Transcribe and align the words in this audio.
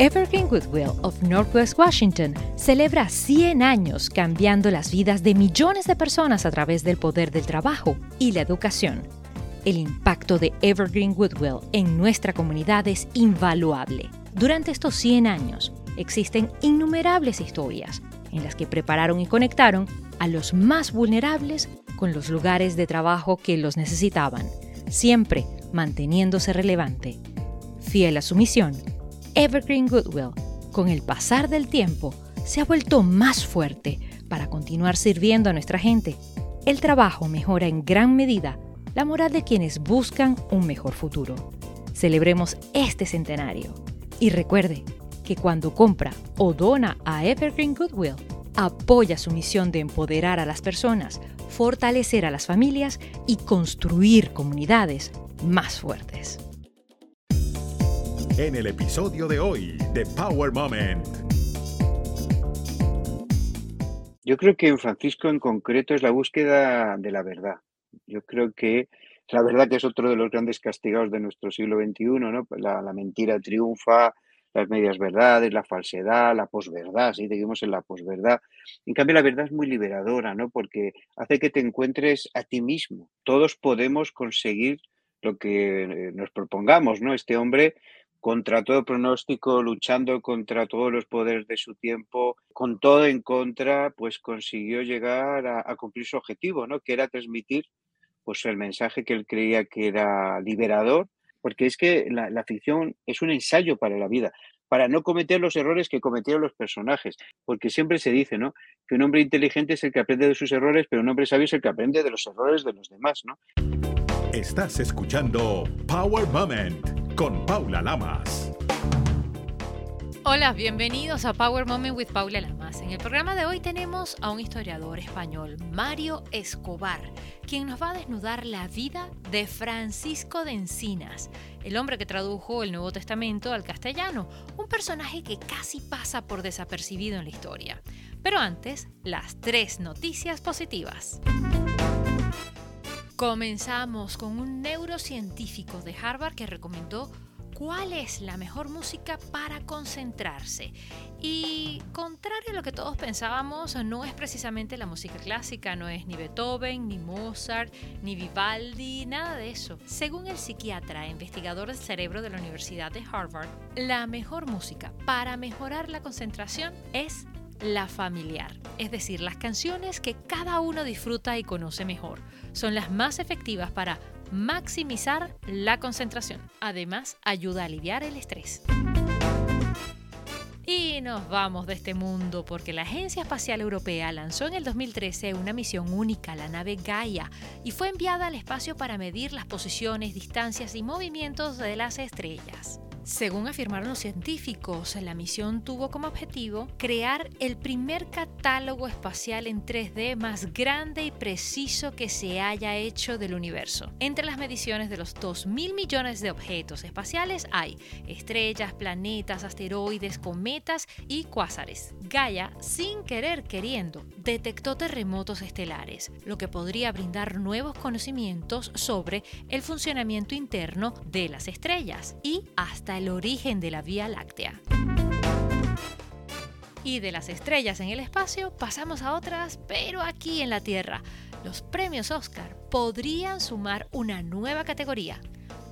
Evergreen 0.00 0.48
Goodwill 0.48 0.92
of 1.02 1.22
Northwest 1.22 1.78
Washington 1.78 2.32
celebra 2.56 3.10
100 3.10 3.62
años 3.62 4.08
cambiando 4.08 4.70
las 4.70 4.90
vidas 4.90 5.22
de 5.22 5.34
millones 5.34 5.84
de 5.84 5.94
personas 5.94 6.46
a 6.46 6.50
través 6.50 6.82
del 6.82 6.96
poder 6.96 7.30
del 7.30 7.44
trabajo 7.44 7.98
y 8.18 8.32
la 8.32 8.40
educación. 8.40 9.02
El 9.66 9.76
impacto 9.76 10.38
de 10.38 10.54
Evergreen 10.62 11.12
Goodwill 11.12 11.58
en 11.72 11.98
nuestra 11.98 12.32
comunidad 12.32 12.88
es 12.88 13.08
invaluable. 13.12 14.08
Durante 14.32 14.70
estos 14.70 14.94
100 14.94 15.26
años 15.26 15.70
existen 15.98 16.50
innumerables 16.62 17.42
historias 17.42 18.00
en 18.32 18.42
las 18.42 18.54
que 18.54 18.66
prepararon 18.66 19.20
y 19.20 19.26
conectaron 19.26 19.86
a 20.18 20.28
los 20.28 20.54
más 20.54 20.92
vulnerables 20.92 21.68
con 21.96 22.14
los 22.14 22.30
lugares 22.30 22.74
de 22.74 22.86
trabajo 22.86 23.36
que 23.36 23.58
los 23.58 23.76
necesitaban, 23.76 24.46
siempre 24.88 25.44
manteniéndose 25.74 26.54
relevante. 26.54 27.18
Fiel 27.82 28.16
a 28.16 28.22
su 28.22 28.34
misión, 28.34 28.72
Evergreen 29.34 29.86
Goodwill, 29.86 30.30
con 30.72 30.88
el 30.88 31.02
pasar 31.02 31.48
del 31.48 31.68
tiempo, 31.68 32.12
se 32.44 32.60
ha 32.60 32.64
vuelto 32.64 33.02
más 33.02 33.46
fuerte 33.46 34.00
para 34.28 34.48
continuar 34.48 34.96
sirviendo 34.96 35.50
a 35.50 35.52
nuestra 35.52 35.78
gente. 35.78 36.16
El 36.66 36.80
trabajo 36.80 37.28
mejora 37.28 37.66
en 37.66 37.84
gran 37.84 38.16
medida 38.16 38.58
la 38.94 39.04
moral 39.04 39.32
de 39.32 39.44
quienes 39.44 39.78
buscan 39.78 40.36
un 40.50 40.66
mejor 40.66 40.92
futuro. 40.92 41.52
Celebremos 41.94 42.56
este 42.74 43.06
centenario 43.06 43.72
y 44.18 44.30
recuerde 44.30 44.84
que 45.22 45.36
cuando 45.36 45.74
compra 45.74 46.12
o 46.36 46.52
dona 46.52 46.96
a 47.04 47.24
Evergreen 47.24 47.74
Goodwill, 47.74 48.16
apoya 48.56 49.16
su 49.16 49.30
misión 49.30 49.70
de 49.70 49.78
empoderar 49.78 50.40
a 50.40 50.46
las 50.46 50.60
personas, 50.60 51.20
fortalecer 51.48 52.26
a 52.26 52.32
las 52.32 52.46
familias 52.46 52.98
y 53.28 53.36
construir 53.36 54.32
comunidades 54.32 55.12
más 55.44 55.78
fuertes 55.80 56.40
en 58.38 58.54
el 58.54 58.66
episodio 58.66 59.26
de 59.28 59.38
hoy 59.38 59.76
de 59.92 60.06
Power 60.16 60.52
Moment. 60.52 61.06
Yo 64.24 64.36
creo 64.36 64.56
que 64.56 64.68
en 64.68 64.78
Francisco 64.78 65.28
en 65.28 65.38
concreto 65.38 65.94
es 65.94 66.02
la 66.02 66.10
búsqueda 66.10 66.96
de 66.96 67.10
la 67.10 67.22
verdad. 67.22 67.56
Yo 68.06 68.22
creo 68.22 68.52
que 68.52 68.88
la 69.30 69.42
verdad 69.42 69.68
que 69.68 69.76
es 69.76 69.84
otro 69.84 70.10
de 70.10 70.16
los 70.16 70.30
grandes 70.30 70.60
castigados 70.60 71.10
de 71.10 71.20
nuestro 71.20 71.50
siglo 71.50 71.78
XXI, 71.78 72.04
¿no? 72.04 72.46
La, 72.50 72.92
mentira 72.92 73.38
triunfa, 73.40 74.14
las 74.54 74.68
medias 74.68 74.98
verdades, 74.98 75.52
la 75.52 75.64
falsedad, 75.64 76.34
la 76.34 76.46
posverdad, 76.46 77.12
sí, 77.12 77.28
seguimos 77.28 77.62
en 77.62 77.70
la 77.70 77.82
posverdad. 77.82 78.40
En 78.86 78.94
cambio, 78.94 79.14
la 79.14 79.22
verdad 79.22 79.46
es 79.46 79.52
muy 79.52 79.66
liberadora, 79.66 80.34
¿no? 80.34 80.50
Porque 80.50 80.92
hace 81.16 81.38
que 81.38 81.50
te 81.50 81.60
encuentres 81.60 82.28
a 82.34 82.42
ti 82.44 82.60
mismo. 82.60 83.10
Todos 83.24 83.56
podemos 83.56 84.12
conseguir 84.12 84.80
lo 85.22 85.36
que 85.36 85.82
eh, 85.82 86.12
nos 86.12 86.30
propongamos, 86.30 87.00
¿no? 87.00 87.14
Este 87.14 87.36
hombre 87.36 87.74
contra 88.20 88.62
todo 88.62 88.84
pronóstico, 88.84 89.62
luchando 89.62 90.20
contra 90.20 90.66
todos 90.66 90.92
los 90.92 91.06
poderes 91.06 91.46
de 91.48 91.56
su 91.56 91.74
tiempo, 91.74 92.36
con 92.52 92.78
todo 92.78 93.06
en 93.06 93.22
contra, 93.22 93.90
pues 93.90 94.18
consiguió 94.18 94.82
llegar 94.82 95.46
a, 95.46 95.76
cumplir 95.76 96.06
su 96.06 96.18
objetivo, 96.18 96.66
¿no? 96.66 96.80
Que 96.80 96.92
era 96.92 97.08
transmitir 97.08 97.64
pues 98.22 98.44
el 98.44 98.58
mensaje 98.58 99.02
que 99.02 99.14
él 99.14 99.26
creía 99.26 99.64
que 99.64 99.88
era 99.88 100.40
liberador, 100.40 101.08
porque 101.40 101.64
es 101.64 101.76
que 101.78 102.06
la, 102.10 102.44
ficción 102.44 102.94
es 103.06 103.22
un 103.22 103.30
ensayo 103.30 103.78
para 103.78 103.96
la 103.96 104.08
vida, 104.08 104.30
para 104.68 104.86
no 104.86 105.02
cometer 105.02 105.40
los 105.40 105.56
errores 105.56 105.88
que 105.88 106.00
cometieron 106.00 106.42
los 106.42 106.52
personajes, 106.52 107.16
porque 107.46 107.70
siempre 107.70 107.98
se 107.98 108.10
dice, 108.10 108.36
¿no? 108.36 108.52
Que 108.86 108.96
un 108.96 109.02
hombre 109.02 109.22
inteligente 109.22 109.72
es 109.72 109.82
el 109.84 109.92
que 109.92 110.00
aprende 110.00 110.28
de 110.28 110.34
sus 110.34 110.52
errores, 110.52 110.86
pero 110.88 111.00
un 111.00 111.08
hombre 111.08 111.24
sabio 111.24 111.46
es 111.46 111.52
el 111.54 111.62
que 111.62 111.68
aprende 111.68 112.02
de 112.02 112.10
los 112.10 112.26
errores 112.26 112.62
de 112.62 112.74
los 112.74 112.88
demás, 112.90 113.22
¿no? 113.24 113.38
Estás 114.32 114.78
escuchando 114.78 115.64
Power 115.88 116.26
Moment 116.28 116.99
con 117.20 117.44
Paula 117.44 117.82
Lamas. 117.82 118.50
Hola, 120.24 120.54
bienvenidos 120.54 121.26
a 121.26 121.34
Power 121.34 121.66
Moment 121.66 121.94
with 121.94 122.06
Paula 122.06 122.40
Lamas. 122.40 122.80
En 122.80 122.92
el 122.92 122.96
programa 122.96 123.34
de 123.34 123.44
hoy 123.44 123.60
tenemos 123.60 124.16
a 124.22 124.30
un 124.30 124.40
historiador 124.40 124.98
español, 124.98 125.58
Mario 125.70 126.24
Escobar, 126.32 127.02
quien 127.46 127.66
nos 127.66 127.82
va 127.82 127.90
a 127.90 127.94
desnudar 127.94 128.46
la 128.46 128.68
vida 128.68 129.10
de 129.30 129.46
Francisco 129.46 130.46
de 130.46 130.52
Encinas, 130.52 131.28
el 131.62 131.76
hombre 131.76 131.98
que 131.98 132.06
tradujo 132.06 132.62
el 132.62 132.72
Nuevo 132.72 132.90
Testamento 132.90 133.52
al 133.52 133.64
castellano, 133.64 134.26
un 134.56 134.66
personaje 134.66 135.22
que 135.22 135.38
casi 135.38 135.82
pasa 135.82 136.26
por 136.26 136.40
desapercibido 136.40 137.18
en 137.18 137.24
la 137.24 137.30
historia. 137.30 137.82
Pero 138.22 138.38
antes, 138.38 138.88
las 139.04 139.38
tres 139.42 139.78
noticias 139.78 140.40
positivas. 140.40 141.20
Comenzamos 143.20 144.16
con 144.16 144.38
un 144.38 144.62
neurocientífico 144.62 145.82
de 145.82 145.94
Harvard 145.94 146.34
que 146.34 146.46
recomendó 146.46 147.12
cuál 147.54 147.92
es 147.92 148.22
la 148.22 148.38
mejor 148.38 148.70
música 148.70 149.18
para 149.30 149.60
concentrarse. 149.60 150.72
Y 151.20 151.82
contrario 151.92 152.48
a 152.48 152.54
lo 152.54 152.62
que 152.62 152.72
todos 152.72 152.96
pensábamos, 152.96 153.76
no 153.84 154.06
es 154.06 154.14
precisamente 154.14 154.78
la 154.78 154.86
música 154.86 155.16
clásica, 155.16 155.76
no 155.76 155.90
es 155.90 156.06
ni 156.06 156.16
Beethoven, 156.16 156.88
ni 156.88 156.98
Mozart, 156.98 157.74
ni 158.00 158.16
Vivaldi, 158.16 159.04
nada 159.04 159.36
de 159.36 159.50
eso. 159.50 159.78
Según 159.84 160.26
el 160.26 160.38
psiquiatra 160.38 161.04
e 161.04 161.10
investigador 161.10 161.68
del 161.68 161.76
cerebro 161.76 162.22
de 162.22 162.30
la 162.30 162.38
Universidad 162.38 162.90
de 162.90 163.04
Harvard, 163.12 163.50
la 163.76 164.06
mejor 164.06 164.46
música 164.46 164.94
para 165.04 165.36
mejorar 165.36 165.90
la 165.90 166.00
concentración 166.00 166.72
es 166.94 167.26
la 167.62 167.86
familiar, 167.88 168.52
es 168.78 168.90
decir, 168.90 169.20
las 169.20 169.36
canciones 169.36 170.00
que 170.00 170.14
cada 170.14 170.60
uno 170.60 170.84
disfruta 170.84 171.38
y 171.38 171.44
conoce 171.44 171.84
mejor. 171.84 172.20
Son 172.52 172.74
las 172.74 172.90
más 172.90 173.18
efectivas 173.18 173.70
para 173.70 173.98
maximizar 174.32 175.36
la 175.46 175.78
concentración. 175.80 176.40
Además, 176.60 177.16
ayuda 177.24 177.62
a 177.62 177.64
aliviar 177.66 178.02
el 178.02 178.16
estrés. 178.16 178.62
Y 180.66 181.00
nos 181.00 181.28
vamos 181.28 181.66
de 181.66 181.74
este 181.74 181.94
mundo 181.94 182.44
porque 182.44 182.72
la 182.72 182.82
Agencia 182.82 183.22
Espacial 183.22 183.60
Europea 183.60 184.12
lanzó 184.12 184.46
en 184.46 184.54
el 184.54 184.62
2013 184.62 185.34
una 185.34 185.52
misión 185.52 185.92
única, 185.92 186.36
la 186.36 186.48
nave 186.48 186.76
Gaia, 186.76 187.28
y 187.64 187.72
fue 187.72 187.88
enviada 187.88 188.28
al 188.28 188.36
espacio 188.36 188.76
para 188.76 188.96
medir 188.96 189.32
las 189.32 189.46
posiciones, 189.46 190.14
distancias 190.14 190.76
y 190.76 190.84
movimientos 190.84 191.58
de 191.58 191.74
las 191.74 191.98
estrellas. 191.98 192.80
Según 193.10 193.48
afirmaron 193.48 193.88
los 193.88 193.98
científicos, 193.98 194.94
la 194.94 195.14
misión 195.14 195.64
tuvo 195.64 195.90
como 195.90 196.06
objetivo 196.06 196.68
crear 196.78 197.28
el 197.40 197.56
primer 197.56 198.08
catálogo 198.08 198.86
espacial 198.86 199.48
en 199.48 199.66
3D 199.66 200.14
más 200.14 200.52
grande 200.54 201.02
y 201.02 201.10
preciso 201.10 201.90
que 201.96 202.08
se 202.08 202.40
haya 202.40 202.76
hecho 202.76 203.18
del 203.18 203.34
universo. 203.34 203.92
Entre 203.98 204.24
las 204.24 204.38
mediciones 204.38 204.90
de 204.90 204.96
los 204.96 205.16
2.000 205.16 205.74
millones 205.74 206.20
de 206.20 206.30
objetos 206.30 206.84
espaciales 206.84 207.48
hay 207.50 207.76
estrellas, 208.06 208.74
planetas, 208.74 209.42
asteroides, 209.42 210.16
cometas 210.20 210.86
y 211.08 211.24
cuásares. 211.24 211.94
Gaia, 212.02 212.52
sin 212.60 213.02
querer 213.02 213.42
queriendo, 213.42 214.04
detectó 214.22 214.76
terremotos 214.76 215.42
estelares, 215.42 216.12
lo 216.24 216.36
que 216.36 216.48
podría 216.48 216.92
brindar 216.92 217.36
nuevos 217.38 217.76
conocimientos 217.78 218.70
sobre 218.74 219.22
el 219.48 219.62
funcionamiento 219.62 220.34
interno 220.34 220.94
de 221.06 221.28
las 221.28 221.48
estrellas 221.48 222.16
y 222.22 222.44
hasta 222.56 222.98
el 222.98 223.08
origen 223.08 223.60
de 223.60 223.70
la 223.70 223.82
Vía 223.82 224.08
Láctea. 224.08 224.60
Y 226.82 227.00
de 227.00 227.12
las 227.12 227.28
estrellas 227.28 227.80
en 227.80 227.90
el 227.90 228.00
espacio 228.00 228.56
pasamos 228.56 229.02
a 229.02 229.14
otras, 229.14 229.58
pero 229.68 230.00
aquí 230.00 230.40
en 230.40 230.50
la 230.50 230.60
Tierra. 230.60 231.02
Los 231.44 231.62
premios 231.62 232.10
Oscar 232.10 232.56
podrían 232.70 233.40
sumar 233.40 233.88
una 233.92 234.22
nueva 234.22 234.64
categoría, 234.64 235.20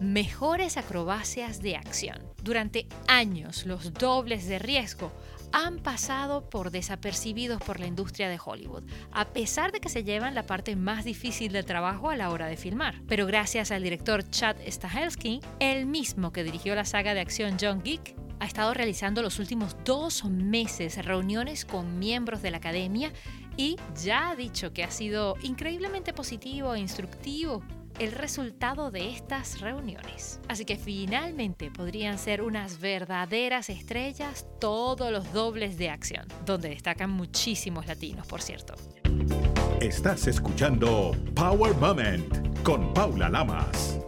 mejores 0.00 0.76
acrobacias 0.76 1.60
de 1.60 1.76
acción. 1.76 2.22
Durante 2.42 2.86
años 3.06 3.66
los 3.66 3.92
dobles 3.92 4.46
de 4.46 4.58
riesgo 4.58 5.12
han 5.52 5.78
pasado 5.78 6.48
por 6.48 6.70
desapercibidos 6.70 7.60
por 7.62 7.80
la 7.80 7.86
industria 7.86 8.28
de 8.28 8.38
Hollywood, 8.44 8.84
a 9.12 9.26
pesar 9.26 9.72
de 9.72 9.80
que 9.80 9.88
se 9.88 10.04
llevan 10.04 10.34
la 10.34 10.46
parte 10.46 10.76
más 10.76 11.04
difícil 11.04 11.52
del 11.52 11.64
trabajo 11.64 12.10
a 12.10 12.16
la 12.16 12.30
hora 12.30 12.46
de 12.46 12.56
filmar. 12.56 13.00
Pero 13.06 13.26
gracias 13.26 13.70
al 13.70 13.82
director 13.82 14.28
Chad 14.28 14.56
Stahelski, 14.66 15.40
el 15.60 15.86
mismo 15.86 16.32
que 16.32 16.44
dirigió 16.44 16.74
la 16.74 16.84
saga 16.84 17.14
de 17.14 17.20
acción 17.20 17.56
John 17.60 17.82
Geek, 17.82 18.14
ha 18.40 18.46
estado 18.46 18.72
realizando 18.74 19.22
los 19.22 19.38
últimos 19.38 19.76
dos 19.84 20.24
meses 20.24 21.04
reuniones 21.04 21.64
con 21.64 21.98
miembros 21.98 22.42
de 22.42 22.50
la 22.50 22.58
academia 22.58 23.12
y 23.56 23.76
ya 24.00 24.30
ha 24.30 24.36
dicho 24.36 24.72
que 24.72 24.84
ha 24.84 24.90
sido 24.90 25.34
increíblemente 25.42 26.12
positivo 26.12 26.74
e 26.74 26.80
instructivo 26.80 27.62
el 27.98 28.12
resultado 28.12 28.90
de 28.90 29.10
estas 29.10 29.60
reuniones. 29.60 30.40
Así 30.48 30.64
que 30.64 30.76
finalmente 30.76 31.70
podrían 31.70 32.18
ser 32.18 32.42
unas 32.42 32.80
verdaderas 32.80 33.70
estrellas 33.70 34.46
todos 34.60 35.10
los 35.10 35.32
dobles 35.32 35.78
de 35.78 35.90
acción, 35.90 36.26
donde 36.44 36.70
destacan 36.70 37.10
muchísimos 37.10 37.86
latinos, 37.86 38.26
por 38.26 38.40
cierto. 38.40 38.74
Estás 39.80 40.26
escuchando 40.26 41.12
Power 41.34 41.74
Moment 41.74 42.62
con 42.62 42.92
Paula 42.94 43.28
Lamas. 43.28 43.98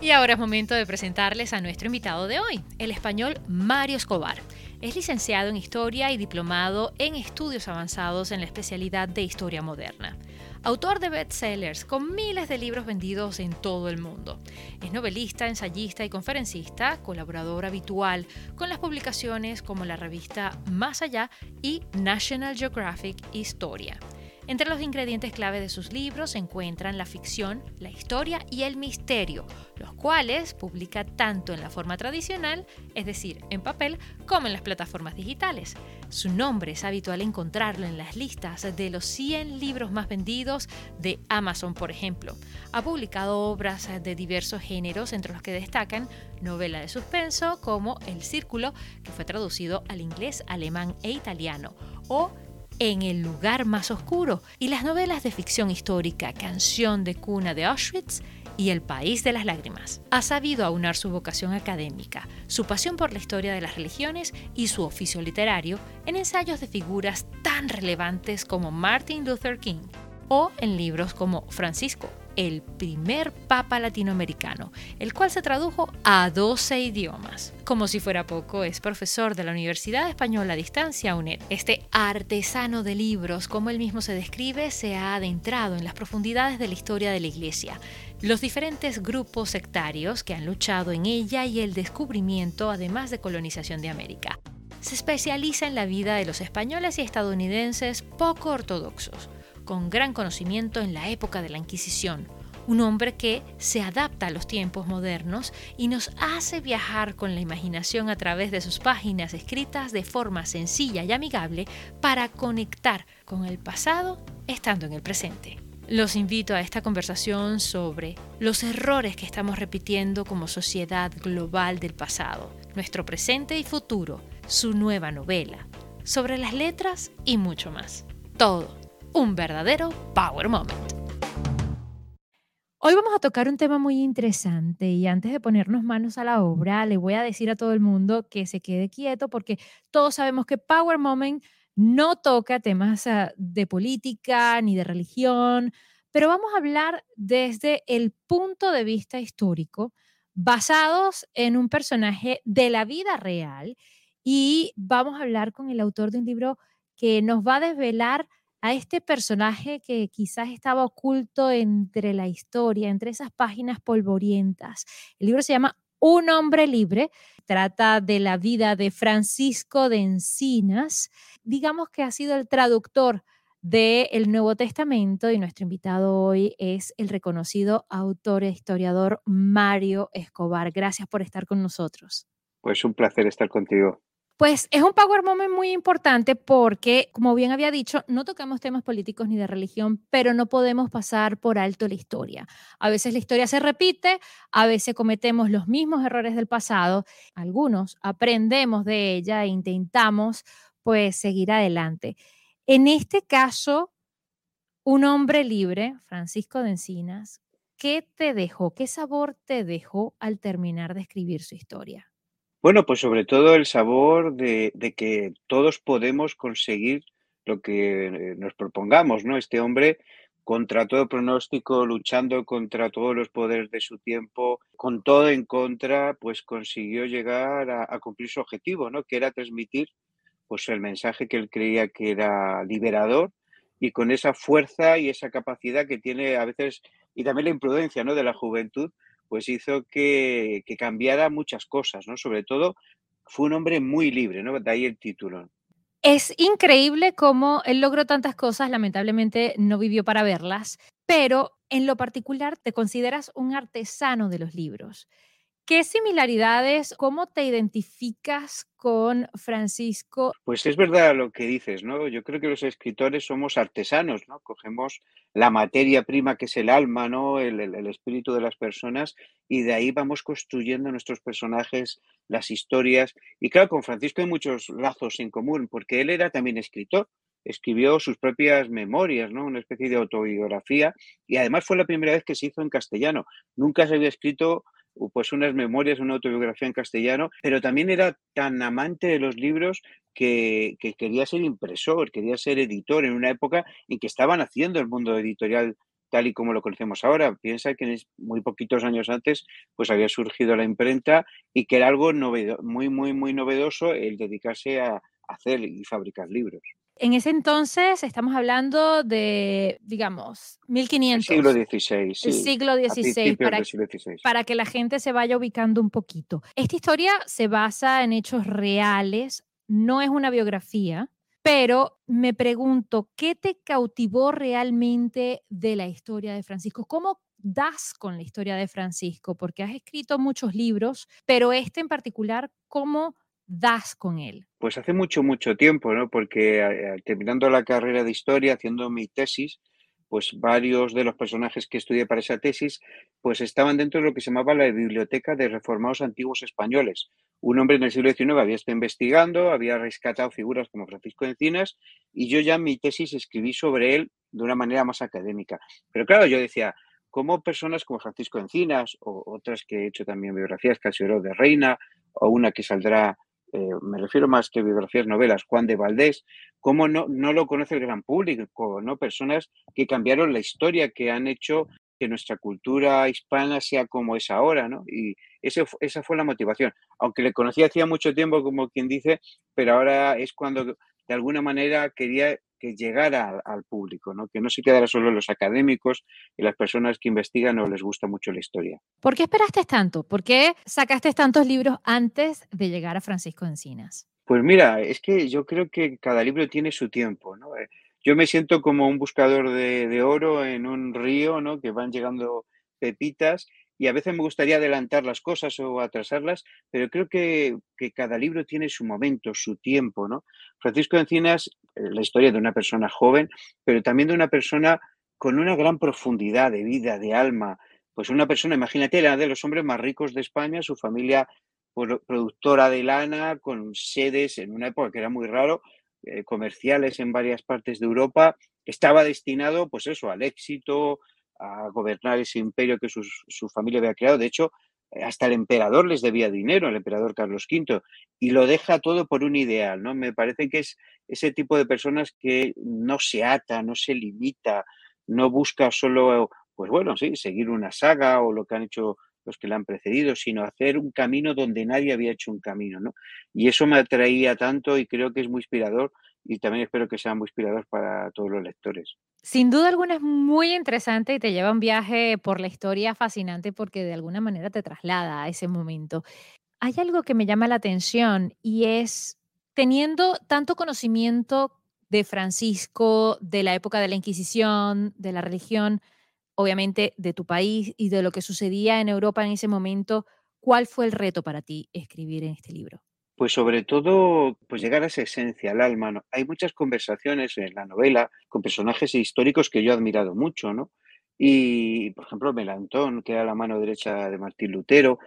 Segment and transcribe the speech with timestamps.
[0.00, 4.36] Y ahora es momento de presentarles a nuestro invitado de hoy, el español Mario Escobar.
[4.82, 10.18] Es licenciado en Historia y diplomado en Estudios Avanzados en la especialidad de Historia Moderna.
[10.62, 14.40] Autor de bestsellers con miles de libros vendidos en todo el mundo.
[14.82, 18.26] Es novelista, ensayista y conferencista, colaborador habitual
[18.56, 21.30] con las publicaciones como la revista Más Allá
[21.62, 23.98] y National Geographic Historia.
[24.46, 28.76] Entre los ingredientes clave de sus libros se encuentran la ficción, la historia y el
[28.76, 29.46] misterio,
[29.76, 34.60] los cuales publica tanto en la forma tradicional, es decir, en papel, como en las
[34.60, 35.76] plataformas digitales.
[36.10, 40.68] Su nombre es habitual encontrarlo en las listas de los 100 libros más vendidos
[40.98, 42.36] de Amazon, por ejemplo.
[42.72, 46.06] Ha publicado obras de diversos géneros, entre los que destacan
[46.42, 51.74] novela de suspenso como El Círculo, que fue traducido al inglés, alemán e italiano,
[52.08, 52.30] o
[52.78, 57.64] en el lugar más oscuro y las novelas de ficción histórica Canción de cuna de
[57.64, 58.22] Auschwitz
[58.56, 60.00] y El País de las Lágrimas.
[60.10, 64.68] Ha sabido aunar su vocación académica, su pasión por la historia de las religiones y
[64.68, 69.82] su oficio literario en ensayos de figuras tan relevantes como Martin Luther King
[70.28, 76.80] o en libros como Francisco, el primer papa latinoamericano, el cual se tradujo a 12
[76.80, 77.52] idiomas.
[77.64, 81.40] Como si fuera poco, es profesor de la Universidad Española a Distancia UNED.
[81.50, 86.58] Este artesano de libros, como él mismo se describe, se ha adentrado en las profundidades
[86.58, 87.80] de la historia de la Iglesia,
[88.20, 93.80] los diferentes grupos sectarios que han luchado en ella y el descubrimiento, además de colonización
[93.80, 94.38] de América.
[94.80, 99.30] Se especializa en la vida de los españoles y estadounidenses poco ortodoxos
[99.64, 102.28] con gran conocimiento en la época de la Inquisición,
[102.66, 107.40] un hombre que se adapta a los tiempos modernos y nos hace viajar con la
[107.40, 111.66] imaginación a través de sus páginas escritas de forma sencilla y amigable
[112.00, 115.58] para conectar con el pasado estando en el presente.
[115.86, 121.92] Los invito a esta conversación sobre los errores que estamos repitiendo como sociedad global del
[121.92, 125.66] pasado, nuestro presente y futuro, su nueva novela,
[126.02, 128.06] sobre las letras y mucho más.
[128.38, 128.83] Todo
[129.14, 130.72] un verdadero Power Moment.
[132.78, 136.42] Hoy vamos a tocar un tema muy interesante y antes de ponernos manos a la
[136.42, 139.58] obra, le voy a decir a todo el mundo que se quede quieto porque
[139.90, 141.44] todos sabemos que Power Moment
[141.76, 145.72] no toca temas ah, de política ni de religión,
[146.10, 149.94] pero vamos a hablar desde el punto de vista histórico,
[150.34, 153.76] basados en un personaje de la vida real
[154.24, 156.58] y vamos a hablar con el autor de un libro
[156.96, 158.28] que nos va a desvelar
[158.64, 164.86] a este personaje que quizás estaba oculto entre la historia, entre esas páginas polvorientas.
[165.18, 167.10] El libro se llama Un hombre libre,
[167.44, 171.10] trata de la vida de Francisco de Encinas,
[171.42, 173.22] digamos que ha sido el traductor
[173.60, 180.70] del Nuevo Testamento y nuestro invitado hoy es el reconocido autor e historiador Mario Escobar.
[180.70, 182.26] Gracias por estar con nosotros.
[182.62, 184.00] Pues un placer estar contigo.
[184.36, 188.82] Pues es un power moment muy importante porque, como bien había dicho, no tocamos temas
[188.82, 192.48] políticos ni de religión, pero no podemos pasar por alto la historia.
[192.80, 194.18] A veces la historia se repite,
[194.50, 197.04] a veces cometemos los mismos errores del pasado,
[197.36, 200.44] algunos aprendemos de ella e intentamos
[200.82, 202.16] pues seguir adelante.
[202.66, 203.92] En este caso,
[204.84, 207.40] un hombre libre, Francisco de Encinas,
[207.76, 208.74] ¿qué te dejó?
[208.74, 212.10] ¿Qué sabor te dejó al terminar de escribir su historia?
[212.64, 217.04] Bueno, pues sobre todo el sabor de, que todos podemos conseguir
[217.44, 219.36] lo que eh, nos propongamos, ¿no?
[219.36, 219.98] Este hombre,
[220.44, 226.14] contra todo pronóstico, luchando contra todos los poderes de su tiempo, con todo en contra,
[226.14, 229.02] pues consiguió llegar a, cumplir su objetivo, ¿no?
[229.02, 229.90] Que era transmitir
[230.48, 233.30] pues el mensaje que él creía que era liberador
[233.78, 236.80] y con esa fuerza y esa capacidad que tiene a veces,
[237.14, 238.14] y también la imprudencia, ¿no?
[238.14, 238.90] De la juventud,
[239.28, 242.16] pues hizo que, cambiara muchas cosas, ¿no?
[242.16, 242.76] Sobre todo,
[243.26, 244.58] fue un hombre muy libre, ¿no?
[244.58, 245.48] De ahí el título.
[246.02, 251.96] Es increíble cómo él logró tantas cosas, lamentablemente no vivió para verlas, pero en lo
[251.96, 255.08] particular te consideras un artesano de los libros.
[255.66, 260.34] ¿Qué similaridades, cómo te identificas con Francisco?
[260.44, 262.06] Pues es verdad lo que dices, ¿no?
[262.06, 264.40] Yo creo que los escritores somos artesanos, ¿no?
[264.40, 265.00] Cogemos
[265.34, 267.40] la materia prima que es el alma, ¿no?
[267.40, 269.14] El, espíritu de las personas
[269.48, 273.12] y de ahí vamos construyendo nuestros personajes, las historias.
[273.40, 277.08] Y claro, con Francisco hay muchos lazos en común, porque él era también escritor
[277.44, 279.44] escribió sus propias memorias, ¿no?
[279.44, 280.94] Una especie de autobiografía
[281.26, 283.26] y además fue la primera vez que se hizo en castellano.
[283.54, 284.64] Nunca se había escrito
[285.12, 289.82] pues unas memorias, una autobiografía en castellano, pero también era tan amante de los libros
[290.14, 294.88] que, quería ser impresor, quería ser editor en una época en que estaban haciendo el
[294.88, 295.76] mundo editorial
[296.10, 297.34] tal y como lo conocemos ahora.
[297.40, 302.12] Piensa que muy poquitos años antes pues había surgido la imprenta y que era algo
[302.12, 306.62] muy, muy, muy novedoso el dedicarse a hacer y fabricar libros.
[306.96, 311.26] En ese entonces estamos hablando de, digamos, 1500.
[311.26, 312.14] siglo XVI.
[312.14, 313.58] Sí, el siglo XVI para,
[314.22, 316.42] para que la gente se vaya ubicando un poquito.
[316.54, 321.10] Esta historia se basa en hechos reales, no es una biografía,
[321.42, 326.86] pero me pregunto, ¿qué te cautivó realmente de la historia de Francisco?
[326.86, 329.34] ¿Cómo das con la historia de Francisco?
[329.36, 334.46] Porque has escrito muchos libros, pero este en particular, ¿cómo das con él?
[334.64, 336.08] Pues hace mucho, mucho tiempo, ¿no?
[336.08, 339.60] Porque eh, terminando la carrera de historia, haciendo mi tesis,
[340.08, 342.80] pues varios de los personajes que estudié para esa tesis,
[343.20, 347.10] pues estaban dentro de lo que se llamaba la Biblioteca de Reformados Antiguos Españoles.
[347.42, 351.76] Un hombre en el siglo XIX había estado investigando, había rescatado figuras como Francisco Encinas,
[352.14, 355.60] y yo ya en mi tesis escribí sobre él de una manera más académica.
[355.92, 356.74] Pero claro, yo decía,
[357.10, 361.78] ¿cómo personas como Francisco Encinas, o otras que he hecho también biografías, Casiodoro de Reina,
[362.14, 363.18] o una que saldrá
[363.54, 366.24] eh, me refiero más que biografías, novelas, Juan de Valdés,
[366.58, 368.96] cómo no, no lo conoce el gran público, ¿no?
[368.96, 371.68] Personas que cambiaron la historia, que han hecho
[372.00, 374.82] que nuestra cultura hispana sea como es ahora, ¿no?
[374.88, 376.72] Y esa fue la motivación.
[376.98, 379.20] Aunque le conocí hacía mucho tiempo, como quien dice,
[379.54, 384.26] pero ahora es cuando de alguna manera quería que llegara al, público, ¿no?
[384.28, 386.02] que no se quedara solo los académicos
[386.34, 388.80] y las personas que investigan o les gusta mucho la historia.
[389.00, 390.02] ¿Por qué esperaste tanto?
[390.02, 394.08] ¿Por qué sacaste tantos libros antes de llegar a Francisco Encinas?
[394.24, 397.36] Pues mira, es que yo creo que cada libro tiene su tiempo.
[397.36, 397.54] ¿no?
[397.54, 397.68] Eh,
[398.02, 401.60] yo me siento como un buscador de, de oro en un río, ¿no?
[401.60, 402.46] que van llegando
[402.78, 403.46] pepitas
[403.78, 407.58] y a veces me gustaría adelantar las cosas o atrasarlas, pero creo que,
[407.94, 410.24] cada libro tiene su momento, su tiempo, ¿no?
[410.58, 413.28] Francisco Encinas, la historia de una persona joven,
[413.64, 414.80] pero también de una persona
[415.18, 417.58] con una gran profundidad de vida, de alma,
[417.94, 421.28] pues una persona, imagínate, era de los hombres más ricos de España, su familia
[421.74, 425.62] productora de lana, con sedes en una época que era muy raro,
[426.02, 431.00] eh, comerciales en varias partes de Europa, estaba destinado, pues eso, al éxito,
[431.38, 434.18] a gobernar ese imperio que su familia había creado.
[434.18, 434.52] De hecho,
[435.02, 437.80] hasta el emperador les debía dinero, el emperador Carlos V,
[438.20, 439.94] y lo deja todo por un ideal, ¿no?
[439.94, 440.76] Me parece que es
[441.08, 444.64] ese tipo de personas que no se ata, no se limita,
[445.06, 449.38] no busca solo, pues bueno, sí, seguir una saga o lo que han hecho los
[449.38, 452.94] que le han precedido, sino hacer un camino donde nadie había hecho un camino, ¿no?
[453.32, 455.92] Y eso me atraía tanto y creo que es muy inspirador
[456.24, 458.96] y también espero que sea muy inspirador para todos los lectores.
[459.22, 463.52] Sin duda alguna es muy interesante y te lleva un viaje por la historia fascinante
[463.52, 466.04] porque de alguna manera te traslada a ese momento.
[466.60, 469.18] Hay algo que me llama la atención y es
[469.54, 471.52] teniendo tanto conocimiento
[471.88, 475.80] de Francisco, de la época de la Inquisición, de la religión,
[476.34, 480.06] obviamente de tu país y de lo que sucedía en Europa en ese momento,
[480.40, 482.83] ¿cuál fue el reto para ti escribir en este libro?
[483.24, 486.04] Pues sobre todo, pues llegar a esa esencia, al alma.
[486.12, 490.70] Hay muchas conversaciones en la novela con personajes históricos que yo he admirado mucho, ¿no?
[491.16, 494.98] Y, por ejemplo, Melantón, que era la mano derecha de Martín Lutero,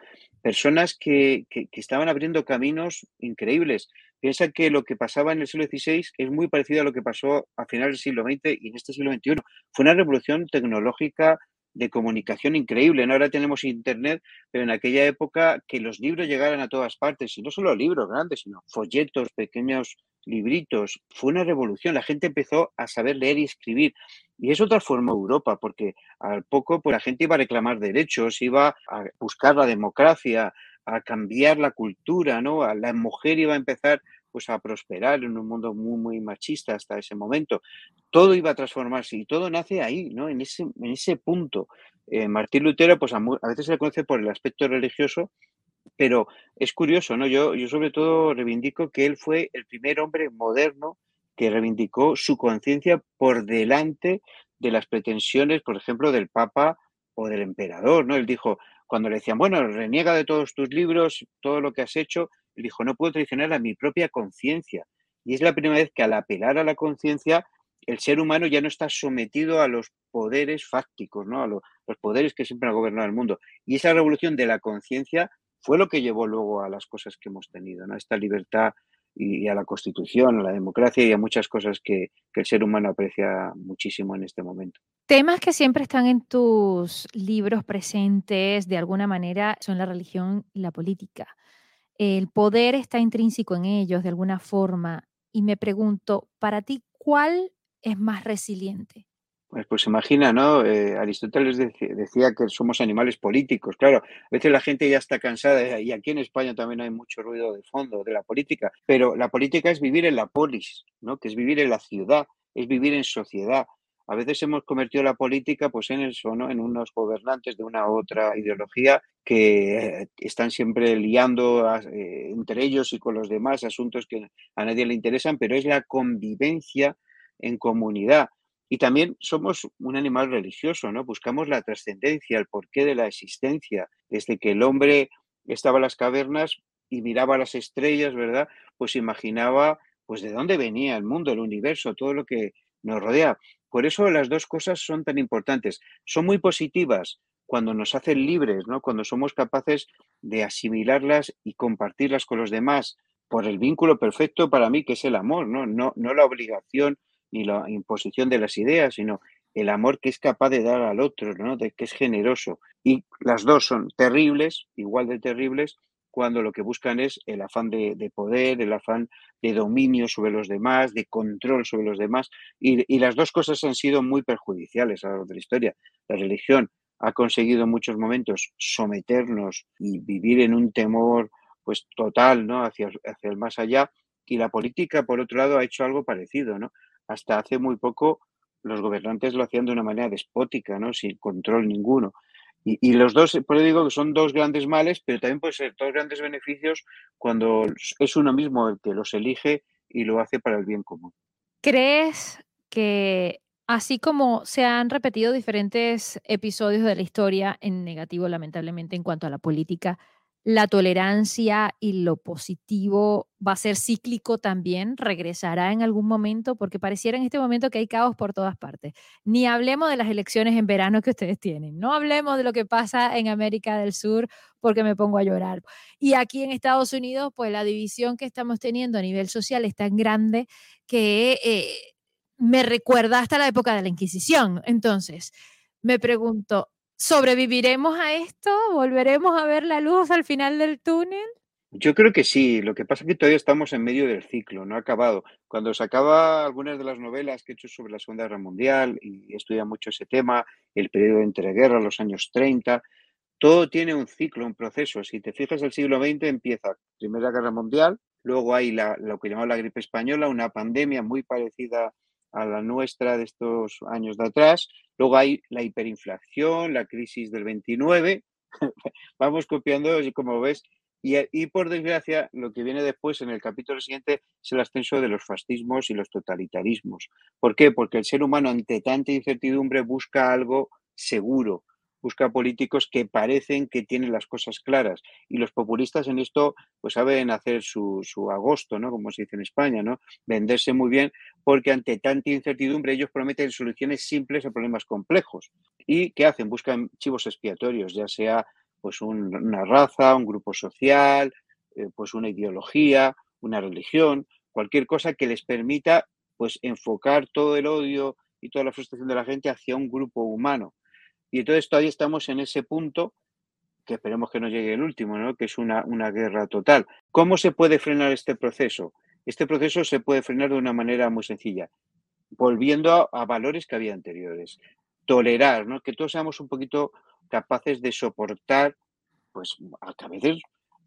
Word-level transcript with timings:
personas 0.42 0.98
que, 1.00 1.46
que, 1.48 1.70
estaban 1.74 2.10
abriendo 2.10 2.44
caminos 2.44 3.06
increíbles. 3.20 3.88
Piensa 4.20 4.50
que 4.50 4.72
lo 4.72 4.82
que 4.82 4.96
pasaba 4.96 5.32
en 5.32 5.42
el 5.42 5.48
siglo 5.48 5.68
XVI 5.68 6.04
es 6.18 6.32
muy 6.32 6.48
parecido 6.48 6.82
a 6.82 6.86
lo 6.86 6.94
que 6.94 7.04
pasó 7.04 7.48
a 7.56 7.68
finales 7.68 7.92
del 7.92 8.00
siglo 8.00 8.24
XX 8.24 8.58
y 8.60 8.70
en 8.70 8.76
este 8.78 8.94
siglo 8.94 9.14
XXI. 9.14 9.44
Fue 9.72 9.84
una 9.84 9.94
revolución 9.94 10.48
tecnológica 10.48 11.38
de 11.78 11.90
comunicación 11.90 12.56
increíble. 12.56 13.04
Ahora 13.04 13.30
tenemos 13.30 13.64
Internet, 13.64 14.24
pero 14.52 14.64
en 14.64 14.72
aquella 14.72 15.06
época 15.06 15.64
que 15.68 15.80
los 15.80 16.00
libros 16.00 16.28
llegaran 16.28 16.60
a 16.60 16.68
todas 16.68 16.98
partes, 16.98 17.38
y 17.38 17.42
no 17.42 17.52
solo 17.52 17.76
libros 17.76 18.10
grandes, 18.10 18.42
sino 18.42 18.64
folletos, 18.68 19.30
pequeños 19.36 19.98
libritos, 20.26 21.00
fue 21.10 21.32
una 21.32 21.44
revolución. 21.44 21.94
La 21.94 22.02
gente 22.02 22.28
empezó 22.28 22.74
a 22.78 22.88
saber 22.88 23.16
leer 23.16 23.38
y 23.38 23.44
escribir. 23.44 23.94
Y 24.40 24.52
eso 24.52 24.68
transformó 24.68 25.14
Europa, 25.14 25.58
porque 25.58 25.94
al 26.20 26.44
poco 26.44 26.82
pues, 26.82 26.94
la 26.94 27.00
gente 27.00 27.24
iba 27.24 27.36
a 27.36 27.40
reclamar 27.40 27.80
derechos, 27.80 28.42
iba 28.42 28.76
a 28.90 29.04
buscar 29.20 29.56
la 29.56 29.66
democracia, 29.66 30.54
a 30.86 31.02
cambiar 31.02 31.58
la 31.58 31.72
cultura, 31.72 32.42
¿no? 32.42 32.74
La 32.74 32.94
mujer 32.94 33.40
iba 33.40 33.54
a 33.54 33.58
empezar 33.58 34.02
pues 34.38 34.50
a 34.50 34.60
prosperar 34.60 35.24
en 35.24 35.36
un 35.36 35.48
mundo 35.48 35.74
muy, 35.74 35.98
muy 35.98 36.22
machista 36.22 36.76
hasta 36.76 37.00
ese 37.00 37.16
momento. 37.16 37.64
Todo 38.12 38.36
iba 38.36 38.52
a 38.52 38.56
transformarse 38.56 39.18
y 39.18 39.26
todo 39.26 39.50
nace 39.50 39.82
ahí, 39.82 40.12
¿no? 40.12 40.30
En 40.30 40.42
ese, 40.42 40.62
en 40.62 40.92
ese 40.92 41.18
punto. 41.18 41.68
Eh, 42.06 42.28
Martín 42.28 42.62
Lutero, 42.62 43.00
pues 43.00 43.14
a, 43.14 43.20
veces 43.20 43.66
se 43.66 43.72
le 43.72 43.78
conoce 43.80 44.04
por 44.04 44.20
el 44.20 44.30
aspecto 44.30 44.68
religioso, 44.68 45.32
pero 45.96 46.28
es 46.56 46.72
curioso, 46.72 47.18
¿no? 47.18 47.26
Yo, 47.26 47.56
yo 47.56 47.68
sobre 47.68 47.90
todo 47.90 48.36
reivindico 48.36 48.92
que 48.92 49.08
él 49.08 49.18
fue 49.18 49.50
el 49.54 49.66
primer 49.66 50.00
hombre 50.02 50.30
moderno 50.30 51.00
que 51.36 51.50
reivindicó 51.50 52.16
su 52.16 52.38
conciencia 52.38 53.02
por 53.18 53.44
delante 53.44 54.22
de 54.60 54.70
las 54.70 54.86
pretensiones, 54.86 55.64
por 55.64 55.78
ejemplo, 55.78 56.12
del 56.12 56.30
Papa 56.30 56.78
o 57.16 57.28
del 57.28 57.42
emperador, 57.42 58.06
¿no? 58.06 58.16
Él 58.16 58.28
dijo, 58.28 58.60
cuando 58.86 59.10
le 59.10 59.16
decían, 59.16 59.40
bueno, 59.40 59.66
reniega 59.66 60.14
de 60.14 60.26
todos 60.26 60.54
tus 60.54 60.70
libros, 60.70 61.26
todo 61.42 61.60
lo 61.60 61.74
que 61.74 61.82
has 61.82 61.96
hecho, 61.96 62.30
dijo, 62.64 62.84
no 62.84 62.96
puedo 62.96 63.14
traicionar 63.14 63.54
a 63.54 63.60
mi 63.60 63.76
propia 63.76 64.10
conciencia. 64.10 64.86
Y 65.24 65.34
es 65.34 65.42
la 65.42 65.54
primera 65.54 65.76
vez 65.76 65.92
que 65.94 66.04
al 66.04 66.14
apelar 66.14 66.58
a 66.58 66.64
la 66.64 66.76
conciencia, 66.76 67.46
el 67.86 68.00
ser 68.00 68.20
humano 68.20 68.48
ya 68.48 68.62
no 68.62 68.68
está 68.68 68.90
sometido 68.90 69.62
a 69.62 69.68
los 69.68 69.92
poderes 70.12 70.68
fácticos, 70.68 71.26
¿no? 71.26 71.44
a 71.44 71.48
los, 71.48 71.62
poderes 72.02 72.34
que 72.34 72.46
siempre 72.46 72.70
han 72.70 72.76
gobernado 72.76 73.08
el 73.08 73.14
mundo. 73.14 73.40
Y 73.66 73.76
esa 73.76 73.94
revolución 73.94 74.36
de 74.36 74.46
la 74.46 74.60
conciencia 74.60 75.32
fue 75.60 75.78
lo 75.78 75.88
que 75.88 76.02
llevó 76.02 76.28
luego 76.28 76.62
a 76.62 76.70
las 76.70 76.86
cosas 76.86 77.18
que 77.18 77.30
hemos 77.30 77.50
tenido, 77.50 77.88
¿no? 77.88 77.96
esta 77.96 78.18
libertad 78.18 78.74
y, 79.16 79.48
a 79.48 79.56
la 79.56 79.66
constitución, 79.66 80.40
a 80.40 80.44
la 80.44 80.52
democracia 80.52 81.04
y 81.04 81.12
a 81.12 81.18
muchas 81.18 81.48
cosas 81.48 81.80
que 81.84 82.12
el 82.36 82.46
ser 82.46 82.64
humano 82.64 82.90
aprecia 82.90 83.52
muchísimo 83.56 84.16
en 84.16 84.24
este 84.24 84.44
momento. 84.44 84.80
Temas 85.08 85.40
que 85.40 85.54
siempre 85.54 85.84
están 85.84 86.06
en 86.08 86.22
tus 86.22 87.08
libros 87.14 87.64
presentes 87.64 88.68
de 88.68 88.78
alguna 88.78 89.08
manera 89.08 89.58
son 89.62 89.78
la 89.78 89.86
religión 89.86 90.46
y 90.54 90.60
la 90.60 90.72
política 90.72 91.28
el 91.98 92.28
poder 92.28 92.76
está 92.76 93.00
intrínseco 93.00 93.56
en 93.56 93.66
ellos 93.66 94.04
de 94.04 94.10
alguna 94.10 94.40
forma. 94.40 95.08
Y 95.32 95.42
me 95.42 95.58
pregunto, 95.58 96.30
para 96.40 96.62
ti, 96.62 96.84
¿cuál 96.98 97.52
es 97.82 97.98
más 97.98 98.24
resiliente? 98.24 99.08
Pues, 99.50 99.66
pues 99.66 99.86
imagina, 99.88 100.34
¿no? 100.34 100.66
Eh, 100.66 100.98
Aristóteles 100.98 101.58
decía 101.58 102.34
que 102.38 102.50
somos 102.50 102.82
animales 102.82 103.18
políticos. 103.18 103.78
Claro, 103.78 103.98
a 104.00 104.28
veces 104.30 104.52
la 104.52 104.60
gente 104.60 104.90
ya 104.90 104.98
está 104.98 105.20
cansada 105.20 105.80
y 105.80 105.92
aquí 105.92 106.12
en 106.12 106.18
España 106.18 106.54
también 106.54 106.82
hay 106.82 106.90
mucho 106.90 107.22
ruido 107.22 107.54
de 107.54 107.64
fondo 107.64 108.04
de 108.04 108.12
la 108.12 108.24
política, 108.24 108.72
pero 108.86 109.16
la 109.16 109.30
política 109.30 109.72
es 109.72 109.80
vivir 109.80 110.06
en 110.06 110.18
la 110.18 110.28
polis, 110.28 110.84
¿no? 111.00 111.18
Que 111.18 111.30
es 111.30 111.36
vivir 111.36 111.60
en 111.60 111.70
la 111.70 111.80
ciudad, 111.80 112.28
es 112.54 112.68
vivir 112.68 112.94
en 112.94 113.06
sociedad. 113.06 113.68
A 114.08 114.16
veces 114.16 114.42
hemos 114.44 114.64
convertido 114.64 115.04
la 115.04 115.16
política 115.16 115.70
pues 115.70 115.90
en 115.90 116.02
eso, 116.02 116.36
¿no? 116.36 116.50
En 116.50 116.60
unos 116.60 116.92
gobernantes 116.96 117.58
de 117.58 117.64
una 117.64 117.90
u 117.90 118.00
otra 118.00 118.38
ideología 118.38 119.02
que 119.24 119.78
eh, 119.78 120.08
están 120.18 120.52
siempre 120.52 120.96
liando 120.96 121.68
eh, 121.76 122.30
entre 122.32 122.64
ellos 122.64 122.94
y 122.94 123.00
con 123.00 123.16
los 123.16 123.30
demás 123.30 123.64
asuntos 123.64 124.08
que 124.08 124.28
a 124.56 124.66
nadie 124.66 124.86
le 124.86 124.94
interesan, 124.94 125.38
pero 125.38 125.56
es 125.56 125.66
la 125.66 125.82
convivencia 125.84 126.96
en 127.40 127.58
comunidad 127.58 128.30
y 128.70 128.78
también 128.78 129.16
somos 129.20 129.68
un 129.80 129.96
animal 129.96 130.30
religioso, 130.30 130.92
¿no? 130.92 131.06
Buscamos 131.06 131.48
la 131.48 131.62
trascendencia, 131.62 132.38
el 132.38 132.48
porqué 132.48 132.86
de 132.86 132.96
la 132.96 133.08
existencia. 133.08 133.88
Desde 134.10 134.38
que 134.38 134.52
el 134.52 134.62
hombre 134.64 135.10
estaba 135.46 135.78
en 135.78 135.84
las 135.84 135.96
cavernas 135.96 136.58
y 136.90 137.02
miraba 137.02 137.38
las 137.38 137.56
estrellas, 137.56 138.14
¿verdad? 138.14 138.48
Pues 138.78 138.96
imaginaba, 138.96 139.80
pues 140.06 140.22
de 140.22 140.32
dónde 140.34 140.58
venía 140.58 140.98
el 140.98 141.04
mundo, 141.04 141.32
el 141.32 141.40
universo, 141.40 141.96
todo 141.96 142.14
lo 142.14 142.26
que 142.26 142.52
nos 142.84 143.02
rodea. 143.02 143.38
Por 143.70 143.86
eso 143.86 144.10
las 144.10 144.30
dos 144.30 144.46
cosas 144.46 144.80
son 144.80 145.04
tan 145.04 145.18
importantes. 145.18 145.80
Son 146.06 146.26
muy 146.26 146.38
positivas 146.38 147.20
cuando 147.46 147.74
nos 147.74 147.96
hacen 147.96 148.26
libres, 148.26 148.68
¿no? 148.68 148.82
Cuando 148.82 149.04
somos 149.04 149.34
capaces 149.34 149.88
de 150.22 150.44
asimilarlas 150.44 151.34
y 151.44 151.54
compartirlas 151.54 152.26
con 152.26 152.40
los 152.40 152.52
demás 152.52 152.98
por 153.30 153.46
el 153.46 153.58
vínculo 153.58 154.00
perfecto 154.00 154.50
para 154.50 154.70
mí 154.70 154.84
que 154.84 154.94
es 154.94 155.06
el 155.06 155.16
amor, 155.16 155.48
¿no? 155.48 155.66
No, 155.66 155.94
no 155.96 156.14
la 156.14 156.26
obligación 156.26 156.98
ni 157.32 157.44
la 157.44 157.66
imposición 157.70 158.30
de 158.30 158.40
las 158.40 158.58
ideas, 158.58 158.96
sino 158.96 159.20
el 159.54 159.70
amor 159.70 160.00
que 160.00 160.10
es 160.10 160.20
capaz 160.20 160.50
de 160.50 160.62
dar 160.62 160.82
al 160.82 161.00
otro, 161.00 161.34
¿no? 161.34 161.58
de 161.58 161.72
que 161.72 161.86
es 161.86 161.94
generoso. 161.94 162.60
Y 162.84 163.06
las 163.20 163.44
dos 163.44 163.66
son 163.66 163.90
terribles, 163.96 164.68
igual 164.76 165.08
de 165.08 165.20
terribles, 165.20 165.78
cuando 166.18 166.42
lo 166.42 166.52
que 166.52 166.64
buscan 166.64 167.00
es 167.00 167.20
el 167.28 167.44
afán 167.44 167.70
de, 167.70 168.12
poder, 168.16 168.60
el 168.60 168.74
afán 168.74 169.08
de 169.40 169.54
dominio 169.54 170.08
sobre 170.08 170.32
los 170.32 170.48
demás, 170.48 170.92
de 170.96 171.06
control 171.06 171.64
sobre 171.64 171.86
los 171.86 172.00
demás. 172.00 172.32
Y, 172.60 172.98
las 172.98 173.16
dos 173.16 173.32
cosas 173.32 173.64
han 173.64 173.76
sido 173.76 174.02
muy 174.02 174.24
perjudiciales 174.24 175.04
a 175.04 175.10
lo 175.10 175.26
de 175.26 175.36
la 175.36 175.40
historia. 175.40 175.76
La 176.08 176.16
religión 176.16 176.72
ha 176.98 177.12
conseguido 177.12 177.66
en 177.66 177.70
muchos 177.70 177.98
momentos 178.00 178.52
someternos 178.58 179.68
y 179.78 180.00
vivir 180.00 180.40
en 180.40 180.56
un 180.56 180.72
temor 180.72 181.30
pues 181.64 181.86
total 181.96 182.48
¿no? 182.48 182.64
hacia, 182.64 182.88
hacia 182.88 183.30
el 183.30 183.38
más 183.38 183.60
allá. 183.60 183.92
Y 184.26 184.38
la 184.38 184.50
política, 184.50 185.04
por 185.04 185.20
otro 185.20 185.38
lado, 185.38 185.60
ha 185.60 185.64
hecho 185.64 185.84
algo 185.84 186.04
parecido, 186.04 186.58
¿no? 186.58 186.72
hasta 187.08 187.38
hace 187.38 187.60
muy 187.60 187.78
poco 187.78 188.22
los 188.64 188.82
gobernantes 188.82 189.36
lo 189.36 189.44
hacían 189.44 189.68
de 189.68 189.74
una 189.74 189.84
manera 189.84 190.10
despótica, 190.10 190.80
¿no? 190.80 190.94
sin 190.94 191.16
control 191.18 191.68
ninguno. 191.68 192.14
Y, 192.70 192.94
los 192.94 193.14
dos, 193.14 193.38
por 193.48 193.56
eso 193.56 193.66
digo 193.66 193.86
que 193.86 193.92
son 193.92 194.14
dos 194.14 194.34
grandes 194.34 194.68
males, 194.68 195.00
pero 195.00 195.22
también 195.22 195.40
puede 195.40 195.54
ser 195.54 195.74
dos 195.80 195.94
grandes 195.94 196.20
beneficios 196.20 196.84
cuando 197.18 197.66
es 198.00 198.16
uno 198.18 198.34
mismo 198.34 198.68
el 198.68 198.80
que 198.82 198.94
los 198.94 199.14
elige 199.14 199.64
y 199.88 200.04
lo 200.04 200.20
hace 200.20 200.42
para 200.42 200.58
el 200.58 200.66
bien 200.66 200.84
común. 200.84 201.14
¿Crees 201.62 202.44
que 202.70 203.40
así 203.68 204.00
como 204.00 204.46
se 204.46 204.66
han 204.66 204.90
repetido 204.90 205.32
diferentes 205.32 206.20
episodios 206.26 206.84
de 206.84 206.96
la 206.96 207.02
historia 207.02 207.58
en 207.62 207.86
negativo, 207.86 208.28
lamentablemente, 208.28 208.98
en 208.98 209.04
cuanto 209.04 209.28
a 209.28 209.30
la 209.30 209.38
política, 209.38 209.98
la 210.48 210.66
tolerancia 210.70 211.76
y 211.82 212.04
lo 212.04 212.16
positivo 212.16 213.28
va 213.46 213.52
a 213.52 213.56
ser 213.58 213.76
cíclico 213.76 214.38
también, 214.38 214.96
regresará 214.96 215.74
en 215.74 215.82
algún 215.82 216.08
momento, 216.08 216.56
porque 216.56 216.80
pareciera 216.80 217.18
en 217.18 217.26
este 217.26 217.38
momento 217.38 217.70
que 217.70 217.80
hay 217.80 217.88
caos 217.88 218.16
por 218.16 218.32
todas 218.32 218.56
partes. 218.56 218.94
Ni 219.26 219.46
hablemos 219.46 219.90
de 219.90 219.98
las 219.98 220.08
elecciones 220.10 220.56
en 220.56 220.66
verano 220.66 221.02
que 221.02 221.10
ustedes 221.10 221.38
tienen, 221.38 221.78
no 221.80 221.94
hablemos 221.94 222.38
de 222.38 222.46
lo 222.46 222.54
que 222.54 222.66
pasa 222.66 223.18
en 223.18 223.28
América 223.28 223.78
del 223.78 223.92
Sur, 223.92 224.30
porque 224.62 224.86
me 224.86 224.96
pongo 224.96 225.18
a 225.18 225.24
llorar. 225.24 225.64
Y 226.00 226.14
aquí 226.14 226.44
en 226.44 226.52
Estados 226.52 226.94
Unidos, 226.94 227.34
pues 227.36 227.52
la 227.52 227.66
división 227.66 228.16
que 228.16 228.24
estamos 228.24 228.58
teniendo 228.58 229.00
a 229.00 229.02
nivel 229.02 229.28
social 229.28 229.66
es 229.66 229.76
tan 229.76 229.98
grande 229.98 230.48
que 230.88 231.40
eh, 231.44 231.76
me 232.38 232.64
recuerda 232.64 233.20
hasta 233.20 233.38
la 233.38 233.50
época 233.50 233.76
de 233.76 233.82
la 233.82 233.90
Inquisición. 233.90 234.62
Entonces, 234.66 235.34
me 235.82 236.00
pregunto, 236.00 236.70
¿Sobreviviremos 237.00 238.00
a 238.00 238.16
esto? 238.16 238.50
¿Volveremos 238.74 239.40
a 239.40 239.46
ver 239.46 239.64
la 239.64 239.82
luz 239.82 240.10
al 240.10 240.24
final 240.24 240.58
del 240.58 240.80
túnel? 240.80 241.28
Yo 241.70 241.94
creo 241.94 242.12
que 242.12 242.24
sí, 242.24 242.60
lo 242.64 242.74
que 242.74 242.86
pasa 242.86 243.04
es 243.04 243.08
que 243.10 243.16
todavía 243.16 243.38
estamos 243.38 243.72
en 243.74 243.84
medio 243.84 244.08
del 244.08 244.24
ciclo, 244.24 244.66
no 244.66 244.76
ha 244.76 244.80
acabado. 244.80 245.24
Cuando 245.48 245.76
se 245.76 245.84
acaba 245.84 246.44
algunas 246.44 246.80
de 246.80 246.84
las 246.84 246.98
novelas 246.98 247.44
que 247.44 247.52
he 247.52 247.54
hecho 247.54 247.68
sobre 247.68 247.92
la 247.92 248.00
Segunda 248.00 248.24
Guerra 248.24 248.40
Mundial 248.40 248.98
y 249.00 249.36
estudia 249.36 249.64
mucho 249.64 249.92
ese 249.92 250.08
tema, 250.08 250.44
el 250.74 250.90
periodo 250.90 251.22
entre 251.22 251.54
guerras, 251.54 251.84
los 251.84 252.00
años 252.00 252.32
30, 252.34 252.82
todo 253.38 253.70
tiene 253.70 253.94
un 253.94 254.08
ciclo, 254.08 254.48
un 254.48 254.56
proceso. 254.56 255.04
Si 255.04 255.20
te 255.20 255.34
fijas, 255.34 255.62
el 255.62 255.74
siglo 255.74 256.00
XX 256.00 256.24
empieza 256.24 256.76
Primera 256.98 257.30
Guerra 257.30 257.52
Mundial, 257.52 258.00
luego 258.24 258.56
hay 258.56 258.72
la, 258.72 258.98
lo 258.98 259.20
que 259.20 259.30
llamamos 259.30 259.50
la 259.50 259.58
gripe 259.58 259.82
española, 259.82 260.30
una 260.30 260.50
pandemia 260.50 261.04
muy 261.04 261.22
parecida 261.22 261.94
a 262.38 262.46
la 262.46 262.62
nuestra 262.62 263.18
de 263.18 263.24
estos 263.24 263.80
años 263.90 264.18
de 264.18 264.28
atrás. 264.28 264.68
Luego 264.98 265.18
hay 265.18 265.42
la 265.50 265.64
hiperinflación, 265.64 266.74
la 266.74 266.86
crisis 266.86 267.32
del 267.32 267.44
29. 267.44 268.24
Vamos 269.20 269.46
copiando, 269.46 269.98
como 270.14 270.40
ves. 270.40 270.64
Y, 271.02 271.16
y, 271.32 271.48
por 271.48 271.70
desgracia, 271.70 272.30
lo 272.34 272.52
que 272.54 272.64
viene 272.64 272.84
después 272.84 273.22
en 273.22 273.30
el 273.30 273.42
capítulo 273.42 273.80
siguiente 273.80 274.24
es 274.44 274.52
el 274.52 274.60
ascenso 274.60 275.00
de 275.00 275.08
los 275.08 275.24
fascismos 275.24 275.90
y 275.90 275.94
los 275.94 276.10
totalitarismos. 276.10 277.10
¿Por 277.40 277.56
qué? 277.56 277.72
Porque 277.72 277.98
el 278.00 278.06
ser 278.06 278.24
humano 278.24 278.50
ante 278.50 278.82
tanta 278.82 279.12
incertidumbre 279.12 279.82
busca 279.82 280.34
algo 280.34 280.70
seguro, 280.96 281.64
busca 282.02 282.30
políticos 282.30 282.88
que 282.92 283.06
parecen 283.06 283.68
que 283.68 283.84
tienen 283.84 284.12
las 284.12 284.28
cosas 284.28 284.60
claras. 284.60 285.02
Y 285.30 285.38
los 285.38 285.52
populistas 285.52 286.08
en 286.08 286.20
esto, 286.20 286.56
pues 286.82 286.94
saben 286.94 287.32
hacer 287.32 287.64
su, 287.64 288.02
su, 288.04 288.32
agosto, 288.32 288.80
¿no? 288.80 288.92
Como 288.92 289.12
se 289.12 289.24
dice 289.24 289.36
en 289.36 289.42
España, 289.42 289.84
¿no? 289.84 290.00
Venderse 290.26 290.74
muy 290.74 290.90
bien, 290.90 291.12
porque 291.44 291.72
ante 291.72 292.00
tanta 292.00 292.30
incertidumbre 292.30 292.94
ellos 292.94 293.10
prometen 293.12 293.52
soluciones 293.52 294.08
simples 294.08 294.46
a 294.46 294.52
problemas 294.52 294.86
complejos. 294.86 295.52
¿Y 295.86 296.12
qué 296.12 296.26
hacen? 296.26 296.50
Buscan 296.50 296.90
chivos 296.98 297.26
expiatorios, 297.28 297.94
ya 297.94 298.08
sea 298.08 298.46
pues 298.82 299.02
una 299.02 299.66
raza, 299.66 300.16
un 300.16 300.26
grupo 300.26 300.54
social, 300.54 301.34
eh, 301.76 301.90
pues 301.96 302.14
una 302.14 302.30
ideología, 302.30 303.16
una 303.42 303.60
religión, 303.60 304.28
cualquier 304.52 304.86
cosa 304.86 305.14
que 305.14 305.28
les 305.28 305.44
permita 305.44 306.06
pues 306.38 306.60
enfocar 306.62 307.28
todo 307.28 307.58
el 307.58 307.68
odio 307.68 308.16
y 308.42 308.50
toda 308.50 308.66
la 308.66 308.72
frustración 308.72 309.08
de 309.08 309.16
la 309.16 309.26
gente 309.26 309.50
hacia 309.50 309.76
un 309.76 309.90
grupo 309.90 310.22
humano. 310.24 310.74
Y 311.32 311.40
entonces 311.40 311.70
todavía 311.70 311.90
estamos 311.90 312.30
en 312.30 312.40
ese 312.40 312.64
punto 312.64 313.14
que 313.86 313.96
esperemos 313.96 314.30
que 314.30 314.40
no 314.40 314.50
llegue 314.50 314.74
el 314.74 314.84
último, 314.84 315.18
¿no? 315.18 315.36
que 315.36 315.46
es 315.46 315.58
una, 315.58 315.84
una 315.86 316.12
guerra 316.12 316.48
total. 316.48 316.86
¿Cómo 317.10 317.38
se 317.38 317.54
puede 317.54 317.80
frenar 317.80 318.12
este 318.12 318.36
proceso? 318.36 318.94
Este 319.26 319.48
proceso 319.48 319.84
se 319.84 320.00
puede 320.00 320.22
frenar 320.22 320.50
de 320.50 320.56
una 320.56 320.74
manera 320.74 321.10
muy 321.10 321.24
sencilla, 321.24 321.70
volviendo 322.30 323.10
a, 323.12 323.26
valores 323.26 323.66
que 323.66 323.76
había 323.76 323.94
anteriores. 323.94 324.60
Tolerar, 325.06 325.66
¿no? 325.66 325.80
que 325.82 325.94
todos 325.94 326.12
seamos 326.12 326.40
un 326.40 326.50
poquito 326.50 326.92
capaces 327.30 327.82
de 327.82 327.92
soportar, 327.92 328.76
pues 329.32 329.58
a 329.82 330.08
veces 330.08 330.42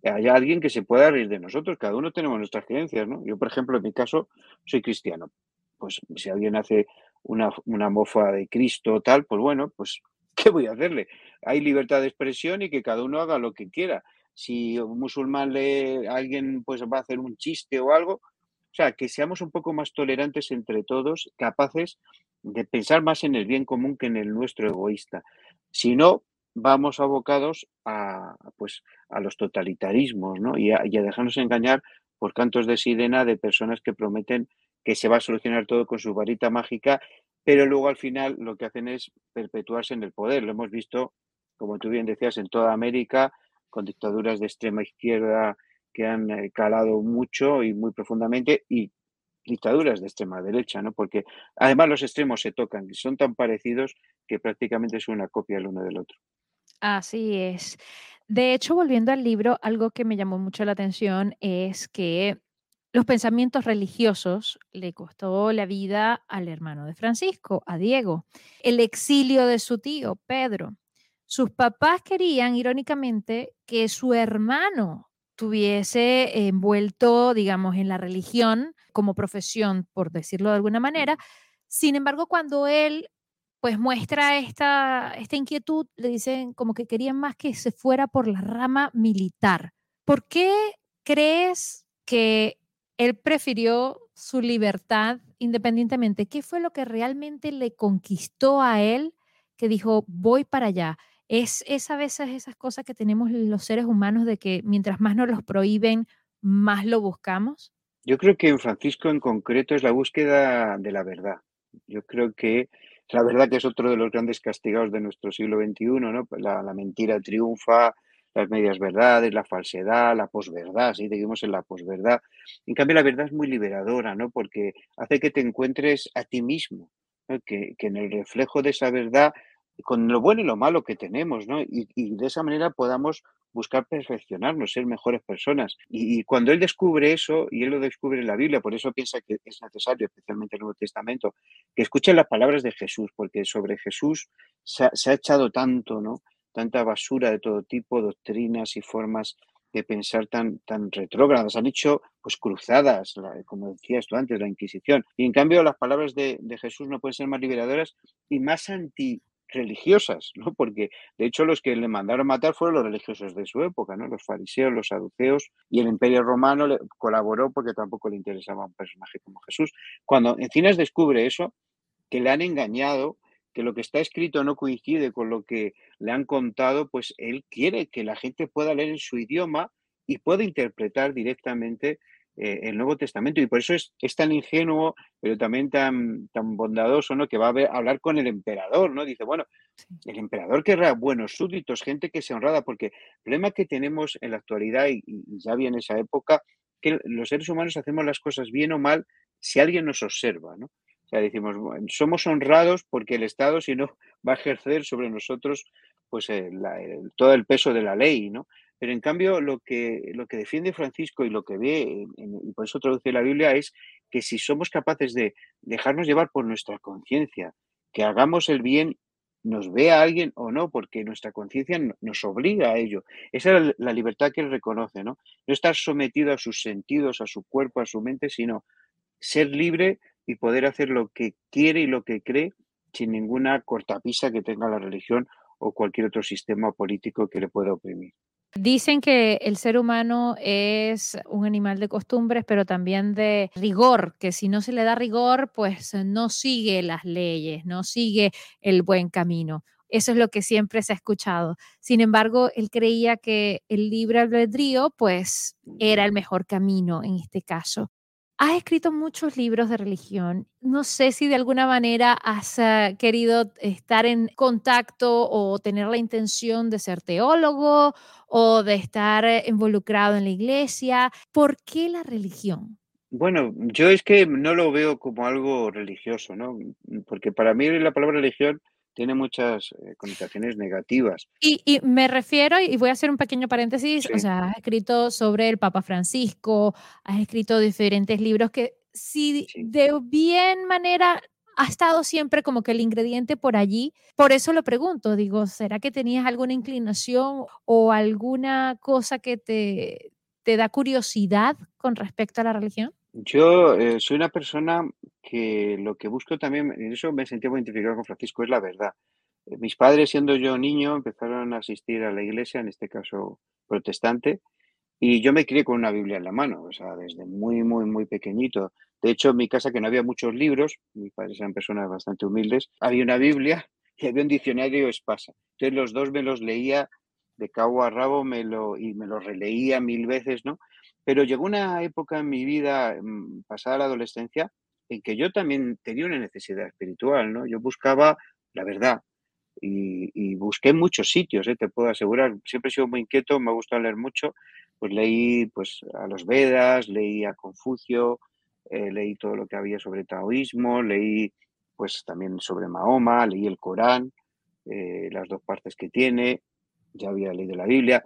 haya 0.05 0.35
alguien 0.35 0.61
que 0.61 0.70
se 0.70 0.83
pueda 0.83 1.11
reír 1.11 1.29
de 1.29 1.38
nosotros, 1.38 1.79
cada 1.79 1.96
uno 1.96 2.12
tenemos 2.12 2.38
nuestras 2.38 2.64
creencias, 2.64 3.07
¿no? 3.07 3.22
Yo, 3.24 3.37
por 3.37 3.48
ejemplo, 3.48 3.76
en 3.76 3.83
mi 3.83 3.92
caso, 3.92 4.29
soy 4.64 4.81
cristiano. 4.81 5.31
Pues 5.76 6.00
si 6.16 6.31
alguien 6.31 6.57
hace 6.57 6.87
una, 7.22 7.50
una 7.66 7.90
mofa 7.90 8.33
de 8.33 8.48
Cristo 8.48 8.94
o 8.94 9.00
tal, 9.00 9.24
pues 9.24 9.40
bueno, 9.40 9.70
pues 9.76 10.00
¿qué 10.42 10.50
voy 10.50 10.66
a 10.66 10.72
hacerle? 10.72 11.09
Hay 11.42 11.61
libertad 11.61 12.00
de 12.00 12.09
expresión 12.09 12.62
y 12.62 12.70
que 12.70 12.83
cada 12.83 13.03
uno 13.03 13.20
haga 13.20 13.38
lo 13.38 13.53
que 13.53 13.70
quiera. 13.70 14.03
Si 14.35 14.79
un 14.79 14.98
musulmán 14.98 15.53
lee 15.53 16.07
a 16.07 16.16
alguien, 16.16 16.64
pues 16.64 16.83
va 16.83 16.98
a 16.98 17.00
hacer 17.00 17.18
un 17.18 17.37
chiste 17.37 17.81
o 17.81 17.92
algo. 17.92 18.14
O 18.14 18.72
sea, 18.72 18.92
que 18.92 19.09
seamos 19.09 19.40
un 19.40 19.50
poco 19.50 19.72
más 19.72 19.92
tolerantes 19.92 20.50
entre 20.50 20.85
todos, 20.85 21.31
capaces 21.37 21.98
de 22.42 22.64
pensar 22.64 23.03
más 23.03 23.24
en 23.24 23.35
el 23.35 23.44
bien 23.44 23.64
común 23.64 23.96
que 23.96 24.07
en 24.07 24.16
el 24.16 24.33
nuestro 24.33 24.68
egoísta. 24.68 25.22
Si 25.70 25.96
no, 25.96 26.22
vamos 26.55 27.00
abocados 27.00 27.66
a, 27.85 28.37
pues, 28.57 28.83
a 29.09 29.20
los 29.20 29.37
totalitarismos 29.37 30.40
¿no? 30.40 30.57
y, 30.57 30.70
a, 30.70 30.83
y 30.85 30.96
a 30.96 31.03
dejarnos 31.03 31.37
engañar 31.37 31.83
por 32.18 32.33
cantos 32.33 32.66
de 32.66 32.76
sirena 32.76 33.24
de 33.24 33.37
personas 33.37 33.81
que 33.81 33.92
prometen 33.92 34.48
que 34.85 34.94
se 34.94 35.09
va 35.09 35.18
a 35.18 35.20
solucionar 35.20 35.66
todo 35.66 35.87
con 35.87 35.98
su 35.98 36.14
varita 36.14 36.48
mágica 36.48 37.00
pero 37.44 37.66
luego 37.66 37.88
al 37.88 37.96
final 37.96 38.37
lo 38.38 38.57
que 38.57 38.66
hacen 38.66 38.88
es 38.88 39.11
perpetuarse 39.33 39.94
en 39.94 40.03
el 40.03 40.12
poder. 40.12 40.42
Lo 40.42 40.53
hemos 40.53 40.70
visto, 40.70 41.14
como 41.57 41.79
tú 41.79 41.88
bien 41.88 42.07
decías, 42.07 42.37
en 42.37 42.48
toda 42.48 42.72
América, 42.72 43.33
con 43.68 43.85
dictaduras 43.85 44.40
de 44.40 44.46
extrema 44.46 44.83
izquierda 44.83 45.57
que 45.92 46.07
han 46.07 46.31
eh, 46.31 46.50
calado 46.53 47.03
mucho 47.03 47.62
y 47.62 47.74
muy 47.74 47.92
profundamente 47.92 48.64
y 48.68 48.92
dictaduras 49.44 50.00
de 50.00 50.07
extrema 50.07 50.42
derecha, 50.42 50.83
¿no? 50.83 50.92
Porque 50.92 51.24
además 51.57 51.88
los 51.88 52.03
extremos 52.03 52.40
se 52.40 52.53
tocan 52.53 52.87
y 52.88 52.94
son 52.94 53.16
tan 53.16 53.35
parecidos 53.35 53.94
que 54.29 54.38
prácticamente 54.38 54.98
es 54.98 55.09
una 55.09 55.29
copia 55.29 55.59
el 55.59 55.66
uno 55.66 55.83
del 55.83 55.98
otro. 55.98 56.18
Así 56.81 57.37
es. 57.37 57.79
De 58.29 58.55
hecho, 58.55 58.74
volviendo 58.74 59.12
al 59.12 59.24
libro, 59.24 59.59
algo 59.61 59.90
que 59.90 60.05
me 60.05 60.16
llamó 60.16 60.38
mucho 60.38 60.64
la 60.64 60.72
atención 60.72 61.35
es 61.40 61.88
que 61.88 62.38
Los 62.92 63.05
pensamientos 63.05 63.64
religiosos 63.64 64.59
le 64.72 64.92
costó 64.92 65.53
la 65.53 65.64
vida 65.64 66.24
al 66.26 66.48
hermano 66.48 66.87
de 66.87 66.94
Francisco, 66.94 67.62
a 67.66 67.79
Diego. 67.79 68.26
El 68.62 68.81
exilio 68.81 69.46
de 69.46 69.61
su 69.61 69.79
tío, 69.79 70.16
Pedro. 70.26 70.74
Sus 71.24 71.50
papás 71.50 72.03
querían, 72.03 72.57
irónicamente, 72.57 73.55
que 73.64 73.88
su 73.88 74.12
hermano 74.12 75.09
tuviese 75.37 76.48
envuelto, 76.48 77.33
digamos, 77.33 77.76
en 77.76 77.88
la 77.88 77.96
religión 77.96 78.74
como 78.92 79.14
profesión, 79.14 79.88
por 79.92 80.11
decirlo 80.11 80.50
de 80.50 80.57
alguna 80.57 80.81
manera. 80.81 81.16
Sin 81.68 81.94
embargo, 81.94 82.26
cuando 82.26 82.66
él 82.66 83.09
pues 83.61 83.79
muestra 83.79 84.38
esta, 84.38 85.12
esta 85.16 85.37
inquietud, 85.37 85.87
le 85.96 86.09
dicen 86.09 86.55
como 86.55 86.74
que 86.74 86.87
querían 86.87 87.16
más 87.16 87.37
que 87.37 87.55
se 87.55 87.70
fuera 87.70 88.09
por 88.09 88.26
la 88.26 88.40
rama 88.40 88.90
militar. 88.94 89.72
¿Por 90.05 90.26
qué 90.26 90.53
crees 91.05 91.87
que 92.05 92.60
él 93.00 93.16
prefirió 93.16 93.98
su 94.12 94.42
libertad 94.42 95.20
independientemente. 95.38 96.26
¿Qué 96.26 96.42
fue 96.42 96.60
lo 96.60 96.70
que 96.70 96.84
realmente 96.84 97.50
le 97.50 97.74
conquistó 97.74 98.60
a 98.60 98.82
él 98.82 99.14
que 99.56 99.68
dijo, 99.68 100.04
voy 100.06 100.44
para 100.44 100.66
allá? 100.66 100.98
Es, 101.26 101.64
es 101.66 101.90
a 101.90 101.96
veces 101.96 102.28
esas 102.28 102.56
cosas 102.56 102.84
que 102.84 102.92
tenemos 102.92 103.30
los 103.30 103.64
seres 103.64 103.86
humanos 103.86 104.26
de 104.26 104.36
que 104.36 104.60
mientras 104.64 105.00
más 105.00 105.16
nos 105.16 105.28
los 105.28 105.42
prohíben, 105.42 106.08
más 106.42 106.84
lo 106.84 107.00
buscamos. 107.00 107.72
Yo 108.04 108.18
creo 108.18 108.36
que 108.36 108.48
en 108.48 108.58
Francisco 108.58 109.08
en 109.08 109.20
concreto 109.20 109.74
es 109.74 109.82
la 109.82 109.92
búsqueda 109.92 110.76
de 110.76 110.92
la 110.92 111.02
verdad. 111.02 111.36
Yo 111.86 112.02
creo 112.02 112.34
que 112.34 112.68
la 113.08 113.22
verdad 113.22 113.48
que 113.48 113.56
es 113.56 113.64
otro 113.64 113.88
de 113.88 113.96
los 113.96 114.10
grandes 114.10 114.40
castigados 114.40 114.92
de 114.92 115.00
nuestro 115.00 115.32
siglo 115.32 115.56
XXI, 115.56 115.86
¿no? 115.86 116.28
La, 116.32 116.62
la 116.62 116.74
mentira 116.74 117.18
triunfa, 117.18 117.94
las 118.35 118.49
medias 118.49 118.79
verdades, 118.79 119.33
la 119.35 119.45
falsedad, 119.45 120.16
la 120.16 120.27
posverdad, 120.27 120.95
sí, 120.95 121.09
seguimos 121.09 121.43
en 121.43 121.53
la 121.53 121.62
posverdad. 121.62 122.21
En 122.66 122.75
cambio, 122.75 122.95
la 122.95 123.03
verdad 123.03 123.27
es 123.27 123.33
muy 123.33 123.49
liberadora, 123.49 124.14
¿no? 124.14 124.31
Porque 124.31 124.73
hace 124.97 125.19
que 125.19 125.31
te 125.31 125.40
encuentres 125.40 126.09
a 126.14 126.25
ti 126.25 126.43
mismo, 126.43 126.90
que, 127.45 127.75
en 127.79 127.97
el 127.97 128.11
reflejo 128.11 128.62
de 128.62 128.71
esa 128.71 128.90
verdad, 128.90 129.33
con 129.83 130.09
lo 130.09 130.21
bueno 130.21 130.43
y 130.43 130.45
lo 130.45 130.57
malo 130.57 130.85
que 130.85 130.97
tenemos, 130.97 131.47
¿no? 131.47 131.61
Y, 131.62 131.87
de 131.95 132.27
esa 132.27 132.43
manera 132.43 132.71
podamos 132.71 133.23
buscar 133.53 133.87
perfeccionarnos, 133.87 134.73
ser 134.73 134.87
mejores 134.87 135.23
personas. 135.23 135.77
Y, 135.88 136.23
cuando 136.23 136.53
él 136.53 136.61
descubre 136.61 137.12
eso, 137.12 137.49
y 137.51 137.64
él 137.64 137.71
lo 137.71 137.81
descubre 137.81 138.21
en 138.21 138.27
la 138.27 138.37
Biblia, 138.37 138.61
por 138.61 138.75
eso 138.75 138.93
piensa 138.93 139.21
que 139.21 139.38
es 139.45 139.61
necesario, 139.61 140.07
especialmente 140.07 140.55
en 140.55 140.59
el 140.59 140.64
Nuevo 140.66 140.75
Testamento, 140.75 141.35
que 141.75 141.83
escuchen 141.83 142.14
las 142.14 142.29
palabras 142.29 142.62
de 142.62 142.71
Jesús, 142.73 143.11
porque 143.16 143.45
sobre 143.45 143.77
Jesús 143.79 144.29
se 144.62 145.11
ha 145.11 145.14
echado 145.14 145.51
tanto, 145.51 146.01
¿no? 146.01 146.23
Tanta 146.52 146.84
basura 146.84 147.30
de 147.30 147.38
todo 147.38 147.62
tipo, 147.62 148.02
doctrinas 148.02 148.76
y 148.76 148.82
formas 148.82 149.36
de 149.72 149.84
pensar 149.84 150.26
tan, 150.26 150.58
tan 150.60 150.90
retrógradas. 150.90 151.56
Han 151.56 151.66
hecho 151.66 152.02
pues 152.20 152.36
cruzadas, 152.36 153.14
como 153.46 153.72
decías 153.72 154.06
tú 154.06 154.16
antes, 154.16 154.38
la 154.38 154.48
Inquisición. 154.48 155.04
Y 155.16 155.24
en 155.24 155.32
cambio 155.32 155.62
las 155.62 155.76
palabras 155.76 156.14
de, 156.14 156.38
Jesús 156.60 156.88
no 156.88 157.00
pueden 157.00 157.14
ser 157.14 157.28
más 157.28 157.40
liberadoras 157.40 157.94
y 158.28 158.40
más 158.40 158.68
antirreligiosas, 158.68 160.32
¿no? 160.34 160.52
Porque 160.54 160.90
de 161.18 161.26
hecho 161.26 161.44
los 161.44 161.60
que 161.60 161.76
le 161.76 161.88
mandaron 161.88 162.26
matar 162.26 162.54
fueron 162.54 162.76
los 162.76 162.84
religiosos 162.84 163.34
de 163.34 163.46
su 163.46 163.62
época, 163.62 163.96
¿no? 163.96 164.08
Los 164.08 164.24
fariseos, 164.24 164.72
los 164.72 164.88
saduceos 164.88 165.50
y 165.70 165.80
el 165.80 165.88
Imperio 165.88 166.22
Romano 166.22 166.66
le 166.66 166.78
colaboró 166.98 167.50
porque 167.52 167.72
tampoco 167.72 168.10
le 168.10 168.16
interesaba 168.16 168.66
un 168.66 168.74
personaje 168.74 169.20
como 169.20 169.40
Jesús. 169.40 169.72
Cuando 170.04 170.36
Encinas 170.38 170.76
descubre 170.76 171.26
eso, 171.26 171.54
que 172.10 172.20
le 172.20 172.30
han 172.30 172.42
engañado, 172.42 173.18
que 173.52 173.62
lo 173.62 173.74
que 173.74 173.80
está 173.80 174.00
escrito 174.00 174.44
no 174.44 174.56
coincide 174.56 175.12
con 175.12 175.30
lo 175.30 175.42
que 175.42 175.74
le 175.98 176.12
han 176.12 176.24
contado, 176.24 176.88
pues 176.88 177.14
él 177.18 177.44
quiere 177.50 177.86
que 177.86 178.04
la 178.04 178.16
gente 178.16 178.46
pueda 178.46 178.74
leer 178.74 178.90
en 178.90 178.98
su 178.98 179.18
idioma 179.18 179.70
y 180.06 180.18
pueda 180.18 180.44
interpretar 180.44 181.14
directamente 181.14 181.98
eh, 182.36 182.60
el 182.62 182.76
Nuevo 182.76 182.96
Testamento. 182.96 183.40
Y 183.40 183.46
por 183.46 183.58
eso 183.58 183.74
es, 183.74 184.16
tan 184.16 184.32
ingenuo, 184.32 184.94
pero 185.20 185.36
también 185.36 185.68
tan, 185.68 186.28
tan 186.28 186.56
bondadoso, 186.56 187.14
¿no? 187.14 187.28
Que 187.28 187.38
va 187.38 187.48
a, 187.48 187.76
hablar 187.76 188.00
con 188.00 188.18
el 188.18 188.26
emperador, 188.26 188.92
¿no? 188.92 189.04
Dice, 189.04 189.24
bueno, 189.24 189.44
el 190.06 190.18
emperador 190.18 190.64
querrá 190.64 190.92
buenos 190.92 191.32
súbditos, 191.36 191.82
gente 191.82 192.10
que 192.10 192.22
sea 192.22 192.36
honrada, 192.36 192.62
porque 192.62 192.86
el 192.86 193.22
problema 193.22 193.50
que 193.50 193.66
tenemos 193.66 194.16
en 194.20 194.30
la 194.30 194.38
actualidad, 194.38 194.88
y, 194.88 195.02
y 195.06 195.38
ya 195.38 195.54
viene 195.54 195.78
esa 195.78 195.98
época, 195.98 196.42
que 196.80 196.98
los 197.04 197.28
seres 197.28 197.48
humanos 197.48 197.76
hacemos 197.76 198.04
las 198.04 198.20
cosas 198.20 198.50
bien 198.50 198.72
o 198.72 198.78
mal 198.78 199.06
si 199.38 199.60
alguien 199.60 199.84
nos 199.84 200.02
observa, 200.02 200.56
¿no? 200.56 200.70
O 201.11 201.16
sea, 201.16 201.20
decimos, 201.20 201.57
somos 201.88 202.25
honrados 202.29 202.85
porque 202.88 203.16
el 203.16 203.25
Estado, 203.25 203.61
si 203.61 203.75
no, 203.75 203.96
va 204.27 204.35
a 204.35 204.37
ejercer 204.37 204.85
sobre 204.85 205.11
nosotros 205.11 205.64
pues 206.09 206.29
todo 207.16 207.35
el 207.35 207.46
peso 207.46 207.73
de 207.73 207.83
la 207.83 207.94
ley, 207.96 208.31
¿no? 208.31 208.46
Pero 208.79 208.92
en 208.92 209.01
cambio, 209.01 209.40
lo 209.40 209.59
que, 209.59 210.11
lo 210.14 210.27
que 210.27 210.37
defiende 210.37 210.73
Francisco 210.73 211.25
y 211.25 211.31
lo 211.31 211.44
que 211.44 211.59
ve, 211.59 212.07
y 212.16 212.53
por 212.53 212.64
eso 212.64 212.81
traduce 212.81 213.12
la 213.12 213.20
Biblia, 213.20 213.53
es 213.53 213.73
que 214.11 214.23
si 214.23 214.38
somos 214.38 214.70
capaces 214.70 215.14
de 215.14 215.35
dejarnos 215.61 216.07
llevar 216.07 216.31
por 216.31 216.44
nuestra 216.44 216.79
conciencia, 216.79 217.55
que 217.92 218.03
hagamos 218.03 218.49
el 218.49 218.62
bien, 218.62 218.96
nos 219.42 219.73
vea 219.73 220.03
alguien 220.03 220.33
o 220.35 220.51
no, 220.51 220.70
porque 220.70 221.05
nuestra 221.05 221.31
conciencia 221.31 221.79
nos 222.01 222.25
obliga 222.25 222.70
a 222.70 222.79
ello. 222.79 223.05
Esa 223.33 223.59
es 223.59 223.75
la 223.79 223.92
libertad 223.92 224.33
que 224.33 224.40
él 224.40 224.51
reconoce, 224.51 225.05
¿no? 225.05 225.18
No 225.46 225.55
estar 225.55 225.77
sometido 225.77 226.33
a 226.33 226.38
sus 226.38 226.62
sentidos, 226.62 227.20
a 227.20 227.27
su 227.27 227.42
cuerpo, 227.44 227.81
a 227.81 227.87
su 227.87 228.01
mente, 228.01 228.31
sino 228.31 228.64
ser 229.20 229.49
libre 229.49 230.01
y 230.26 230.37
poder 230.37 230.66
hacer 230.66 230.88
lo 230.88 231.09
que 231.09 231.35
quiere 231.50 231.80
y 231.80 231.87
lo 231.87 232.02
que 232.02 232.22
cree 232.22 232.52
sin 232.92 233.12
ninguna 233.12 233.61
cortapisa 233.62 234.30
que 234.30 234.42
tenga 234.42 234.68
la 234.68 234.78
religión 234.78 235.28
o 235.59 235.72
cualquier 235.72 236.06
otro 236.06 236.22
sistema 236.22 236.72
político 236.72 237.28
que 237.28 237.40
le 237.40 237.48
pueda 237.48 237.72
oprimir. 237.72 238.12
Dicen 238.54 239.00
que 239.00 239.35
el 239.42 239.56
ser 239.56 239.78
humano 239.78 240.35
es 240.40 241.16
un 241.28 241.46
animal 241.46 241.78
de 241.78 241.88
costumbres, 241.88 242.44
pero 242.44 242.64
también 242.64 243.14
de 243.14 243.50
rigor, 243.54 244.16
que 244.18 244.33
si 244.33 244.48
no 244.48 244.61
se 244.61 244.72
le 244.72 244.83
da 244.83 244.96
rigor, 244.96 245.52
pues 245.54 245.94
no 246.04 246.28
sigue 246.30 246.83
las 246.83 247.04
leyes, 247.04 247.64
no 247.64 247.85
sigue 247.85 248.33
el 248.61 248.83
buen 248.83 249.09
camino. 249.09 249.62
Eso 249.88 250.11
es 250.12 250.18
lo 250.18 250.28
que 250.28 250.42
siempre 250.42 250.83
se 250.83 250.92
ha 250.92 250.96
escuchado. 250.96 251.56
Sin 251.78 252.00
embargo, 252.00 252.50
él 252.56 252.70
creía 252.70 253.16
que 253.16 253.62
el 253.68 253.88
libre 253.88 254.18
albedrío, 254.18 254.92
pues, 254.98 255.56
era 255.78 256.04
el 256.04 256.12
mejor 256.12 256.44
camino 256.44 257.04
en 257.04 257.16
este 257.16 257.42
caso. 257.42 257.90
Has 258.42 258.57
escrito 258.57 258.90
muchos 258.90 259.37
libros 259.37 259.68
de 259.68 259.76
religión. 259.76 260.46
No 260.62 260.83
sé 260.83 261.12
si 261.12 261.29
de 261.29 261.35
alguna 261.35 261.66
manera 261.66 262.14
has 262.14 262.59
ah, 262.59 262.92
querido 262.98 263.53
estar 263.61 264.07
en 264.07 264.29
contacto 264.35 265.29
o 265.31 265.59
tener 265.59 265.88
la 265.88 265.98
intención 265.98 266.70
de 266.70 266.79
ser 266.79 267.03
teólogo 267.03 267.92
o 268.29 268.62
de 268.62 268.76
estar 268.76 269.26
eh, 269.26 269.44
involucrado 269.46 270.16
en 270.16 270.24
la 270.24 270.31
iglesia. 270.31 271.12
¿Por 271.33 271.59
qué 271.66 271.90
la 271.90 272.03
religión? 272.03 272.79
Bueno, 273.11 273.53
yo 273.57 273.90
es 273.90 274.03
que 274.03 274.24
no 274.24 274.55
lo 274.55 274.72
veo 274.72 274.98
como 274.98 275.26
algo 275.26 275.70
religioso, 275.70 276.35
¿no? 276.35 276.59
Porque 277.07 277.33
para 277.33 277.53
mí 277.53 277.68
la 277.68 277.92
palabra 277.92 278.22
religión 278.22 278.62
tiene 278.94 279.14
muchas 279.14 279.70
eh, 279.72 279.94
connotaciones 279.96 280.57
negativas. 280.57 281.29
Y, 281.40 281.81
me 281.83 282.09
refiero, 282.09 282.61
y 282.61 282.76
voy 282.76 282.90
a 282.90 282.92
hacer 282.92 283.11
un 283.11 283.16
pequeño 283.16 283.48
paréntesis, 283.48 284.09
o 284.14 284.18
sea, 284.18 284.50
has 284.50 284.57
escrito 284.57 285.11
sobre 285.11 285.48
el 285.48 285.59
Papa 285.59 285.83
Francisco, 285.83 286.74
has 287.05 287.20
escrito 287.20 287.59
diferentes 287.59 288.20
libros 288.20 288.50
que 288.50 288.74
si 288.92 289.46
de 289.57 289.92
bien 290.03 290.66
manera 290.66 291.22
ha 291.57 291.66
estado 291.66 292.05
siempre 292.05 292.42
como 292.42 292.62
que 292.62 292.70
el 292.72 292.81
ingrediente 292.81 293.37
por 293.37 293.57
allí. 293.57 293.92
Por 294.16 294.33
eso 294.33 294.53
lo 294.53 294.62
pregunto, 294.62 295.14
digo, 295.14 295.46
¿será 295.46 295.79
que 295.79 295.90
tenías 295.90 296.24
alguna 296.24 296.55
inclinación 296.55 297.44
o 297.66 297.92
alguna 297.92 298.79
cosa 298.81 299.18
que 299.18 299.37
te, 299.37 300.12
te 300.42 300.57
da 300.57 300.68
curiosidad 300.68 301.57
con 301.76 301.96
respecto 301.96 302.40
a 302.40 302.44
la 302.44 302.53
religión? 302.55 302.94
Yo 303.12 303.75
eh, 303.75 303.99
soy 303.99 304.16
una 304.16 304.29
persona 304.29 304.88
que 305.23 305.77
lo 305.79 305.96
que 305.96 306.09
busco 306.09 306.38
también, 306.38 306.73
en 306.73 306.92
eso 306.92 307.12
me 307.12 307.27
sentía 307.27 307.51
muy 307.51 307.59
identificado 307.59 307.96
con 307.96 308.05
Francisco, 308.05 308.44
es 308.44 308.49
la 308.49 308.61
verdad. 308.61 308.92
Eh, 309.46 309.57
mis 309.59 309.77
padres, 309.77 310.11
siendo 310.11 310.37
yo 310.37 310.57
niño, 310.59 310.96
empezaron 310.96 311.53
a 311.53 311.59
asistir 311.59 312.03
a 312.05 312.12
la 312.12 312.23
iglesia, 312.23 312.61
en 312.61 312.68
este 312.68 312.88
caso 312.88 313.40
protestante, 313.66 314.40
y 315.01 315.23
yo 315.23 315.33
me 315.33 315.46
crié 315.46 315.64
con 315.64 315.77
una 315.77 315.90
Biblia 315.90 316.18
en 316.18 316.25
la 316.25 316.33
mano, 316.33 316.62
o 316.64 316.73
sea, 316.73 316.94
desde 316.96 317.25
muy, 317.27 317.62
muy, 317.64 317.87
muy 317.87 318.07
pequeñito. 318.07 318.73
De 319.03 319.11
hecho, 319.11 319.31
en 319.31 319.37
mi 319.37 319.49
casa, 319.49 319.73
que 319.73 319.81
no 319.81 319.88
había 319.88 320.03
muchos 320.03 320.35
libros, 320.35 320.77
mis 320.94 321.12
padres 321.12 321.40
eran 321.40 321.55
personas 321.55 321.88
bastante 321.88 322.27
humildes, 322.27 322.70
había 322.81 323.03
una 323.05 323.16
Biblia 323.18 323.66
y 323.96 324.07
había 324.07 324.23
un 324.23 324.29
diccionario 324.29 324.88
espasa. 324.88 325.33
Entonces, 325.59 325.77
los 325.77 325.92
dos 325.92 326.12
me 326.12 326.23
los 326.23 326.40
leía 326.40 326.88
de 327.37 327.49
cabo 327.49 327.83
a 327.83 327.90
rabo 327.90 328.23
me 328.23 328.44
lo, 328.44 328.77
y 328.77 328.94
me 328.94 329.07
lo 329.07 329.18
releía 329.18 329.81
mil 329.81 330.07
veces, 330.07 330.44
¿no? 330.44 330.59
Pero 331.04 331.24
llegó 331.24 331.44
una 331.44 331.82
época 331.82 332.18
en 332.18 332.28
mi 332.28 332.44
vida, 332.44 332.96
mm, 333.00 333.44
pasada 333.46 333.78
la 333.78 333.84
adolescencia, 333.86 334.52
en 334.88 335.02
que 335.02 335.16
yo 335.16 335.30
también 335.30 335.78
tenía 335.82 336.06
una 336.06 336.18
necesidad 336.18 336.66
espiritual, 336.66 337.32
¿no? 337.32 337.46
Yo 337.46 337.60
buscaba 337.60 338.18
la 338.52 338.64
verdad 338.64 339.02
y, 339.60 340.34
busqué 340.36 340.72
muchos 340.72 341.10
sitios, 341.10 341.46
¿eh? 341.48 341.56
te 341.56 341.68
puedo 341.68 341.90
asegurar. 341.90 342.34
Siempre 342.44 342.68
he 342.68 342.72
sido 342.72 342.88
muy 342.88 343.00
inquieto, 343.00 343.38
me 343.40 343.52
gusta 343.52 343.78
leer 343.78 343.96
mucho. 343.96 344.34
Pues 344.78 344.92
leí 344.92 345.46
pues, 345.46 345.80
a 345.94 346.06
los 346.06 346.24
Vedas, 346.24 346.88
leí 346.88 347.24
a 347.24 347.34
Confucio, 347.34 348.18
eh, 348.70 348.90
leí 348.90 349.16
todo 349.16 349.36
lo 349.36 349.46
que 349.46 349.56
había 349.56 349.78
sobre 349.78 350.04
taoísmo, 350.04 350.82
leí 350.82 351.32
pues 351.76 352.04
también 352.06 352.40
sobre 352.40 352.68
Mahoma, 352.68 353.26
leí 353.26 353.46
el 353.46 353.58
Corán, 353.58 354.12
eh, 354.66 355.08
las 355.12 355.28
dos 355.28 355.42
partes 355.42 355.76
que 355.76 355.88
tiene, 355.88 356.42
ya 356.92 357.10
había 357.10 357.32
leído 357.32 357.54
la 357.54 357.66
Biblia 357.66 358.02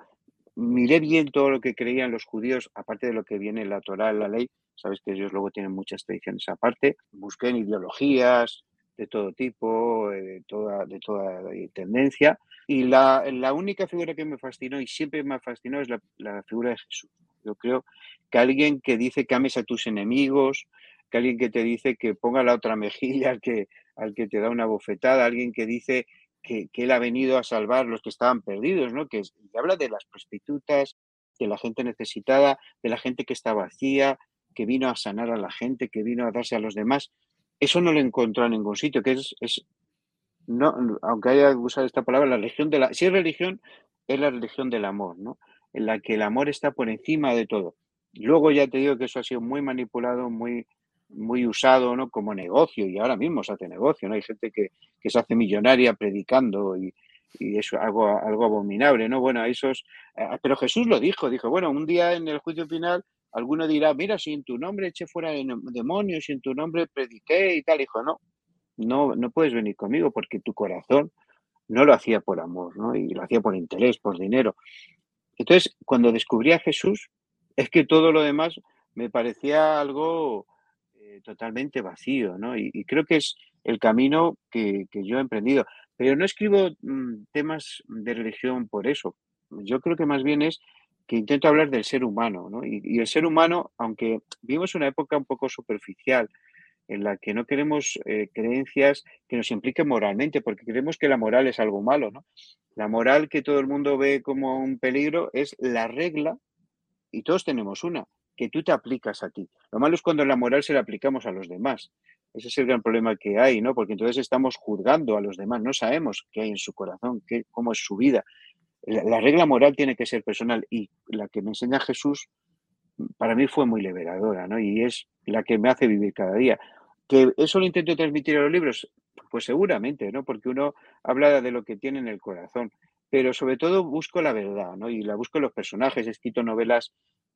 miré 0.56 1.00
bien 1.00 1.30
todo 1.30 1.50
lo 1.50 1.60
que 1.60 1.74
creían 1.74 2.12
los 2.12 2.24
judíos, 2.24 2.70
aparte 2.74 3.06
de 3.08 3.12
lo 3.12 3.24
que 3.24 3.38
viene 3.38 3.62
en 3.62 3.70
la 3.70 3.80
Torah, 3.80 4.12
la 4.12 4.28
ley, 4.28 4.48
sabes 4.74 5.00
que 5.04 5.12
ellos 5.12 5.32
luego 5.32 5.50
tienen 5.50 5.72
muchas 5.72 6.04
tradiciones 6.04 6.48
aparte, 6.48 6.96
busqué 7.12 7.48
en 7.48 7.56
ideologías 7.56 8.64
de 8.96 9.06
todo 9.06 9.32
tipo, 9.32 10.12
eh, 10.12 10.22
de 10.22 10.42
toda, 10.46 10.84
de 10.86 11.00
toda 11.00 11.42
tendencia, 11.72 12.38
y 12.66 12.84
la, 12.84 13.24
la 13.32 13.52
única 13.52 13.86
figura 13.86 14.14
que 14.14 14.24
me 14.24 14.38
fascinó 14.38 14.80
y 14.80 14.86
siempre 14.86 15.22
me 15.24 15.40
fascinó 15.40 15.80
es 15.80 15.88
la, 15.88 16.00
la 16.18 16.42
figura 16.44 16.70
de 16.70 16.76
Jesús. 16.78 17.10
Yo 17.44 17.54
creo 17.56 17.84
que 18.30 18.38
alguien 18.38 18.80
que 18.80 18.96
dice 18.96 19.26
que 19.26 19.34
ames 19.34 19.56
a 19.56 19.64
tus 19.64 19.86
enemigos, 19.86 20.66
que 21.10 21.18
alguien 21.18 21.38
que 21.38 21.50
te 21.50 21.62
dice 21.62 21.96
que 21.96 22.14
ponga 22.14 22.42
la 22.42 22.54
otra 22.54 22.76
mejilla 22.76 23.30
al 23.30 23.40
que, 23.40 23.68
al 23.96 24.14
que 24.14 24.28
te 24.28 24.40
da 24.40 24.48
una 24.48 24.66
bofetada, 24.66 25.24
alguien 25.24 25.52
que 25.52 25.66
dice 25.66 26.06
que, 26.44 26.68
Él 26.72 26.90
ha 26.92 26.98
venido 26.98 27.38
a 27.38 27.42
salvar 27.42 27.86
los 27.86 28.02
que 28.02 28.10
estaban 28.10 28.42
perdidos, 28.42 28.92
¿no? 28.92 29.08
Que, 29.08 29.22
habla 29.58 29.76
de 29.76 29.88
las 29.88 30.04
prostitutas, 30.04 30.96
de 31.40 31.48
la 31.48 31.58
gente 31.58 31.82
necesitada, 31.82 32.58
de 32.82 32.88
la 32.90 32.98
gente 32.98 33.24
que 33.24 33.32
está 33.32 33.54
vacía, 33.54 34.18
que 34.54 34.66
vino 34.66 34.88
a 34.88 34.94
sanar 34.94 35.30
a 35.30 35.36
la 35.36 35.50
gente, 35.50 35.88
que 35.88 36.04
vino 36.04 36.26
a 36.26 36.30
darse 36.30 36.54
a 36.54 36.60
los 36.60 36.74
demás. 36.74 37.10
Eso 37.58 37.80
no 37.80 37.92
lo 37.92 37.98
encontró 37.98 38.44
en 38.44 38.52
ningún 38.52 38.76
sitio, 38.76 39.02
que 39.02 39.12
es, 39.12 39.34
es 39.40 39.66
no, 40.46 40.98
aunque 41.02 41.30
haya 41.30 41.56
usar 41.56 41.84
esta 41.84 42.02
palabra, 42.02 42.28
la 42.28 42.36
religión 42.36 42.70
de 42.70 42.78
la, 42.78 42.92
si 42.92 43.06
es 43.06 43.12
religión, 43.12 43.60
es 44.06 44.20
la 44.20 44.30
religión 44.30 44.70
del 44.70 44.84
amor, 44.84 45.18
¿no? 45.18 45.38
En 45.72 45.86
la 45.86 45.98
que 45.98 46.14
el 46.14 46.22
amor 46.22 46.48
está 46.48 46.70
por 46.72 46.88
encima 46.90 47.34
de 47.34 47.46
todo. 47.46 47.74
Luego 48.12 48.50
ya 48.50 48.68
te 48.68 48.78
digo 48.78 48.96
que 48.96 49.06
eso 49.06 49.18
ha 49.18 49.24
sido 49.24 49.40
muy 49.40 49.62
manipulado, 49.62 50.30
muy, 50.30 50.66
muy 51.14 51.46
usado 51.46 51.96
¿no? 51.96 52.10
como 52.10 52.34
negocio 52.34 52.86
y 52.86 52.98
ahora 52.98 53.16
mismo 53.16 53.42
se 53.42 53.52
hace 53.52 53.68
negocio, 53.68 54.08
¿no? 54.08 54.14
Hay 54.14 54.22
gente 54.22 54.50
que, 54.50 54.70
se 55.08 55.18
hace 55.18 55.34
millonaria 55.34 55.92
predicando 55.94 56.76
y, 56.76 56.94
y 57.38 57.58
eso 57.58 57.78
algo, 57.78 58.06
algo 58.06 58.44
abominable, 58.44 59.08
¿no? 59.08 59.20
Bueno, 59.20 59.44
esos, 59.44 59.84
eh, 60.16 60.26
pero 60.42 60.56
Jesús 60.56 60.86
lo 60.86 60.98
dijo, 60.98 61.28
dijo, 61.28 61.50
bueno, 61.50 61.70
un 61.70 61.86
día 61.86 62.14
en 62.14 62.26
el 62.28 62.38
juicio 62.38 62.66
final 62.66 63.04
alguno 63.32 63.66
dirá, 63.66 63.92
mira, 63.94 64.18
si 64.18 64.32
en 64.32 64.44
tu 64.44 64.58
nombre 64.58 64.88
eché 64.88 65.06
fuera 65.06 65.32
demonios, 65.32 66.24
si 66.24 66.32
en 66.32 66.40
tu 66.40 66.54
nombre 66.54 66.86
prediqué 66.86 67.56
y 67.56 67.62
tal, 67.62 67.78
dijo, 67.78 68.02
no, 68.02 68.20
no, 68.76 69.14
no 69.14 69.30
puedes 69.30 69.52
venir 69.52 69.76
conmigo 69.76 70.10
porque 70.10 70.40
tu 70.40 70.54
corazón 70.54 71.10
no 71.68 71.84
lo 71.84 71.92
hacía 71.92 72.20
por 72.20 72.40
amor, 72.40 72.76
¿no? 72.76 72.94
Y 72.94 73.08
lo 73.08 73.22
hacía 73.22 73.40
por 73.40 73.56
interés, 73.56 73.98
por 73.98 74.18
dinero. 74.18 74.54
Entonces, 75.36 75.76
cuando 75.84 76.12
descubrí 76.12 76.52
a 76.52 76.60
Jesús, 76.60 77.10
es 77.56 77.70
que 77.70 77.84
todo 77.84 78.12
lo 78.12 78.22
demás 78.22 78.60
me 78.94 79.10
parecía 79.10 79.80
algo 79.80 80.46
totalmente 81.22 81.80
vacío, 81.80 82.38
¿no? 82.38 82.56
Y, 82.56 82.84
creo 82.84 83.04
que 83.04 83.16
es 83.16 83.36
el 83.64 83.78
camino 83.78 84.36
que, 84.50 84.86
yo 84.92 85.18
he 85.18 85.20
emprendido. 85.20 85.66
Pero 85.96 86.16
no 86.16 86.24
escribo 86.24 86.70
mm, 86.82 87.24
temas 87.32 87.82
de 87.86 88.14
religión 88.14 88.68
por 88.68 88.86
eso. 88.86 89.16
Yo 89.50 89.80
creo 89.80 89.96
que 89.96 90.06
más 90.06 90.22
bien 90.22 90.42
es 90.42 90.60
que 91.06 91.16
intento 91.16 91.48
hablar 91.48 91.70
del 91.70 91.84
ser 91.84 92.04
humano, 92.04 92.48
¿no? 92.50 92.64
Y, 92.64 92.98
el 92.98 93.06
ser 93.06 93.26
humano, 93.26 93.72
aunque 93.78 94.20
vivimos 94.42 94.74
una 94.74 94.88
época 94.88 95.16
un 95.16 95.24
poco 95.24 95.48
superficial, 95.48 96.28
en 96.88 97.02
la 97.02 97.16
que 97.16 97.32
no 97.32 97.46
queremos 97.46 97.98
eh, 98.04 98.28
creencias 98.32 99.04
que 99.28 99.36
nos 99.36 99.50
impliquen 99.50 99.88
moralmente, 99.88 100.42
porque 100.42 100.64
creemos 100.64 100.98
que 100.98 101.08
la 101.08 101.16
moral 101.16 101.46
es 101.46 101.58
algo 101.58 101.82
malo, 101.82 102.10
¿no? 102.10 102.24
La 102.74 102.88
moral 102.88 103.28
que 103.28 103.42
todo 103.42 103.58
el 103.58 103.66
mundo 103.66 103.96
ve 103.96 104.20
como 104.22 104.58
un 104.58 104.78
peligro 104.78 105.30
es 105.32 105.56
la 105.58 105.88
regla, 105.88 106.36
y 107.10 107.22
todos 107.22 107.44
tenemos 107.44 107.84
una, 107.84 108.06
que 108.36 108.48
tú 108.48 108.62
te 108.62 108.72
aplicas 108.72 109.22
a 109.22 109.30
ti. 109.30 109.48
Lo 109.70 109.78
malo 109.78 109.94
es 109.94 110.02
cuando 110.02 110.24
la 110.24 110.36
moral 110.36 110.62
se 110.62 110.72
la 110.72 110.80
aplicamos 110.80 111.26
a 111.26 111.32
los 111.32 111.48
demás. 111.48 111.90
Ese 112.32 112.48
es 112.48 112.58
el 112.58 112.66
gran 112.66 112.82
problema 112.82 113.16
que 113.16 113.38
hay, 113.38 113.60
¿no? 113.60 113.74
Porque 113.74 113.92
entonces 113.92 114.18
estamos 114.18 114.56
juzgando 114.56 115.16
a 115.16 115.20
los 115.20 115.36
demás, 115.36 115.62
no 115.62 115.72
sabemos 115.72 116.26
qué 116.32 116.42
hay 116.42 116.50
en 116.50 116.58
su 116.58 116.72
corazón, 116.72 117.22
qué, 117.26 117.44
cómo 117.50 117.72
es 117.72 117.78
su 117.78 117.96
vida. 117.96 118.24
La, 118.86 119.20
regla 119.20 119.46
moral 119.46 119.76
tiene 119.76 119.96
que 119.96 120.04
ser 120.04 120.22
personal 120.22 120.66
y 120.68 120.90
la 121.06 121.28
que 121.28 121.40
me 121.40 121.50
enseña 121.50 121.80
Jesús 121.80 122.28
para 123.16 123.34
mí 123.34 123.46
fue 123.46 123.66
muy 123.66 123.80
liberadora, 123.80 124.46
¿no? 124.46 124.58
Y 124.58 124.82
es 124.82 125.06
la 125.26 125.42
que 125.42 125.58
me 125.58 125.70
hace 125.70 125.86
vivir 125.86 126.12
cada 126.12 126.34
día. 126.34 126.58
¿Que 127.08 127.32
eso 127.36 127.58
lo 127.58 127.66
intento 127.66 127.96
transmitir 127.96 128.36
a 128.36 128.42
los 128.42 128.52
libros? 128.52 128.90
Pues 129.30 129.44
seguramente, 129.44 130.10
¿no? 130.12 130.24
Porque 130.24 130.48
uno 130.48 130.74
habla 131.02 131.40
de 131.40 131.50
lo 131.50 131.64
que 131.64 131.76
tiene 131.76 131.98
en 132.00 132.08
el 132.08 132.20
corazón, 132.20 132.72
pero 133.10 133.32
sobre 133.32 133.56
todo 133.56 133.84
busco 133.84 134.20
la 134.20 134.32
verdad, 134.32 134.76
¿no? 134.76 134.90
Y 134.90 135.02
la 135.02 135.14
busco 135.14 135.38
en 135.38 135.42
los 135.42 135.52
personajes. 135.52 136.06
He 136.06 136.10
escrito 136.10 136.42
novelas 136.42 136.92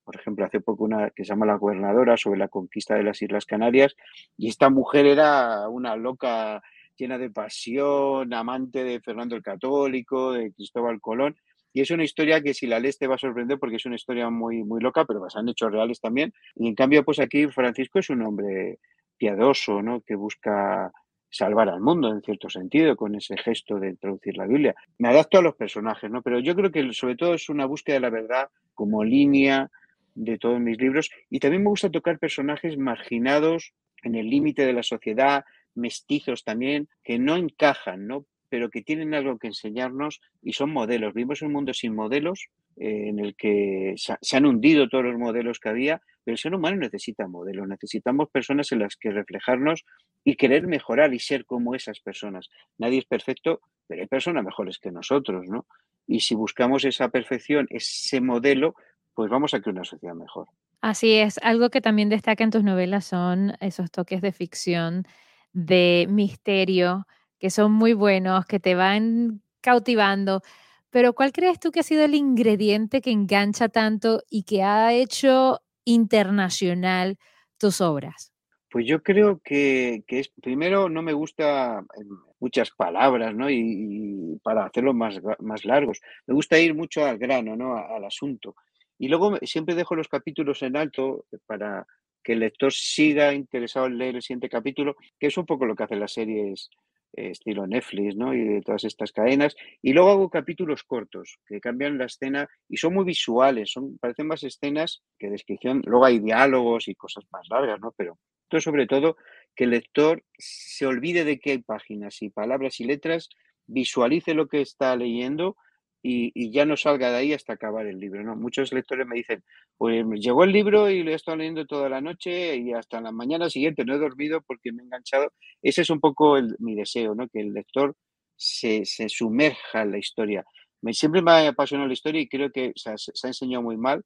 por 0.09 0.17
ejemplo, 0.17 0.47
hace 0.47 0.63
poco 0.63 0.85
una 0.85 1.11
que 1.11 1.23
se 1.23 1.29
llama 1.29 1.45
La 1.45 1.59
Gobernadora 1.59 2.17
sobre 2.17 2.39
la 2.39 2.49
conquista 2.49 2.95
de 2.95 3.03
las 3.03 3.21
Islas 3.21 3.45
Canarias, 3.45 3.95
y 4.39 4.49
esta 4.49 4.71
mujer 4.71 5.05
era 5.05 5.69
una 5.69 5.97
loca 5.97 6.63
llena 6.97 7.19
de 7.19 7.29
pasión, 7.29 8.33
amante 8.33 8.85
de 8.85 9.03
Fernando 9.03 9.37
el 9.37 9.43
Católico, 9.43 10.33
de 10.33 10.51
Cristóbal 10.55 10.99
Colón, 11.03 11.37
y 11.75 11.83
es 11.83 11.91
una 11.91 12.05
historia 12.05 12.41
que 12.41 12.55
si 12.55 12.67
la 12.67 12.81
lees 12.81 12.97
te 12.97 13.07
va 13.07 13.17
a 13.17 13.19
sorprender 13.19 13.59
porque 13.59 13.77
es 13.77 13.85
una 13.85 13.97
historia 13.97 14.31
muy, 14.31 14.65
muy 14.65 14.81
loca, 14.81 15.05
pero 15.05 15.21
basada 15.21 15.43
en 15.43 15.51
hechos 15.51 15.71
reales 15.71 16.01
también. 16.01 16.33
Y 16.55 16.69
en 16.69 16.75
cambio, 16.75 17.05
pues 17.05 17.21
aquí 17.21 17.47
Francisco 17.49 17.99
es 17.99 18.09
un 18.09 18.23
hombre 18.23 18.79
piadoso, 19.19 19.83
¿no? 19.83 20.01
Que 20.01 20.15
busca 20.15 20.91
salvar 21.29 21.69
al 21.69 21.83
mundo 21.83 22.11
en 22.11 22.23
cierto 22.23 22.49
sentido 22.49 22.97
con 22.97 23.15
ese 23.15 23.37
gesto 23.37 23.79
de 23.79 23.91
introducir 23.91 24.39
la 24.39 24.47
Biblia. 24.47 24.75
Me 24.97 25.09
adapto 25.09 25.37
a 25.37 25.43
los 25.43 25.55
personajes, 25.55 26.11
¿no? 26.11 26.23
Pero 26.23 26.39
yo 26.39 26.55
creo 26.55 26.71
que 26.71 26.91
sobre 26.95 27.17
todo 27.17 27.35
es 27.35 27.51
una 27.51 27.67
búsqueda 27.67 27.97
de 27.97 28.01
la 28.01 28.11
verdad 28.11 28.49
como 28.73 29.05
línea 29.05 29.71
de 30.19 30.39
todos 30.39 30.61
mis 30.61 30.79
libros. 30.79 31.11
Y 31.31 31.41
también 31.41 31.63
me 31.63 31.71
gusta 31.71 31.91
tocar 31.91 32.19
personajes 32.19 32.77
marginados 32.77 33.73
en 34.03 34.15
el 34.15 34.29
límite 34.29 34.67
de 34.67 34.73
la 34.73 34.83
sociedad, 34.83 35.45
mestizos 35.75 36.45
también, 36.45 36.89
que 37.05 37.19
no 37.19 37.37
encajan, 37.37 38.07
¿no? 38.07 38.27
pero 38.49 38.71
que 38.71 38.83
tienen 38.83 39.15
algo 39.15 39.39
que 39.39 39.49
enseñarnos 39.49 40.21
y 40.43 40.53
son 40.53 40.73
modelos. 40.73 41.15
Vivimos 41.15 41.43
un 41.43 41.53
mundo 41.53 41.75
sin 41.75 41.95
modelos 41.95 42.49
eh, 42.77 43.09
en 43.09 43.19
el 43.19 43.37
que 43.37 43.95
se, 43.97 44.37
han 44.37 44.47
hundido 44.47 44.89
todos 44.89 45.05
los 45.05 45.19
modelos 45.19 45.59
que 45.61 45.69
había, 45.69 46.01
pero 46.25 46.35
el 46.35 46.39
ser 46.39 46.55
humano 46.55 46.77
necesita 46.77 47.27
modelos, 47.27 47.69
necesitamos 47.69 48.31
personas 48.31 48.73
en 48.73 48.81
las 48.81 48.97
que 48.97 49.11
reflejarnos 49.11 49.85
y 50.25 50.37
querer 50.37 50.67
mejorar 50.67 51.15
y 51.15 51.19
ser 51.19 51.45
como 51.45 51.75
esas 51.75 52.01
personas. 52.01 52.49
Nadie 52.79 53.01
es 53.01 53.07
perfecto, 53.07 53.61
pero 53.87 54.03
hay 54.03 54.09
personas 54.09 54.45
mejores 54.45 54.79
que 54.79 54.91
nosotros, 54.91 55.47
¿no? 55.49 55.67
Y 56.07 56.21
si 56.21 56.35
buscamos 56.35 56.85
esa 56.85 57.11
perfección, 57.11 57.67
ese 57.69 58.21
modelo, 58.23 58.75
pues 59.19 59.33
vamos 59.33 59.53
a 59.53 59.61
crear 59.61 59.75
una 59.75 59.85
sociedad 59.85 60.15
mejor. 60.15 60.47
Así 60.81 61.15
es, 61.15 61.39
algo 61.39 61.71
que 61.71 61.81
también 61.81 62.09
destaca 62.09 62.45
en 62.45 62.53
tus 62.53 62.63
novelas 62.63 63.05
son 63.05 63.55
esos 63.59 63.91
toques 63.91 64.23
de 64.23 64.31
ficción, 64.31 65.09
de 65.53 66.07
misterio, 66.09 67.05
que 67.41 67.51
son 67.51 67.73
muy 67.73 67.95
buenos, 67.95 68.47
que 68.47 68.61
te 68.61 68.77
van 68.77 69.43
cautivando. 69.61 70.43
Pero 70.91 71.15
¿cuál 71.15 71.33
crees 71.33 71.59
tú 71.59 71.73
que 71.73 71.81
ha 71.81 71.83
sido 71.83 72.05
el 72.05 72.15
ingrediente 72.15 73.01
que 73.01 73.11
engancha 73.11 73.69
tanto 73.69 74.23
y 74.31 74.45
que 74.45 74.63
ha 74.63 74.93
hecho 74.93 75.63
internacional 75.85 77.19
tus 77.59 77.81
obras? 77.81 78.33
Pues 78.71 78.87
yo 78.87 79.03
creo 79.03 79.41
que, 79.43 80.05
es, 80.07 80.29
primero 80.41 80.89
no 80.89 81.03
me 81.03 81.13
gusta 81.13 81.81
eh, 81.81 82.05
muchas 82.39 82.71
palabras, 82.71 83.35
¿no? 83.35 83.51
Y, 83.51 84.39
para 84.45 84.67
hacerlo 84.67 84.95
más, 84.95 85.21
más 85.41 85.65
largos. 85.65 86.01
Me 86.29 86.35
gusta 86.35 86.57
ir 86.61 86.77
mucho 86.77 87.05
al 87.05 87.19
grano, 87.19 87.57
¿no? 87.57 87.77
al 87.77 88.05
asunto. 88.05 88.55
Y 88.99 89.09
luego 89.09 89.37
siempre 89.43 89.75
dejo 89.75 89.95
los 89.95 90.09
capítulos 90.09 90.63
en 90.63 90.77
alto 90.77 91.25
para 91.47 91.87
que 92.23 92.33
el 92.33 92.41
lector 92.41 92.73
siga 92.73 93.33
interesado 93.33 93.87
en 93.87 93.99
leer 93.99 94.17
el 94.17 94.23
siguiente 94.23 94.49
capítulo, 94.49 94.97
que 95.19 95.29
es 95.29 95.39
un 95.39 95.47
poco 95.47 95.67
lo 95.67 95.75
que 95.75 95.85
hacen 95.85 96.01
las 96.01 96.13
series 96.13 96.69
eh, 97.17 97.31
estilo 97.31 97.67
Netflix, 97.67 98.17
¿no? 98.17 98.35
Y 98.35 98.45
de 98.45 98.61
todas 98.61 98.85
estas 98.85 99.13
cadenas. 99.13 99.57
Y 99.81 99.93
luego 99.93 100.11
hago 100.11 100.29
capítulos 100.29 100.83
cortos 100.83 101.39
que 101.47 101.61
cambian 101.61 101.97
la 101.97 102.05
escena 102.05 102.49
y 102.69 102.77
son 102.77 102.95
muy 102.95 103.05
visuales, 103.05 103.71
son, 103.73 103.97
parecen 103.99 104.27
más 104.27 104.43
escenas 104.43 105.03
que 105.19 105.31
descripción. 105.31 105.83
Luego 105.87 106.05
hay 106.05 106.19
diálogos 106.19 106.89
y 106.89 106.95
cosas 106.95 107.25
más 107.31 107.47
largas, 107.49 107.81
¿no? 107.81 107.95
Pero 107.97 108.19
sobre 108.61 108.87
todo 108.87 109.17
que 109.55 109.65
el 109.65 109.71
lector 109.71 110.23
se 110.37 110.87
olvide 110.87 111.25
de 111.25 111.39
que 111.39 111.53
hay 111.53 111.59
páginas 111.59 112.23
y 112.23 112.31
palabras 112.31 112.81
y 112.81 112.85
letras, 112.85 113.29
visualice 113.67 114.35
lo 114.35 114.49
que 114.49 114.61
está 114.61 114.97
leyendo 114.97 115.57
y, 116.03 116.51
ya 116.51 116.65
no 116.65 116.77
salga 116.77 117.11
de 117.11 117.17
ahí 117.17 117.33
hasta 117.33 117.55
acabar 117.55 117.87
el 117.87 117.99
libro. 117.99 118.23
¿no? 118.23 118.37
Muchos 118.37 118.73
lectores 118.73 119.07
me 119.07 119.17
dicen, 119.17 119.43
pues 119.77 120.05
llegó 120.21 120.45
el 120.45 120.53
libro 120.53 120.89
y 120.91 121.03
lo 121.03 121.11
he 121.11 121.15
estado 121.15 121.37
leyendo 121.37 121.67
toda 121.67 121.89
la 121.89 122.01
noche 122.01 122.57
y 122.57 122.73
hasta 122.73 123.01
la 123.01 123.13
mañana 123.13 123.51
siguiente 123.51 123.85
no 123.85 123.95
he 123.95 123.99
dormido 123.99 124.41
porque 124.43 124.73
me 124.73 124.83
he 124.83 124.85
enganchado. 124.87 125.33
Ese 125.63 125.83
es 125.83 125.91
un 125.91 126.01
poco 126.01 126.37
mi 126.59 126.75
deseo, 126.75 127.15
¿no? 127.15 127.29
que 127.29 127.41
el 127.41 127.53
lector 127.53 127.95
se, 128.37 128.85
sumerja 129.09 129.83
en 129.83 129.93
la 129.93 129.99
historia. 129.99 130.45
Me, 130.81 130.95
siempre 130.95 131.23
me 131.23 131.33
ha 131.33 131.49
apasionado 131.49 131.89
la 131.89 131.95
historia 131.95 132.21
y 132.21 132.29
creo 132.29 132.51
que 132.51 132.73
se 132.77 132.91
ha 132.91 133.29
enseñado 133.29 133.63
muy 133.63 133.77
mal 133.77 134.05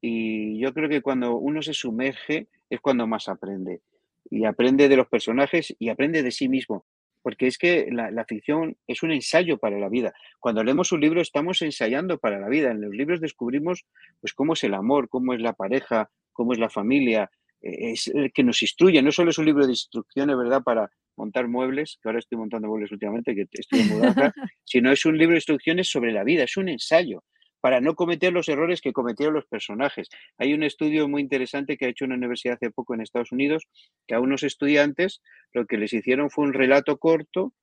y 0.00 0.58
yo 0.58 0.72
creo 0.72 0.88
que 0.88 1.02
cuando 1.02 1.36
uno 1.36 1.62
se 1.62 1.74
sumerge 1.74 2.48
es 2.68 2.80
cuando 2.80 3.06
más 3.06 3.28
aprende. 3.28 3.82
Y 4.30 4.46
aprende 4.46 4.88
de 4.88 4.96
los 4.96 5.06
personajes 5.06 5.74
y 5.78 5.90
aprende 5.90 6.22
de 6.22 6.30
sí 6.30 6.48
mismo 6.48 6.86
porque 7.24 7.46
es 7.46 7.56
que 7.56 7.88
la, 7.90 8.24
ficción 8.26 8.76
es 8.86 9.02
un 9.02 9.10
ensayo 9.10 9.56
para 9.56 9.78
la 9.78 9.88
vida. 9.88 10.12
Cuando 10.38 10.62
leemos 10.62 10.92
un 10.92 11.00
libro 11.00 11.22
estamos 11.22 11.62
ensayando 11.62 12.18
para 12.18 12.38
la 12.38 12.50
vida. 12.50 12.70
En 12.70 12.82
los 12.82 12.94
libros 12.94 13.18
descubrimos 13.18 13.86
pues 14.20 14.34
cómo 14.34 14.52
es 14.52 14.62
el 14.62 14.74
amor, 14.74 15.08
cómo 15.08 15.32
es 15.32 15.40
la 15.40 15.54
pareja, 15.54 16.10
cómo 16.34 16.52
es 16.52 16.58
la 16.58 16.68
familia. 16.68 17.30
Eh, 17.62 17.92
es 17.92 18.08
el 18.08 18.30
que 18.30 18.44
nos 18.44 18.60
instruye. 18.60 19.00
No 19.00 19.10
solo 19.10 19.30
es 19.30 19.38
un 19.38 19.46
libro 19.46 19.64
de 19.64 19.72
instrucciones, 19.72 20.36
¿verdad?, 20.36 20.62
para 20.62 20.90
montar 21.16 21.48
muebles, 21.48 21.98
que 22.02 22.10
ahora 22.10 22.18
estoy 22.18 22.36
montando 22.36 22.68
muebles 22.68 22.92
últimamente, 22.92 23.34
que 23.34 23.46
estoy 23.52 23.80
en 23.80 23.88
mudanza, 23.88 24.34
sino 24.64 24.92
es 24.92 25.06
un 25.06 25.16
libro 25.16 25.32
de 25.32 25.38
instrucciones 25.38 25.88
sobre 25.88 26.12
la 26.12 26.24
vida, 26.24 26.44
es 26.44 26.58
un 26.58 26.68
ensayo 26.68 27.24
para 27.64 27.80
no 27.80 27.94
cometer 27.94 28.30
los 28.30 28.50
errores 28.50 28.82
que 28.82 28.92
cometieron 28.92 29.32
los 29.32 29.46
personajes. 29.46 30.10
Hay 30.36 30.52
un 30.52 30.62
estudio 30.62 31.08
muy 31.08 31.22
interesante 31.22 31.78
que 31.78 31.86
ha 31.86 31.88
hecho 31.88 32.04
una 32.04 32.16
universidad 32.16 32.56
hace 32.56 32.70
poco 32.70 32.92
en 32.92 33.00
Estados 33.00 33.32
Unidos, 33.32 33.66
que 34.06 34.14
a 34.14 34.20
unos 34.20 34.42
estudiantes 34.42 35.22
lo 35.54 35.64
que 35.64 35.78
les 35.78 35.94
hicieron 35.94 36.28
fue 36.28 36.44
un 36.44 36.52
relato 36.52 36.98
corto 36.98 37.54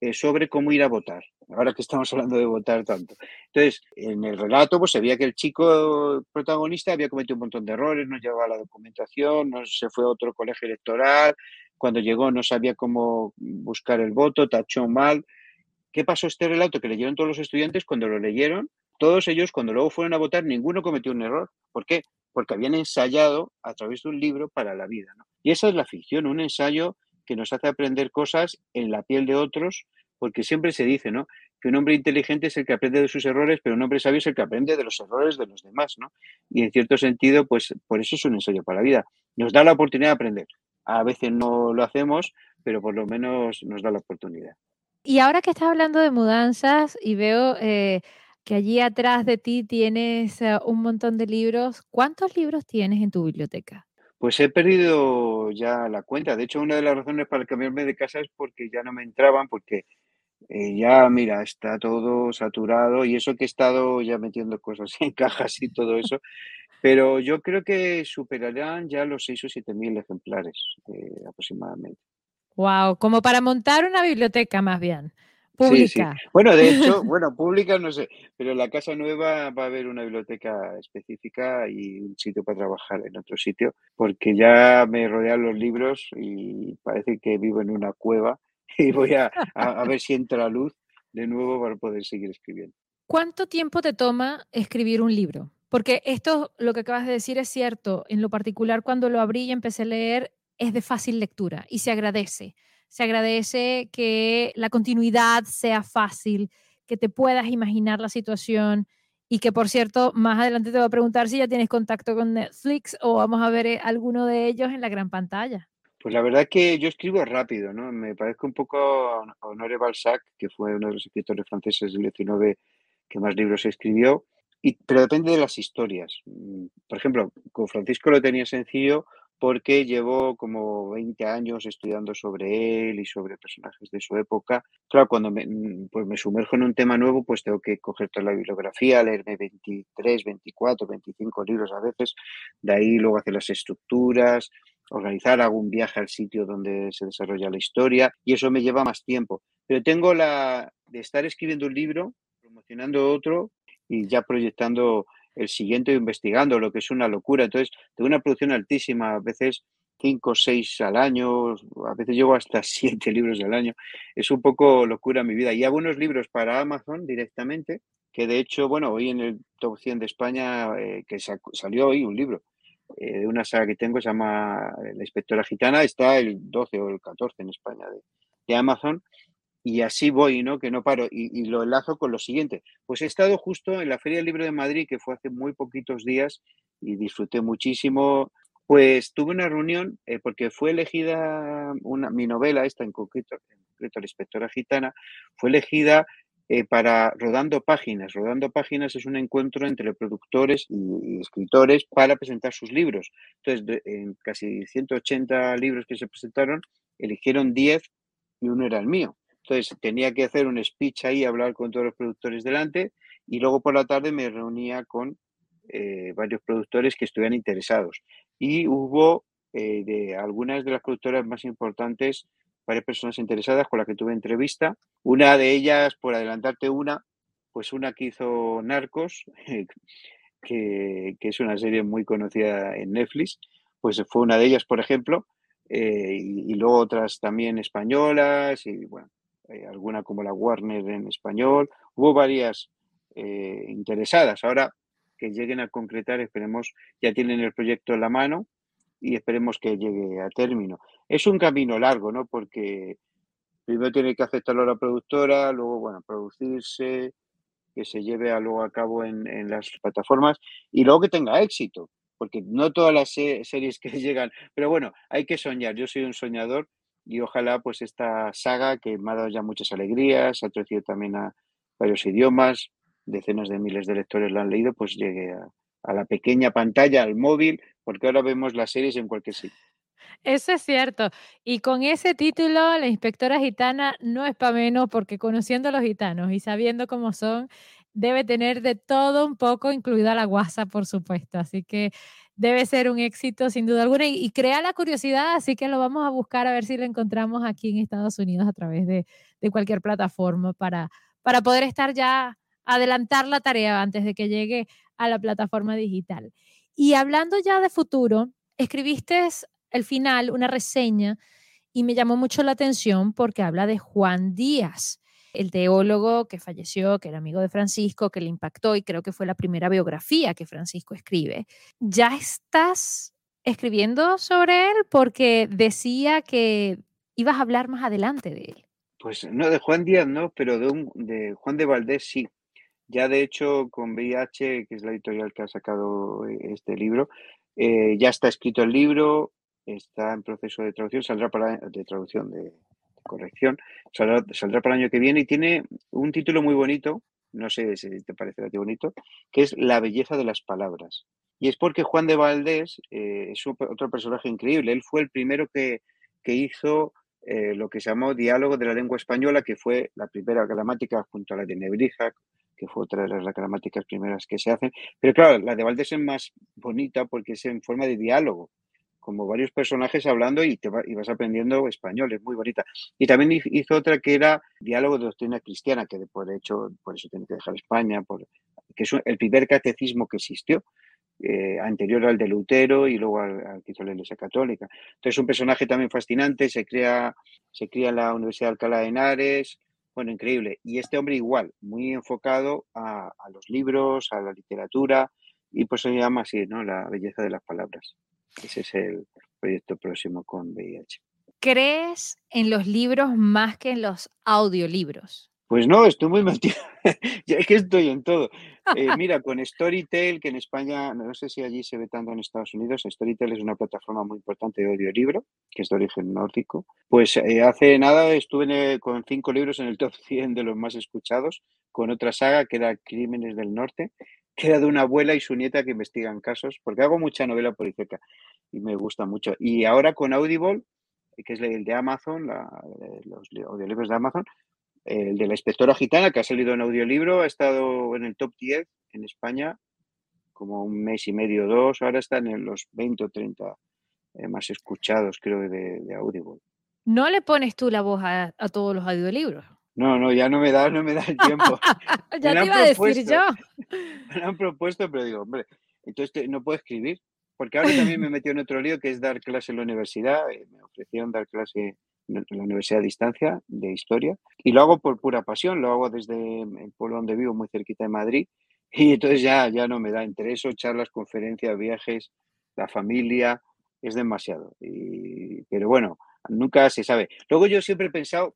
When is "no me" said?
58.82-59.04, 117.72-118.14, 450.28-450.50, 450.68-450.92, 469.68-469.92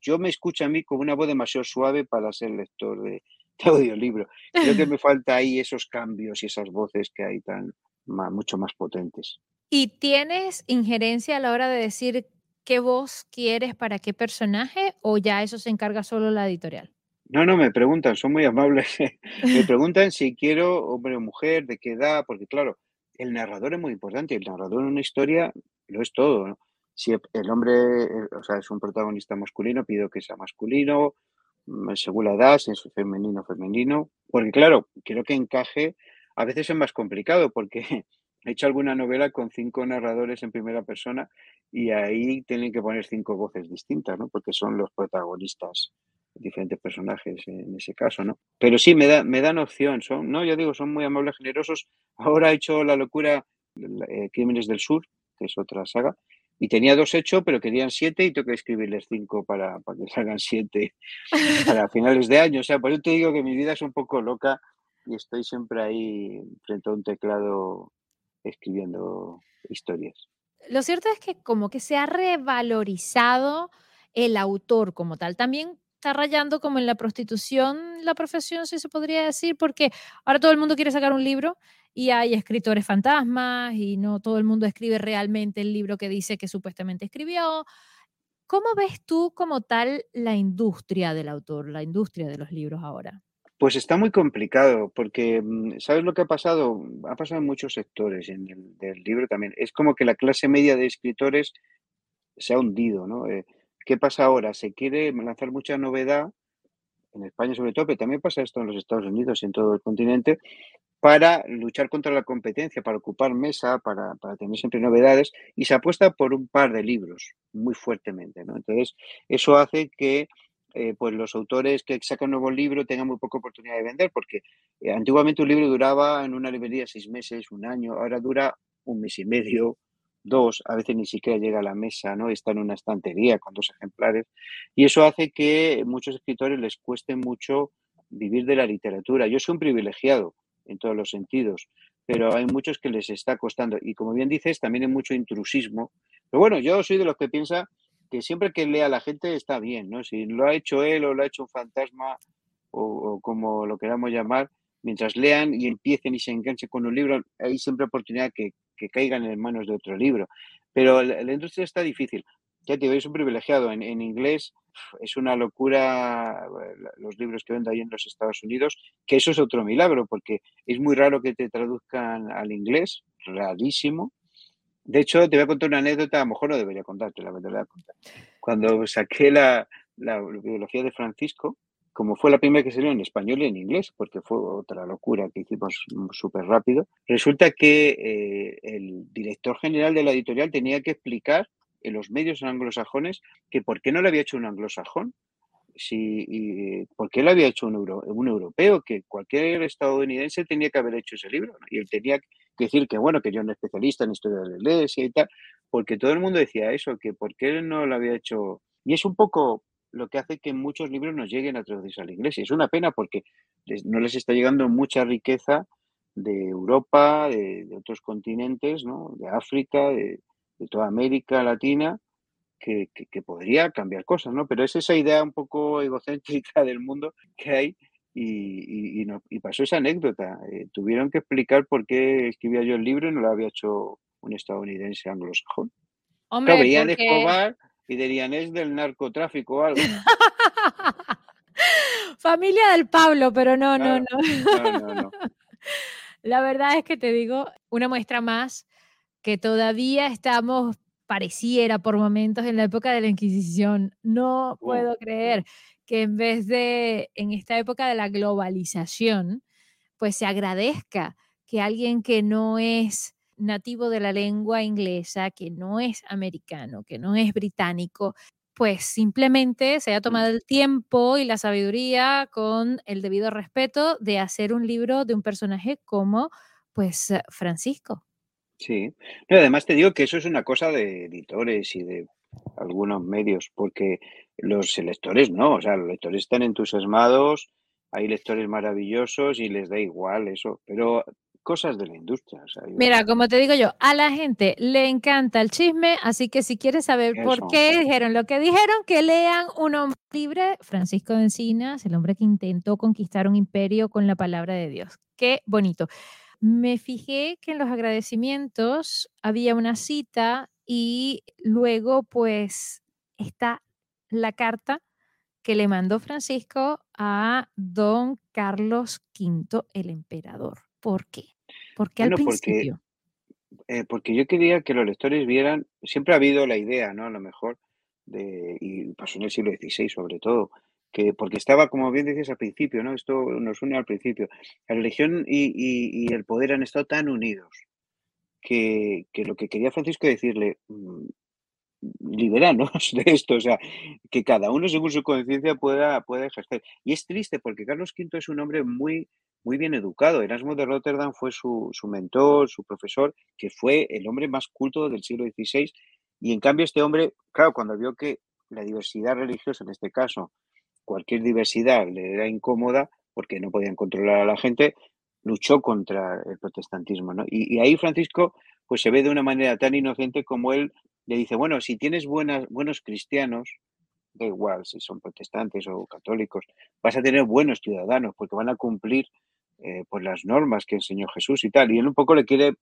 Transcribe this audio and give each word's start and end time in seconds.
yo 0.00 0.18
me 0.18 0.28
escucho 0.28 0.64
a 0.64 0.68
mí 0.68 0.82
como 0.82 1.02
una 1.02 1.14
voz 1.14 1.28
demasiado 1.28 1.64
suave 1.64 2.04
para 2.04 2.32
ser 2.32 2.50
lector 2.50 3.02
de, 3.02 3.22
audiolibro. 3.64 4.26
Creo 4.52 4.76
que 4.76 4.86
me 4.86 4.98
falta 4.98 5.36
ahí 5.36 5.60
esos 5.60 5.86
cambios 5.86 6.42
y 6.42 6.46
esas 6.46 6.68
voces 6.70 7.10
que 7.14 7.24
hay 7.24 7.40
tan 7.40 7.72
mucho 8.06 8.58
más 8.58 8.72
potentes. 8.74 9.38
¿Y 9.68 9.98
tienes 9.98 10.64
injerencia 10.66 11.36
a 11.36 11.40
la 11.40 11.52
hora 11.52 11.68
de 11.68 11.80
decir 11.80 12.26
qué 12.64 12.80
voz 12.80 13.26
quieres 13.30 13.74
para 13.74 13.98
qué 13.98 14.12
personaje 14.12 14.94
o 15.00 15.18
ya 15.18 15.42
eso 15.42 15.58
se 15.58 15.70
encarga 15.70 16.02
solo 16.02 16.30
la 16.30 16.48
editorial? 16.48 16.90
No, 17.26 17.46
no, 17.46 17.56
me 17.56 17.70
preguntan, 17.70 18.16
son 18.16 18.32
muy 18.32 18.44
amables. 18.44 18.98
me 19.44 19.64
preguntan 19.64 20.10
si 20.10 20.34
quiero 20.34 20.84
hombre 20.86 21.16
o 21.16 21.20
mujer, 21.20 21.66
de 21.66 21.78
qué 21.78 21.92
edad, 21.92 22.24
porque 22.26 22.48
claro, 22.48 22.78
el 23.14 23.32
narrador 23.32 23.74
es 23.74 23.80
muy 23.80 23.92
importante. 23.92 24.34
El 24.34 24.42
narrador 24.44 24.82
en 24.82 24.88
una 24.88 25.00
historia 25.00 25.52
lo 25.86 26.02
es 26.02 26.12
todo. 26.12 26.48
¿no? 26.48 26.58
si 27.00 27.12
el 27.12 27.50
hombre 27.50 27.72
eh, 27.72 28.28
o 28.38 28.42
sea, 28.42 28.58
es 28.58 28.70
un 28.70 28.78
protagonista 28.78 29.34
masculino, 29.34 29.86
pido 29.86 30.10
que 30.10 30.20
sea 30.20 30.36
masculino, 30.36 31.14
según 31.94 32.24
la 32.26 32.34
edad, 32.34 32.58
si 32.58 32.72
es 32.72 32.82
femenino, 32.94 33.44
femenino, 33.44 34.10
porque 34.28 34.50
claro, 34.50 34.88
quiero 35.04 35.24
que 35.24 35.34
encaje, 35.34 35.96
a 36.36 36.44
veces 36.44 36.70
es 36.70 36.76
más 36.76 36.92
complicado 36.92 37.50
porque 37.50 37.80
he 38.44 38.50
hecho 38.52 38.66
alguna 38.66 38.94
novela 38.94 39.30
con 39.30 39.50
cinco 39.50 39.84
narradores 39.84 40.42
en 40.42 40.52
primera 40.52 40.82
persona 40.82 41.28
y 41.70 41.90
ahí 41.90 42.42
tienen 42.42 42.72
que 42.72 42.82
poner 42.82 43.04
cinco 43.04 43.36
voces 43.36 43.68
distintas, 43.68 44.18
¿no? 44.18 44.28
Porque 44.28 44.52
son 44.52 44.76
los 44.76 44.90
protagonistas, 44.92 45.92
diferentes 46.34 46.78
personajes 46.78 47.42
en 47.46 47.76
ese 47.76 47.94
caso, 47.94 48.24
¿no? 48.24 48.38
Pero 48.58 48.78
sí, 48.78 48.94
me, 48.94 49.06
da, 49.06 49.24
me 49.24 49.40
dan 49.40 49.58
opción, 49.58 50.02
son, 50.02 50.30
no, 50.30 50.44
yo 50.44 50.56
digo, 50.56 50.74
son 50.74 50.92
muy 50.92 51.04
amables, 51.04 51.36
generosos. 51.36 51.86
Ahora 52.16 52.50
he 52.50 52.54
hecho 52.54 52.84
la 52.84 52.96
locura 52.96 53.44
eh, 54.08 54.30
Crímenes 54.32 54.66
del 54.66 54.80
Sur, 54.80 55.04
que 55.38 55.46
es 55.46 55.58
otra 55.58 55.84
saga, 55.86 56.16
y 56.62 56.68
tenía 56.68 56.94
dos 56.94 57.14
hechos, 57.14 57.42
pero 57.44 57.58
querían 57.58 57.90
siete 57.90 58.22
y 58.24 58.32
tengo 58.32 58.46
que 58.46 58.54
escribirles 58.54 59.06
cinco 59.08 59.42
para, 59.44 59.80
para 59.80 59.98
que 59.98 60.12
salgan 60.12 60.38
siete 60.38 60.94
para 61.66 61.88
finales 61.88 62.28
de 62.28 62.38
año. 62.38 62.60
O 62.60 62.62
sea, 62.62 62.78
por 62.78 62.92
eso 62.92 63.00
te 63.00 63.10
digo 63.10 63.32
que 63.32 63.42
mi 63.42 63.56
vida 63.56 63.72
es 63.72 63.80
un 63.80 63.94
poco 63.94 64.20
loca 64.20 64.60
y 65.06 65.14
estoy 65.14 65.42
siempre 65.42 65.82
ahí 65.82 66.42
frente 66.62 66.90
a 66.90 66.92
un 66.92 67.02
teclado 67.02 67.92
escribiendo 68.44 69.40
historias. 69.70 70.28
Lo 70.68 70.82
cierto 70.82 71.08
es 71.10 71.18
que 71.18 71.42
como 71.42 71.70
que 71.70 71.80
se 71.80 71.96
ha 71.96 72.04
revalorizado 72.04 73.70
el 74.12 74.36
autor 74.36 74.92
como 74.92 75.16
tal. 75.16 75.36
También 75.36 75.78
está 76.00 76.14
rayando 76.14 76.60
como 76.60 76.78
en 76.78 76.86
la 76.86 76.94
prostitución 76.94 78.02
la 78.04 78.14
profesión, 78.14 78.66
si 78.66 78.78
se 78.78 78.88
podría 78.88 79.22
decir, 79.22 79.56
porque 79.58 79.90
ahora 80.24 80.40
todo 80.40 80.50
el 80.50 80.56
mundo 80.56 80.74
quiere 80.74 80.90
sacar 80.90 81.12
un 81.12 81.22
libro 81.22 81.58
y 81.92 82.08
hay 82.08 82.32
escritores 82.32 82.86
fantasmas 82.86 83.74
y 83.74 83.98
no 83.98 84.18
todo 84.18 84.38
el 84.38 84.44
mundo 84.44 84.64
escribe 84.64 84.96
realmente 84.96 85.60
el 85.60 85.74
libro 85.74 85.98
que 85.98 86.08
dice 86.08 86.38
que 86.38 86.48
supuestamente 86.48 87.04
escribió. 87.04 87.66
¿Cómo 88.46 88.68
ves 88.74 89.02
tú 89.04 89.32
como 89.34 89.60
tal 89.60 90.06
la 90.14 90.34
industria 90.36 91.12
del 91.12 91.28
autor, 91.28 91.68
la 91.68 91.82
industria 91.82 92.28
de 92.28 92.38
los 92.38 92.50
libros 92.50 92.80
ahora? 92.82 93.22
Pues 93.58 93.76
está 93.76 93.98
muy 93.98 94.10
complicado 94.10 94.90
porque, 94.96 95.42
mm, 95.42 95.80
¿sabes 95.80 96.02
lo 96.02 96.14
que 96.14 96.22
ha 96.22 96.26
pasado? 96.26 96.82
Ha 97.10 97.14
pasado 97.14 97.42
en 97.42 97.46
muchos 97.46 97.74
sectores, 97.74 98.30
en 98.30 98.48
el 98.48 98.78
del 98.78 99.02
libro 99.02 99.28
también. 99.28 99.52
Es 99.58 99.70
como 99.70 99.94
que 99.94 100.06
la 100.06 100.14
clase 100.14 100.48
media 100.48 100.76
de 100.76 100.86
escritores 100.86 101.52
se 102.38 102.54
ha 102.54 102.58
hundido, 102.58 103.06
¿no? 103.06 103.26
Eh, 103.26 103.44
¿Qué 103.84 103.96
pasa 103.96 104.24
ahora? 104.24 104.54
Se 104.54 104.72
quiere 104.72 105.12
lanzar 105.12 105.50
mucha 105.50 105.78
novedad 105.78 106.30
en 107.14 107.24
España 107.24 107.54
sobre 107.54 107.72
todo, 107.72 107.86
pero 107.86 107.98
también 107.98 108.20
pasa 108.20 108.42
esto 108.42 108.60
en 108.60 108.68
los 108.68 108.76
Estados 108.76 109.06
Unidos 109.06 109.42
y 109.42 109.46
en 109.46 109.52
todo 109.52 109.74
el 109.74 109.80
continente, 109.80 110.38
para 111.00 111.42
luchar 111.48 111.88
contra 111.88 112.12
la 112.12 112.22
competencia, 112.22 112.82
para 112.82 112.98
ocupar 112.98 113.32
mesa, 113.34 113.78
para, 113.78 114.14
tener 114.38 114.58
siempre 114.58 114.80
novedades, 114.80 115.32
y 115.56 115.64
se 115.64 115.74
apuesta 115.74 116.10
por 116.10 116.34
un 116.34 116.46
par 116.46 116.72
de 116.72 116.82
libros 116.82 117.32
muy 117.52 117.74
fuertemente. 117.74 118.44
¿no? 118.44 118.56
Entonces, 118.56 118.94
eso 119.28 119.56
hace 119.56 119.90
que 119.96 120.28
eh, 120.74 120.94
pues 120.96 121.14
los 121.14 121.34
autores 121.34 121.82
que 121.82 121.98
sacan 122.02 122.26
un 122.26 122.32
nuevo 122.32 122.50
libro 122.50 122.84
tengan 122.84 123.08
muy 123.08 123.18
poca 123.18 123.38
oportunidad 123.38 123.76
de 123.76 123.82
vender, 123.82 124.10
porque 124.12 124.42
eh, 124.80 124.92
antiguamente 124.92 125.42
un 125.42 125.48
libro 125.48 125.66
duraba 125.68 126.24
en 126.24 126.34
una 126.34 126.50
librería 126.50 126.86
seis 126.86 127.08
meses, 127.08 127.50
un 127.50 127.64
año, 127.64 127.94
ahora 127.94 128.20
dura 128.20 128.56
un 128.84 129.00
mes 129.00 129.18
y 129.18 129.24
medio, 129.24 129.78
dos, 130.22 130.62
a 130.66 130.76
veces 130.76 130.96
ni 130.96 131.06
siquiera 131.06 131.38
llega 131.38 131.60
a 131.60 131.62
la 131.62 131.74
mesa, 131.74 132.14
¿no? 132.16 132.30
Está 132.30 132.50
en 132.50 132.58
una 132.58 132.74
estantería 132.74 133.38
con 133.38 133.54
dos 133.54 133.70
ejemplares. 133.70 134.26
Y 134.74 134.84
eso 134.84 135.04
hace 135.04 135.30
que 135.30 135.82
muchos 135.86 136.16
escritores 136.16 136.58
les 136.58 136.76
cueste 136.76 137.16
mucho 137.16 137.72
vivir 138.08 138.44
de 138.44 138.56
la 138.56 138.66
literatura. 138.66 139.26
Yo 139.26 139.38
soy 139.38 139.54
un 139.54 139.58
privilegiado 139.58 140.34
en 140.66 140.78
todos 140.78 140.96
los 140.96 141.10
sentidos, 141.10 141.68
pero 142.06 142.34
hay 142.34 142.46
muchos 142.46 142.78
que 142.78 142.90
les 142.90 143.08
está 143.10 143.36
costando. 143.36 143.78
Y 143.80 143.94
como 143.94 144.12
bien 144.12 144.28
dices, 144.28 144.60
también 144.60 144.84
hay 144.84 144.90
mucho 144.90 145.14
intrusismo. 145.14 145.92
Pero 146.30 146.40
bueno, 146.40 146.58
yo 146.58 146.82
soy 146.82 146.98
de 146.98 147.04
los 147.04 147.16
que 147.16 147.28
piensa 147.28 147.68
que 148.10 148.22
siempre 148.22 148.52
que 148.52 148.66
lea 148.66 148.88
la 148.88 149.00
gente 149.00 149.34
está 149.34 149.60
bien, 149.60 149.88
¿no? 149.88 150.02
Si 150.02 150.26
lo 150.26 150.46
ha 150.46 150.54
hecho 150.54 150.82
él 150.82 151.04
o 151.04 151.14
lo 151.14 151.22
ha 151.22 151.26
hecho 151.26 151.44
un 151.44 151.48
fantasma 151.48 152.18
o, 152.72 152.82
o 152.82 153.20
como 153.20 153.66
lo 153.66 153.78
queramos 153.78 154.10
llamar, 154.10 154.50
mientras 154.82 155.16
lean 155.16 155.54
y 155.54 155.66
empiecen 155.66 156.14
y 156.14 156.18
se 156.18 156.32
enganchen 156.32 156.68
con 156.68 156.86
un 156.86 156.94
libro, 156.94 157.22
hay 157.38 157.58
siempre 157.58 157.86
oportunidad 157.86 158.32
que, 158.34 158.52
que 158.80 158.88
caigan 158.88 159.24
en 159.24 159.38
manos 159.38 159.66
de 159.66 159.74
otro 159.74 159.94
libro. 159.96 160.26
Pero 160.72 161.02
la, 161.02 161.32
industria 161.32 161.64
está 161.64 161.82
difícil. 161.82 162.24
Ya 162.66 162.76
te 162.76 162.80
digo, 162.80 162.94
es 162.94 163.04
un 163.04 163.12
privilegiado. 163.12 163.70
En, 163.70 163.82
inglés 163.82 164.54
es 165.00 165.16
una 165.16 165.36
locura 165.36 166.46
los 166.96 167.18
libros 167.18 167.44
que 167.44 167.52
vendo 167.52 167.70
ahí 167.70 167.80
en 167.80 167.90
los 167.90 168.06
Estados 168.06 168.42
Unidos, 168.42 168.78
que 169.06 169.16
eso 169.16 169.30
es 169.30 169.38
otro 169.38 169.64
milagro, 169.64 170.06
porque 170.06 170.40
es 170.66 170.80
muy 170.80 170.94
raro 170.94 171.20
que 171.20 171.34
te 171.34 171.50
traduzcan 171.50 172.30
al 172.32 172.52
inglés, 172.52 173.02
rarísimo. 173.26 174.12
De 174.84 175.00
hecho, 175.00 175.28
te 175.28 175.36
voy 175.36 175.44
a 175.44 175.46
contar 175.46 175.68
una 175.68 175.78
anécdota, 175.78 176.18
a 176.18 176.24
lo 176.24 176.30
mejor 176.30 176.50
no 176.50 176.56
debería 176.56 176.82
contarte, 176.82 177.22
la 177.22 177.30
verdad. 177.30 177.66
Cuando 178.40 178.86
saqué 178.86 179.30
la, 179.30 179.68
biografía 179.96 180.82
de 180.82 180.92
Francisco, 180.92 181.56
como 182.00 182.16
fue 182.16 182.30
la 182.30 182.38
primera 182.38 182.64
que 182.64 182.72
salió 182.72 182.90
en 182.90 183.02
español 183.02 183.42
y 183.42 183.44
en 183.44 183.58
inglés, 183.58 183.92
porque 183.94 184.22
fue 184.22 184.38
otra 184.38 184.86
locura 184.86 185.28
que 185.28 185.40
hicimos 185.40 185.84
súper 186.12 186.46
rápido, 186.46 186.88
resulta 187.06 187.50
que 187.50 187.90
eh, 187.90 188.58
el 188.62 189.12
director 189.12 189.58
general 189.58 189.92
de 189.92 190.02
la 190.02 190.12
editorial 190.12 190.50
tenía 190.50 190.80
que 190.80 190.92
explicar 190.92 191.50
en 191.82 191.92
los 191.92 192.10
medios 192.10 192.42
anglosajones 192.42 193.20
que 193.50 193.60
por 193.60 193.82
qué 193.82 193.92
no 193.92 194.00
le 194.00 194.08
había 194.08 194.22
hecho 194.22 194.38
un 194.38 194.46
anglosajón, 194.46 195.12
si, 195.76 196.24
y, 196.26 196.86
por 196.96 197.10
qué 197.10 197.22
lo 197.22 197.32
había 197.32 197.48
hecho 197.48 197.66
un, 197.66 198.28
europeo, 198.28 198.80
que 198.80 199.02
cualquier 199.06 199.62
estadounidense 199.64 200.46
tenía 200.46 200.70
que 200.70 200.78
haber 200.78 200.94
hecho 200.94 201.16
ese 201.16 201.28
libro. 201.28 201.52
Y 201.70 201.80
él 201.80 201.90
tenía 201.90 202.18
que 202.18 202.64
decir 202.64 202.88
que, 202.88 202.96
bueno, 202.96 203.20
que 203.20 203.30
yo 203.30 203.42
no 203.42 203.52
especialista 203.52 204.04
en 204.04 204.12
historia 204.12 204.38
de 204.38 204.48
la 204.48 204.56
iglesia 204.56 205.04
y 205.04 205.10
tal, 205.10 205.28
porque 205.68 205.98
todo 205.98 206.12
el 206.12 206.20
mundo 206.20 206.38
decía 206.38 206.72
eso, 206.72 206.96
que 206.96 207.12
por 207.12 207.36
qué 207.36 207.60
no 207.60 207.84
lo 207.84 207.94
había 207.94 208.14
hecho. 208.14 208.62
Y 208.86 208.94
es 208.94 209.04
un 209.04 209.14
poco 209.14 209.64
lo 209.92 210.08
que 210.08 210.18
hace 210.18 210.38
que 210.38 210.52
muchos 210.52 210.90
libros 210.90 211.14
nos 211.14 211.30
lleguen 211.30 211.56
a 211.56 211.64
traducirse 211.64 212.02
a 212.02 212.04
la 212.04 212.12
iglesia. 212.12 212.42
Es 212.42 212.50
una 212.50 212.68
pena 212.68 212.90
porque 212.92 213.24
no 213.84 214.00
les 214.00 214.14
está 214.14 214.32
llegando 214.32 214.68
mucha 214.68 215.04
riqueza 215.04 215.66
de 216.14 216.48
Europa, 216.48 217.28
de, 217.28 217.68
otros 217.76 218.00
continentes, 218.00 218.84
¿no? 218.84 219.12
de 219.16 219.28
África, 219.28 219.90
de, 219.90 220.20
toda 220.70 220.86
América 220.86 221.42
Latina, 221.42 221.98
que, 222.58 222.88
podría 223.24 223.70
cambiar 223.70 224.04
cosas, 224.04 224.34
¿no? 224.34 224.46
Pero 224.46 224.62
es 224.62 224.76
esa 224.76 224.94
idea 224.94 225.22
un 225.22 225.32
poco 225.32 225.80
egocéntrica 225.80 226.62
del 226.64 226.80
mundo 226.80 227.14
que 227.36 227.50
hay 227.50 227.76
y, 228.12 229.02
y, 229.02 229.38
pasó 229.40 229.62
esa 229.62 229.78
anécdota. 229.78 230.38
Eh, 230.52 230.66
tuvieron 230.72 231.10
que 231.10 231.18
explicar 231.18 231.66
por 231.66 231.86
qué 231.86 232.28
escribía 232.28 232.62
yo 232.62 232.74
el 232.74 232.84
libro 232.84 233.08
y 233.08 233.12
no 233.12 233.20
lo 233.20 233.30
había 233.30 233.48
hecho 233.48 233.98
un 234.20 234.34
estadounidense 234.34 235.08
anglosajón. 235.08 235.72
Hombre, 236.28 236.60
veían 236.60 236.90
Escobar 236.90 237.56
y 237.90 237.96
dirían, 237.96 238.32
es 238.34 238.52
del 238.52 238.72
narcotráfico 238.72 239.56
o 239.56 239.64
algo. 239.64 239.80
Familia 242.18 242.68
del 242.70 242.86
Pablo, 242.88 243.32
pero 243.32 243.56
no, 243.56 243.78
no, 243.78 243.98
no. 243.98 244.06
La 246.22 246.40
verdad 246.40 246.78
es 246.78 246.84
que 246.84 246.96
te 246.96 247.12
digo, 247.12 247.50
una 247.68 247.88
muestra 247.88 248.20
más 248.20 248.64
que 249.22 249.38
todavía 249.38 250.06
estamos, 250.06 250.76
pareciera 251.06 251.80
por 251.80 251.96
momentos, 251.96 252.46
en 252.46 252.54
la 252.54 252.62
época 252.62 252.92
de 252.92 253.00
la 253.00 253.08
Inquisición. 253.08 253.96
No 254.04 254.56
puedo 254.60 254.96
creer 254.96 255.44
que 255.84 256.02
en 256.02 256.16
vez 256.16 256.46
de, 256.46 257.10
en 257.16 257.32
esta 257.32 257.58
época 257.58 257.88
de 257.88 257.96
la 257.96 258.08
globalización, 258.08 259.42
pues 259.96 260.14
se 260.14 260.26
agradezca 260.26 261.16
que 261.44 261.60
alguien 261.60 262.04
que 262.04 262.22
no 262.22 262.60
es 262.60 263.16
nativo 263.40 263.90
de 263.90 264.00
la 264.00 264.12
lengua 264.12 264.62
inglesa, 264.62 265.30
que 265.30 265.50
no 265.50 265.80
es 265.80 266.02
americano, 266.08 266.84
que 266.84 266.98
no 266.98 267.16
es 267.16 267.32
británico, 267.32 268.14
pues 268.54 268.84
simplemente 268.84 269.80
se 269.80 269.90
haya 269.90 270.00
tomado 270.00 270.28
el 270.28 270.44
tiempo 270.44 271.16
y 271.18 271.24
la 271.24 271.38
sabiduría 271.38 272.28
con 272.30 272.80
el 272.84 273.00
debido 273.02 273.30
respeto 273.30 273.96
de 274.00 274.18
hacer 274.18 274.52
un 274.52 274.66
libro 274.66 275.04
de 275.04 275.14
un 275.14 275.22
personaje 275.22 275.78
como 275.84 276.30
pues 276.72 277.10
eh, 277.10 277.22
Francisco. 277.30 278.04
Sí, 278.58 278.94
pero 279.26 279.40
además 279.40 279.64
te 279.64 279.74
digo 279.74 279.92
que 279.92 280.02
eso 280.02 280.18
es 280.18 280.26
una 280.26 280.44
cosa 280.44 280.70
de 280.70 281.06
editores 281.06 281.74
y 281.74 281.82
de 281.82 282.06
algunos 282.56 283.02
medios, 283.02 283.50
porque 283.54 283.98
los 284.36 284.76
lectores 284.78 285.30
no, 285.30 285.54
o 285.54 285.62
sea, 285.62 285.76
los 285.76 285.88
lectores 285.88 286.20
están 286.20 286.42
entusiasmados, 286.42 287.48
hay 287.92 288.08
lectores 288.08 288.48
maravillosos 288.48 289.40
y 289.40 289.48
les 289.48 289.68
da 289.68 289.78
igual 289.78 290.28
eso, 290.28 290.60
pero 290.66 291.04
cosas 291.42 291.78
de 291.78 291.86
la 291.86 291.96
industria. 291.96 292.42
Mira, 292.68 293.04
como 293.04 293.28
te 293.28 293.36
digo 293.36 293.54
yo, 293.54 293.74
a 293.80 293.94
la 293.94 294.10
gente 294.10 294.54
le 294.58 294.88
encanta 294.88 295.40
el 295.40 295.50
chisme, 295.50 295.96
así 296.02 296.28
que 296.28 296.42
si 296.42 296.56
quieres 296.56 296.84
saber 296.84 297.14
por 297.24 297.48
qué 297.48 297.78
dijeron 297.78 298.12
lo 298.12 298.24
que 298.24 298.38
dijeron, 298.38 298.76
que 298.86 299.02
lean 299.02 299.46
Un 299.56 299.74
hombre 299.74 299.98
libre, 300.12 300.58
Francisco 300.60 301.14
de 301.14 301.24
Encinas, 301.24 301.86
el 301.86 301.94
hombre 301.94 302.14
que 302.14 302.24
intentó 302.24 302.76
conquistar 302.76 303.28
un 303.28 303.36
imperio 303.36 303.88
con 303.88 304.06
la 304.06 304.16
palabra 304.16 304.54
de 304.54 304.68
Dios. 304.68 304.98
Qué 305.16 305.40
bonito. 305.46 305.86
Me 306.40 306.78
fijé 306.78 307.38
que 307.40 307.52
en 307.52 307.58
los 307.58 307.68
agradecimientos 307.68 309.10
había 309.22 309.54
una 309.54 309.76
cita 309.76 310.50
y 310.66 311.22
luego 311.38 312.02
pues 312.02 312.82
está 313.18 313.62
la 314.08 314.32
carta 314.32 314.82
que 315.42 315.54
le 315.54 315.68
mandó 315.68 316.00
Francisco 316.00 316.80
a 316.96 317.48
don 317.56 318.18
Carlos 318.32 319.00
V, 319.18 319.62
el 319.74 319.90
emperador. 319.90 320.69
¿Por 320.80 321.06
qué? 321.06 321.24
¿Por 321.76 321.90
qué 321.92 322.04
al 322.04 322.14
principio? 322.14 322.80
Porque, 323.48 323.78
eh, 323.78 323.84
porque 323.88 324.14
yo 324.14 324.26
quería 324.26 324.62
que 324.62 324.74
los 324.74 324.86
lectores 324.86 325.26
vieran, 325.26 325.66
siempre 325.82 326.14
ha 326.14 326.16
habido 326.16 326.46
la 326.46 326.56
idea, 326.56 326.92
¿no? 326.94 327.06
A 327.06 327.10
lo 327.10 327.20
mejor, 327.20 327.58
de, 328.06 328.56
y 328.60 328.92
pasó 328.94 329.18
en 329.18 329.24
el 329.24 329.30
siglo 329.30 329.52
XVI 329.52 329.88
sobre 329.88 330.18
todo, 330.18 330.50
que 330.92 331.12
porque 331.12 331.36
estaba, 331.36 331.68
como 331.68 331.90
bien 331.90 332.06
dices 332.06 332.30
al 332.30 332.36
principio, 332.36 332.82
¿no? 332.82 332.94
Esto 332.94 333.14
nos 333.14 333.62
une 333.62 333.76
al 333.76 333.84
principio. 333.84 334.28
La 334.68 334.74
religión 334.74 335.24
y, 335.26 336.12
el 336.12 336.24
poder 336.24 336.52
han 336.52 336.62
estado 336.62 336.84
tan 336.86 337.08
unidos 337.08 337.50
que, 338.40 339.06
que, 339.12 339.24
lo 339.24 339.36
que 339.36 339.48
quería 339.48 339.70
Francisco 339.70 340.06
decirle, 340.06 340.58
mm, 340.68 341.06
liberanos 342.00 342.70
de 342.92 343.04
esto, 343.06 343.34
o 343.34 343.40
sea, 343.40 343.58
que 344.10 344.24
cada 344.24 344.50
uno 344.50 344.68
según 344.68 344.90
su 344.90 345.02
conciencia 345.02 345.54
pueda, 345.54 346.00
pueda 346.02 346.26
ejercer. 346.26 346.62
Y 346.84 346.92
es 346.92 347.06
triste 347.06 347.38
porque 347.38 347.64
Carlos 347.64 347.94
V 347.96 348.18
es 348.18 348.28
un 348.28 348.40
hombre 348.40 348.64
muy 348.64 349.08
muy 349.44 349.58
bien 349.58 349.74
educado. 349.74 350.22
Erasmo 350.22 350.54
de 350.54 350.66
Rotterdam 350.66 351.12
fue 351.12 351.32
su, 351.32 351.70
mentor, 351.84 352.48
su 352.48 352.64
profesor, 352.64 353.14
que 353.36 353.50
fue 353.50 353.86
el 353.90 354.06
hombre 354.08 354.28
más 354.28 354.48
culto 354.48 354.88
del 354.88 355.02
siglo 355.02 355.24
XVI. 355.24 355.72
Y 356.20 356.32
en 356.32 356.40
cambio 356.40 356.64
este 356.64 356.82
hombre, 356.82 357.14
claro, 357.32 357.52
cuando 357.52 357.76
vio 357.76 357.94
que 357.94 358.18
la 358.50 358.62
diversidad 358.62 359.14
religiosa, 359.14 359.64
en 359.64 359.70
este 359.70 359.90
caso, 359.90 360.32
cualquier 360.84 361.22
diversidad 361.22 361.86
le 361.88 362.12
era 362.12 362.28
incómoda 362.28 362.90
porque 363.14 363.40
no 363.40 363.50
podían 363.50 363.76
controlar 363.76 364.20
a 364.20 364.24
la 364.24 364.36
gente, 364.36 364.74
luchó 365.22 365.60
contra 365.60 366.22
el 366.26 366.38
protestantismo. 366.38 367.12
Y, 367.26 367.58
ahí 367.58 367.76
Francisco 367.76 368.34
pues 368.66 368.82
se 368.82 368.90
ve 368.90 369.02
de 369.02 369.10
una 369.10 369.22
manera 369.22 369.56
tan 369.56 369.74
inocente 369.74 370.22
como 370.22 370.52
él 370.52 370.72
le 371.10 371.16
dice, 371.16 371.34
bueno, 371.34 371.60
si 371.60 371.76
tienes 371.76 372.06
buenos 372.06 372.80
cristianos, 372.82 373.56
da 374.14 374.26
igual 374.26 374.64
si 374.64 374.78
son 374.78 375.00
protestantes 375.00 375.66
o 375.66 375.84
católicos, 375.86 376.46
vas 376.80 376.96
a 376.96 377.02
tener 377.02 377.24
buenos 377.24 377.58
ciudadanos 377.58 378.14
porque 378.16 378.36
van 378.36 378.48
a 378.48 378.54
cumplir 378.54 379.06
eh, 379.58 379.82
pues 379.88 380.04
las 380.04 380.24
normas 380.24 380.66
que 380.66 380.76
enseñó 380.76 381.08
Jesús 381.08 381.42
y 381.42 381.50
tal. 381.50 381.72
Y 381.72 381.80
él 381.80 381.88
un 381.88 381.94
poco 381.94 382.14
le 382.14 382.24
quiere 382.24 382.54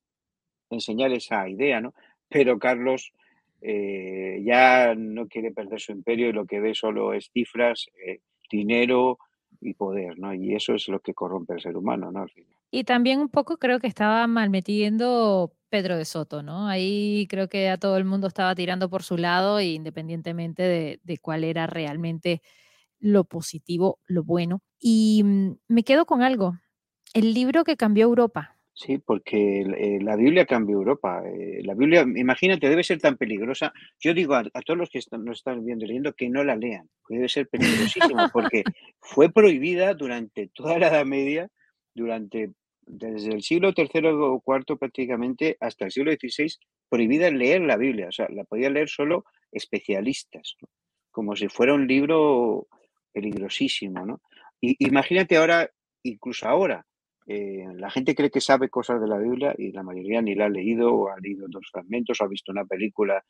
enseñar 0.71 1.13
esa 1.13 1.47
idea, 1.47 1.83
¿no? 1.83 1.93
Pero 2.27 2.59
Carlos 2.59 3.13
eh, 3.61 4.41
ya 4.43 4.95
no 4.97 5.29
quiere 5.29 5.53
perder 5.53 5.79
su 5.79 5.93
imperio 5.93 6.31
y 6.31 6.33
lo 6.33 6.47
que 6.47 6.61
ve 6.61 6.75
solo 6.75 7.13
es 7.13 7.29
cifras, 7.31 7.91
eh, 8.03 8.21
dinero 8.51 9.19
y 9.61 9.75
poder, 9.75 10.19
¿no? 10.19 10.35
Y 10.35 10.55
eso 10.55 10.75
es 10.75 10.89
lo 10.89 11.01
que 11.01 11.15
corrompe 11.15 11.55
al 11.55 11.61
ser 11.61 11.77
humano, 11.77 12.11
¿no? 12.13 12.27
Y 12.71 12.85
también 12.85 13.21
un 13.21 13.29
poco 13.29 13.59
creo 13.59 13.81
que 13.81 13.87
estaba 13.87 14.27
mal 14.27 14.51
metiendo 14.51 15.55
Pedro 15.71 15.97
de 15.97 16.05
Soto, 16.05 16.43
¿no? 16.43 16.69
Ahí 16.69 17.27
creo 17.29 17.49
que 17.49 17.69
a 17.69 17.79
todo 17.79 17.97
el 17.97 18.05
mundo 18.05 18.27
estaba 18.27 18.55
tirando 18.55 18.89
por 18.91 19.03
su 19.03 19.17
lado, 19.17 19.61
independientemente 19.61 20.63
de, 20.63 21.01
de 21.03 21.19
cuál 21.19 21.45
era 21.45 21.67
realmente 21.67 22.43
lo 23.01 23.25
positivo, 23.25 24.01
lo 24.07 24.25
bueno. 24.25 24.63
Y 24.79 25.23
mm, 25.25 25.53
me 25.69 25.85
quedo 25.85 26.07
con 26.07 26.23
algo, 26.23 26.59
el 27.15 27.35
libro 27.35 27.65
que 27.65 27.77
cambió 27.77 28.05
Europa. 28.07 28.58
Sí, 28.79 28.99
porque 28.99 29.63
eh, 29.63 29.99
la 30.01 30.15
Biblia 30.15 30.47
cambió 30.47 30.77
Europa. 30.77 31.21
Eh, 31.27 31.63
la 31.65 31.75
Biblia, 31.75 32.03
imagínate, 32.03 32.69
debe 32.69 32.85
ser 32.85 33.01
tan 33.01 33.17
peligrosa. 33.17 33.73
Yo 33.99 34.15
digo 34.15 34.35
a, 34.35 34.45
todos 34.65 34.79
los 34.79 34.89
que 34.89 35.01
nos 35.19 35.39
están 35.39 35.65
viendo 35.65 35.85
y 35.85 35.89
leyendo 35.89 36.13
que 36.13 36.31
no 36.31 36.45
la 36.45 36.55
lean, 36.55 36.89
debe 37.09 37.29
ser 37.29 37.49
peligrosísima, 37.49 38.29
porque 38.33 38.63
fue 39.01 39.33
prohibida 39.33 39.95
durante 39.95 40.47
toda 40.55 40.79
la 40.79 40.89
Edad 40.89 41.05
Media, 41.07 41.49
durante 41.93 42.53
desde 42.87 43.35
el 43.35 43.43
siglo 43.43 43.73
III 43.77 44.11
o 44.13 44.43
IV 44.47 44.79
prácticamente 44.79 45.57
hasta 45.59 45.87
el 45.87 45.91
siglo 45.91 46.13
XVI, 46.13 46.55
prohibida 46.89 47.33
leer 47.33 47.63
la 47.63 47.77
Biblia. 47.77 48.07
O 48.07 48.13
sea, 48.13 48.29
la 48.31 48.45
podían 48.45 48.75
leer 48.75 48.89
solo 48.89 49.25
especialistas, 49.51 50.55
como 51.11 51.35
si 51.35 51.49
fuera 51.49 51.75
un 51.75 51.89
libro 51.89 52.69
peligrosísimo, 53.13 54.07
¿no? 54.07 54.21
Y 54.61 54.77
imagínate 54.87 55.37
ahora, 55.37 55.69
incluso 56.05 56.47
ahora, 56.47 56.87
eh, 57.31 57.67
la 57.75 57.91
gente 57.91 58.15
cree 58.15 58.31
que 58.31 58.41
sabe 58.41 58.71
cosas 58.71 59.03
de 59.03 59.07
la 59.07 59.19
Biblia 59.19 59.55
y 59.59 59.71
la 59.73 59.83
mayoría 59.83 60.23
ni 60.23 60.35
la 60.35 60.47
ha 60.47 60.49
leído 60.49 60.95
o 60.95 61.11
ha 61.11 61.21
leído 61.21 61.47
dos 61.47 61.69
fragmentos 61.71 62.19
o 62.19 62.25
ha 62.25 62.29
visto 62.29 62.53
una 62.53 62.65
película 62.65 63.23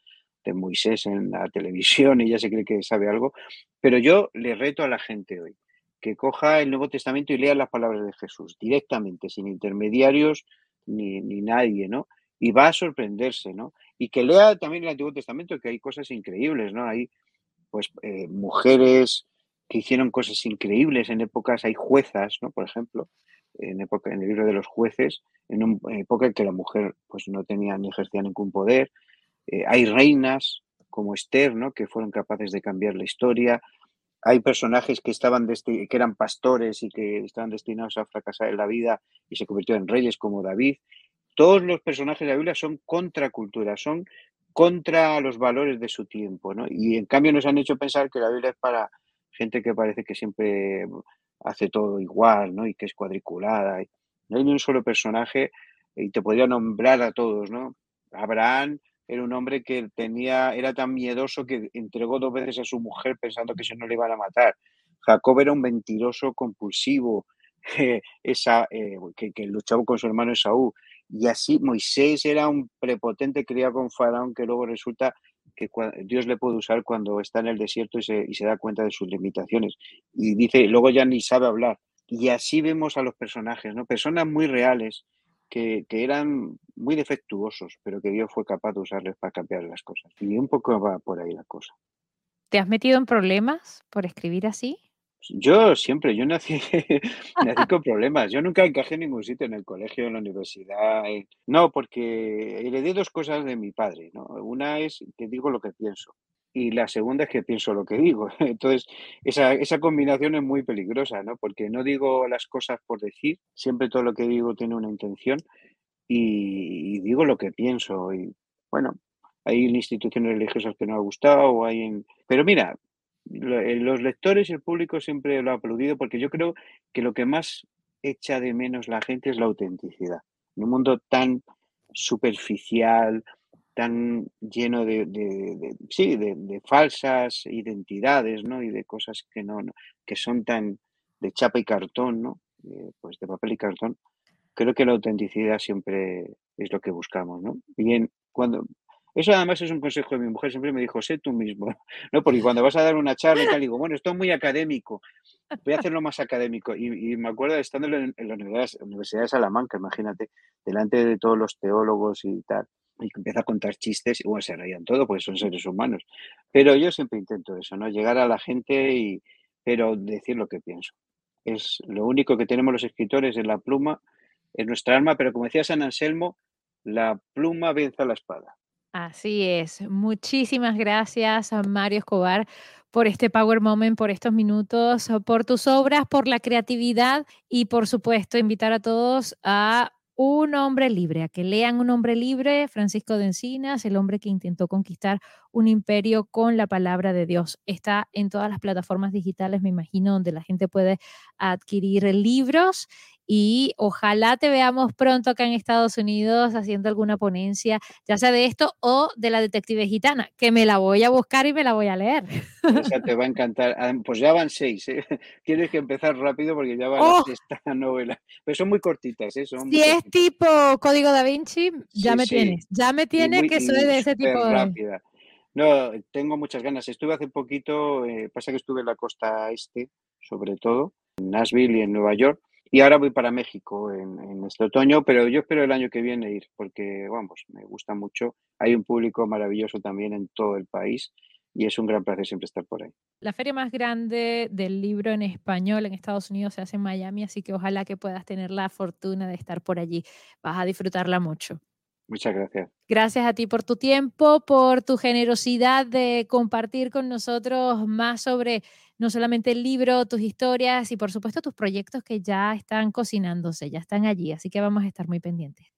de 0.45 0.55
Moisés 0.55 1.07
en 1.07 1.33
la 1.33 1.49
televisión 1.53 2.21
y 2.21 2.31
ya 2.31 2.39
se 2.39 2.49
cree 2.49 2.65
que 2.65 2.81
sabe 2.85 3.09
algo. 3.09 3.33
Pero 3.81 3.99
yo 3.99 4.31
le 4.35 4.55
reto 4.55 4.85
a 4.85 4.89
la 4.89 5.01
gente 5.01 5.41
hoy 5.41 5.57
que 6.01 6.15
coja 6.15 6.61
el 6.61 6.71
Nuevo 6.71 6.89
Testamento 6.89 7.33
y 7.33 7.39
lea 7.39 7.57
las 7.57 7.71
palabras 7.71 8.07
de 8.07 8.13
Jesús 8.13 8.57
directamente, 8.61 9.29
sin 9.29 9.49
intermediarios 9.49 10.47
ni, 10.87 11.21
ni 11.21 11.43
nadie, 11.43 11.89
¿no? 11.89 12.07
Y 12.39 12.53
va 12.53 12.69
a 12.69 12.73
sorprenderse, 12.73 13.53
¿no? 13.53 13.75
Y 13.99 14.11
que 14.11 14.23
lea 14.23 14.55
también 14.55 14.85
el 14.85 14.91
Antiguo 14.91 15.13
Testamento, 15.13 15.59
que 15.59 15.71
hay 15.71 15.81
cosas 15.81 16.13
increíbles, 16.13 16.73
¿no? 16.73 16.87
Hay, 16.87 17.11
pues, 17.69 17.91
eh, 18.03 18.29
mujeres 18.29 19.27
que 19.69 19.79
hicieron 19.79 20.13
cosas 20.13 20.47
increíbles 20.47 21.11
en 21.11 21.21
épocas, 21.21 21.65
hay 21.65 21.75
juezas, 21.75 22.39
¿no? 22.41 22.53
Por 22.53 22.65
ejemplo, 22.65 23.09
en, 23.59 23.81
época, 23.81 24.13
en 24.13 24.23
el 24.23 24.29
libro 24.29 24.47
de 24.47 24.53
los 24.53 24.67
jueces, 24.67 25.23
en 25.49 25.63
una 25.63 25.99
época 25.99 26.27
en 26.27 26.33
que 26.33 26.45
la 26.45 26.53
mujer 26.53 26.95
pues, 27.07 27.29
no 27.29 27.45
tenía 27.45 27.77
ni 27.79 27.89
ejercía 27.89 28.23
ningún 28.23 28.51
poder. 28.53 28.91
Eh, 29.47 29.65
hay 29.67 29.87
reinas 29.87 30.63
como 30.91 31.15
Esther, 31.15 31.55
que 31.75 31.87
fueron 31.87 32.11
capaces 32.11 32.51
de 32.51 32.61
cambiar 32.61 32.95
la 32.95 33.05
historia. 33.05 33.61
Hay 34.23 34.41
personajes 34.41 35.01
que, 35.01 35.11
estaban 35.11 35.47
que 35.47 35.89
eran 35.91 36.17
pastores 36.17 36.83
y 36.83 36.89
que 36.89 37.19
estaban 37.19 37.51
destinados 37.51 37.97
a 37.99 38.07
fracasar 38.07 38.49
en 38.49 38.57
la 38.57 38.67
vida 38.67 39.01
y 39.29 39.37
se 39.37 39.47
convirtieron 39.47 39.83
en 39.83 39.89
reyes 39.89 40.17
como 40.17 40.43
David. 40.43 40.79
Todos 41.37 41.63
los 41.63 41.81
personajes 41.83 42.27
de 42.27 42.33
la 42.33 42.37
Biblia 42.37 42.55
son 42.55 42.81
contracultura, 42.85 43.77
son 43.77 44.07
contra 44.53 45.21
los 45.21 45.39
valores 45.39 45.79
de 45.79 45.89
su 45.89 46.07
tiempo, 46.07 46.53
¿no? 46.53 46.67
Y 46.69 46.97
en 46.97 47.07
cambio 47.07 47.33
nos 47.33 47.47
han 47.47 47.59
hecho 47.59 47.77
pensar 47.77 48.11
que 48.11 48.19
la 48.19 48.31
Biblia 48.31 48.51
es 48.51 48.57
para 48.57 48.91
gente 49.31 49.63
que 49.63 49.73
parece 49.73 50.03
que 50.03 50.17
siempre 50.17 50.85
hace 51.41 51.69
todo 51.69 52.01
igual, 52.01 52.55
¿no? 52.55 52.67
Y 52.67 52.75
que 52.75 52.87
es 52.87 52.95
cuadriculada. 52.95 53.83
No 54.29 54.39
hay 54.39 54.45
ni 54.45 54.53
un 54.53 54.59
solo 54.59 54.83
personaje 54.83 55.51
y 55.95 56.11
te 56.11 56.23
podría 56.23 56.47
nombrar 56.47 57.03
a 57.03 57.13
todos, 57.13 57.51
¿no? 57.51 57.75
Abraham 58.13 58.79
era 59.07 59.25
un 59.25 59.33
hombre 59.33 59.63
que 59.63 59.89
tenía, 59.95 60.55
era 60.55 60.75
tan 60.75 60.93
miedoso 60.93 61.47
que 61.47 61.71
entregó 61.73 62.19
dos 62.19 62.33
veces 62.33 62.59
a 62.59 62.65
su 62.65 62.79
mujer 62.79 63.17
pensando 63.19 63.55
que 63.55 63.65
si 63.65 63.75
no 63.75 63.87
le 63.87 63.95
iban 63.95 64.13
a 64.13 64.17
matar. 64.17 64.55
Jacob 65.01 65.41
era 65.41 65.53
un 65.53 65.61
mentiroso 65.61 66.35
compulsivo, 66.35 67.27
esa, 68.23 68.67
eh, 68.71 68.97
que, 69.17 69.33
que, 69.33 69.47
luchaba 69.47 69.85
con 69.85 69.99
su 69.99 70.07
hermano 70.07 70.33
Esaú. 70.33 70.75
Y 71.09 71.27
así 71.27 71.59
Moisés 71.59 72.25
era 72.27 72.49
un 72.49 72.71
prepotente 72.79 73.45
criado 73.45 73.75
con 73.75 73.91
Faraón 73.91 74.35
que 74.35 74.45
luego 74.45 74.67
resulta 74.67 75.15
que 75.59 75.69
Dios 76.05 76.27
le 76.27 76.37
puede 76.37 76.57
usar 76.57 76.83
cuando 76.85 77.21
está 77.21 77.41
en 77.41 77.49
el 77.49 77.59
desierto 77.59 77.99
y 77.99 78.03
se, 78.03 78.47
da 78.47 78.57
cuenta 78.57 78.85
de 78.85 78.91
sus 78.91 79.09
limitaciones. 79.09 79.77
Y 80.15 80.35
dice, 80.35 80.67
luego 80.69 80.91
ya 80.91 81.05
ni 81.05 81.21
sabe 81.21 81.47
hablar. 81.47 81.79
Y 82.07 82.29
así 82.29 82.61
vemos 82.61 82.97
a 82.97 83.03
los 83.03 83.15
personajes, 83.15 83.75
¿no? 83.75 83.85
Personas 83.85 84.27
muy 84.27 84.47
reales 84.47 85.05
que, 85.51 85.85
que 85.89 86.05
eran 86.05 86.59
muy 86.77 86.95
defectuosos, 86.95 87.79
pero 87.83 88.01
que 88.01 88.11
Dios 88.11 88.31
fue 88.33 88.45
capaz 88.45 88.73
de 88.73 88.81
usarles 88.81 89.17
para 89.19 89.33
cambiar 89.33 89.65
las 89.65 89.83
cosas. 89.83 90.13
Y 90.21 90.37
un 90.37 90.49
poco 90.49 90.79
va 90.81 90.99
por 90.99 91.21
ahí 91.21 91.33
la 91.33 91.45
cosa. 91.45 91.75
¿Te 92.49 92.59
has 92.59 92.69
metido 92.69 92.97
en 92.97 93.05
problemas 93.05 93.85
por 93.91 94.07
escribir 94.07 94.47
así? 94.47 94.79
Yo 95.31 95.75
siempre, 95.77 96.17
yo 96.17 96.25
nací, 96.25 96.61
nací 97.45 97.67
con 97.69 97.83
problemas. 97.83 98.31
Yo 98.31 98.41
nunca 98.41 98.65
encajé 98.65 98.95
en 98.95 99.01
ningún 99.01 99.25
sitio, 99.25 99.47
en 99.47 99.55
el 99.55 99.65
colegio, 99.65 100.07
en 100.07 100.15
la 100.15 100.21
universidad. 100.21 101.05
No, 101.47 101.71
porque 101.71 102.67
heredé 102.67 102.95
dos 102.95 103.11
cosas 103.11 103.45
de 103.45 103.57
mi 103.57 103.73
padre. 103.73 104.11
¿no? 104.15 104.25
Una 104.25 104.79
es 104.79 105.05
que 105.17 105.29
digo 105.29 105.51
lo 105.51 105.61
que 105.61 105.73
pienso 105.73 106.15
y 106.53 106.71
la 106.71 106.89
segunda 106.89 107.25
es 107.25 107.31
que 107.31 107.43
pienso 107.43 107.75
lo 107.75 107.85
que 107.85 107.99
digo. 107.99 108.29
Entonces, 108.39 108.87
esa, 109.25 109.55
esa 109.55 109.79
combinación 109.79 110.35
es 110.35 110.43
muy 110.43 110.63
peligrosa, 110.63 111.23
¿no? 111.23 111.37
Porque 111.37 111.71
no 111.71 111.85
digo 111.85 112.27
las 112.29 112.47
cosas 112.47 112.81
por 112.87 113.01
decir, 113.01 113.39
siempre 113.55 113.89
todo 113.89 114.03
lo 114.03 114.15
que 114.15 114.27
digo 114.27 114.55
tiene 114.55 114.75
una 114.75 114.89
intención 114.89 115.39
y, 116.09 117.01
digo 117.01 117.25
lo 117.25 117.37
que 117.37 117.53
pienso. 117.53 118.13
Y 118.13 118.35
bueno, 118.71 118.95
hay 119.45 119.67
instituciones 119.67 120.33
religiosas 120.33 120.75
que 120.79 120.87
no 120.87 120.95
ha 120.95 121.01
gustado, 121.01 121.65
hay 121.65 121.83
en... 121.83 122.07
Pero 122.27 122.45
mira, 122.45 122.77
los 123.31 124.01
lectores 124.01 124.49
y 124.49 124.55
el 124.55 124.63
público 124.63 125.01
siempre 125.01 125.43
lo 125.43 125.51
ha 125.51 125.55
aplaudido 125.55 125.97
porque 125.97 126.19
yo 126.19 126.31
creo 126.31 126.55
que 126.93 127.03
lo 127.03 127.13
que 127.13 127.27
más 127.27 127.67
echa 128.03 128.41
de 128.41 128.55
menos 128.55 128.89
la 128.89 129.01
gente 129.01 129.31
es 129.31 129.39
la 129.39 129.47
autenticidad. 129.47 130.21
En 130.57 130.65
un 130.65 130.71
mundo 130.71 130.99
tan 131.09 131.43
superficial, 131.93 133.25
tan 133.75 134.27
lleno 134.41 134.85
de, 134.85 135.77
sí, 135.91 136.17
de, 136.17 136.61
falsas 136.67 137.47
identidades, 137.47 138.43
¿no? 138.43 138.63
Y 138.63 138.71
de 138.71 138.85
cosas 138.85 139.25
que 139.31 139.43
no, 139.43 139.61
que 140.05 140.17
son 140.17 140.45
tan 140.45 140.79
de 141.21 141.33
chapa 141.33 141.59
y 141.59 141.65
cartón, 141.65 142.23
¿no? 142.23 142.41
Eh, 142.65 142.91
pues 143.01 143.19
de 143.21 143.27
papel 143.27 143.53
y 143.53 143.57
cartón. 143.57 143.97
Creo 144.55 144.75
que 144.75 144.85
la 144.85 144.93
autenticidad 144.93 145.59
siempre 145.59 146.27
es 146.57 146.73
lo 146.73 146.81
que 146.81 146.91
buscamos, 146.91 147.41
¿no? 147.43 147.57
Bien, 147.77 148.11
cuando 148.33 148.67
eso 149.19 149.33
además 149.33 149.61
es 149.61 149.73
un 149.73 149.81
consejo 149.81 150.15
de 150.15 150.21
mi 150.21 150.29
mujer, 150.29 150.53
siempre 150.53 150.73
me 150.73 150.81
dijo, 150.81 151.03
sé 151.03 151.19
tú 151.19 151.33
mismo, 151.33 151.67
¿no? 152.13 152.23
Porque 152.23 152.41
cuando 152.41 152.63
vas 152.63 152.77
a 152.77 152.83
dar 152.83 152.95
una 152.95 153.17
charla 153.17 153.43
y 153.43 153.47
tal, 153.49 153.61
digo, 153.61 153.77
bueno, 153.77 153.97
esto 153.97 154.11
es 154.11 154.17
muy 154.17 154.31
académico, 154.31 155.03
voy 155.65 155.75
a 155.75 155.79
hacerlo 155.79 156.01
más 156.01 156.21
académico. 156.21 156.77
Y, 156.77 157.17
me 157.17 157.29
acuerdo 157.29 157.57
estando 157.57 157.89
en, 157.89 158.15
la 158.17 158.35
universidad, 158.35 159.23
de 159.23 159.29
Salamanca, 159.29 159.77
imagínate, 159.77 160.31
delante 160.65 161.05
de 161.05 161.19
todos 161.19 161.37
los 161.37 161.59
teólogos 161.59 162.25
y 162.25 162.43
tal, 162.43 162.67
y 163.01 163.09
empieza 163.13 163.41
a 163.41 163.43
contar 163.43 163.75
chistes 163.75 164.21
y 164.21 164.29
bueno, 164.29 164.41
se 164.41 164.55
reían 164.55 164.85
todo 164.85 165.05
porque 165.05 165.25
son 165.25 165.37
seres 165.37 165.67
humanos. 165.67 166.05
Pero 166.53 166.77
yo 166.77 166.93
siempre 166.93 167.19
intento 167.19 167.57
eso, 167.57 167.77
¿no? 167.77 167.89
Llegar 167.89 168.19
a 168.19 168.29
la 168.29 168.39
gente 168.39 168.95
y, 168.95 169.21
pero 169.65 169.97
decir 169.97 170.37
lo 170.37 170.47
que 170.47 170.61
pienso. 170.61 170.93
Es 171.45 171.79
lo 171.89 172.07
único 172.07 172.37
que 172.37 172.47
tenemos 172.47 172.73
los 172.73 172.85
escritores 172.85 173.37
en 173.37 173.49
la 173.49 173.59
pluma, 173.59 174.01
en 174.55 174.67
nuestra 174.69 174.97
alma, 174.97 175.17
pero 175.17 175.33
como 175.33 175.47
decía 175.47 175.65
San 175.65 175.83
Anselmo, 175.83 176.39
la 176.85 177.21
pluma 177.35 177.73
vence 177.73 178.01
a 178.01 178.07
la 178.07 178.15
espada. 178.15 178.55
Así 178.93 179.43
es. 179.43 179.83
Muchísimas 179.89 180.77
gracias 180.77 181.53
a 181.53 181.63
Mario 181.63 181.99
Escobar 181.99 182.49
por 182.91 183.07
este 183.07 183.29
Power 183.29 183.61
Moment, 183.61 183.99
por 183.99 184.11
estos 184.11 184.33
minutos, 184.33 185.09
por 185.27 185.45
tus 185.45 185.67
obras, 185.67 186.05
por 186.09 186.27
la 186.27 186.41
creatividad 186.41 187.27
y 187.49 187.67
por 187.67 187.87
supuesto 187.87 188.39
invitar 188.39 188.73
a 188.73 188.81
todos 188.81 189.37
a 189.43 189.93
un 190.17 190.55
hombre 190.55 190.91
libre, 190.91 191.23
a 191.23 191.29
que 191.29 191.45
lean 191.45 191.79
Un 191.81 191.91
hombre 191.91 192.17
libre, 192.17 192.67
Francisco 192.67 193.19
de 193.19 193.27
Encinas, 193.27 193.85
el 193.85 193.97
hombre 193.97 194.19
que 194.19 194.31
intentó 194.31 194.67
conquistar 194.67 195.21
un 195.59 195.69
imperio 195.69 196.25
con 196.25 196.57
la 196.57 196.67
palabra 196.67 197.13
de 197.13 197.27
Dios. 197.27 197.59
Está 197.67 198.09
en 198.13 198.31
todas 198.31 198.49
las 198.49 198.61
plataformas 198.61 199.13
digitales, 199.13 199.61
me 199.61 199.69
imagino, 199.69 200.13
donde 200.13 200.33
la 200.33 200.43
gente 200.43 200.69
puede 200.69 200.99
adquirir 201.37 202.05
libros 202.05 202.89
y 203.31 203.75
ojalá 203.77 204.39
te 204.39 204.49
veamos 204.49 204.95
pronto 204.95 205.29
acá 205.29 205.45
en 205.45 205.53
Estados 205.53 205.99
Unidos 205.99 206.55
haciendo 206.55 206.89
alguna 206.89 207.19
ponencia, 207.19 207.79
ya 208.07 208.17
sea 208.17 208.33
de 208.33 208.47
esto 208.47 208.73
o 208.81 209.11
de 209.17 209.29
la 209.29 209.43
detective 209.43 209.87
gitana, 209.87 210.31
que 210.39 210.51
me 210.51 210.65
la 210.65 210.79
voy 210.79 211.05
a 211.05 211.11
buscar 211.11 211.45
y 211.47 211.53
me 211.53 211.63
la 211.63 211.75
voy 211.75 211.89
a 211.89 211.97
leer. 211.97 212.25
Esa 212.63 213.03
te 213.03 213.15
va 213.15 213.25
a 213.25 213.27
encantar. 213.27 213.77
Pues 214.03 214.19
ya 214.19 214.33
van 214.33 214.49
seis, 214.49 214.89
¿eh? 214.89 215.05
tienes 215.45 215.69
que 215.69 215.77
empezar 215.77 216.17
rápido 216.17 216.55
porque 216.55 216.79
ya 216.79 216.89
va 216.89 217.01
¡Oh! 217.03 217.25
la 217.67 217.75
novela. 217.75 218.19
Pero 218.45 218.55
son 218.55 218.71
muy 218.71 218.81
cortitas, 218.81 219.37
¿eh? 219.37 219.45
si 219.45 219.83
es 219.83 220.03
tipo 220.11 220.47
Código 220.81 221.13
da 221.13 221.23
Vinci, 221.23 221.71
ya 221.93 222.17
me 222.17 222.25
tienes, 222.25 222.67
ya 222.71 222.95
me 222.95 223.07
tienes 223.07 223.43
que 223.43 223.61
soy 223.61 223.85
de 223.85 223.99
ese 223.99 224.17
tipo 224.17 224.43
rápida. 224.43 225.03
No, 225.59 225.91
tengo 226.13 226.37
muchas 226.37 226.63
ganas. 226.63 226.89
Estuve 226.89 227.15
hace 227.15 227.27
poquito, 227.27 228.05
eh, 228.07 228.31
pasa 228.33 228.53
que 228.53 228.59
estuve 228.59 228.79
en 228.79 228.87
la 228.87 228.95
costa 228.95 229.51
este, 229.51 229.91
sobre 230.21 230.55
todo, 230.55 230.93
en 231.17 231.31
Nashville 231.31 231.79
y 231.79 231.81
en 231.81 231.93
Nueva 231.93 232.15
York, 232.15 232.41
y 232.71 232.79
ahora 232.79 232.97
voy 232.97 233.11
para 233.11 233.33
México 233.33 233.93
en, 233.93 234.45
este 234.47 234.67
otoño, 234.67 235.03
pero 235.03 235.27
yo 235.27 235.41
espero 235.41 235.65
el 235.65 235.73
año 235.73 235.91
que 235.91 236.01
viene 236.01 236.31
ir, 236.31 236.47
porque, 236.55 237.09
vamos, 237.11 237.45
me 237.49 237.65
gusta 237.65 237.97
mucho. 237.97 238.37
Hay 238.61 238.77
un 238.77 238.85
público 238.85 239.27
maravilloso 239.27 239.81
también 239.81 240.13
en 240.13 240.29
todo 240.33 240.57
el 240.57 240.67
país 240.67 241.13
y 241.53 241.67
es 241.67 241.77
un 241.77 241.87
gran 241.87 242.05
placer 242.05 242.25
siempre 242.25 242.45
estar 242.45 242.65
por 242.65 242.85
ahí. 242.85 242.93
La 243.21 243.33
feria 243.33 243.53
más 243.53 243.73
grande 243.73 244.47
del 244.53 244.81
libro 244.81 245.11
en 245.11 245.23
español 245.23 245.87
en 245.87 245.93
Estados 245.93 246.31
Unidos 246.31 246.55
se 246.55 246.61
hace 246.61 246.77
en 246.77 246.83
Miami, 246.83 247.25
así 247.25 247.43
que 247.43 247.53
ojalá 247.53 247.85
que 247.85 247.97
puedas 247.97 248.25
tener 248.25 248.53
la 248.53 248.69
fortuna 248.69 249.27
de 249.27 249.35
estar 249.35 249.61
por 249.61 249.81
allí. 249.81 250.05
Vas 250.41 250.57
a 250.57 250.65
disfrutarla 250.65 251.19
mucho. 251.19 251.59
Muchas 252.09 252.35
gracias. 252.35 252.71
Gracias 252.89 253.27
a 253.27 253.35
ti 253.35 253.47
por 253.47 253.63
tu 253.63 253.77
tiempo, 253.77 254.41
por 254.47 254.83
tu 254.83 254.97
generosidad 254.97 255.87
de 255.87 256.27
compartir 256.29 256.91
con 256.91 257.09
nosotros 257.09 257.87
más 257.87 258.23
sobre 258.23 258.63
no 258.97 259.11
solamente 259.11 259.53
el 259.53 259.63
libro, 259.63 260.07
tus 260.07 260.21
historias 260.21 260.91
y 260.91 260.97
por 260.97 261.13
supuesto 261.13 261.43
tus 261.43 261.55
proyectos 261.55 262.03
que 262.03 262.21
ya 262.23 262.55
están 262.55 262.91
cocinándose, 262.91 263.69
ya 263.71 263.79
están 263.79 264.07
allí, 264.07 264.33
así 264.33 264.49
que 264.49 264.61
vamos 264.63 264.85
a 264.85 264.89
estar 264.89 265.07
muy 265.07 265.21
pendientes. 265.21 265.78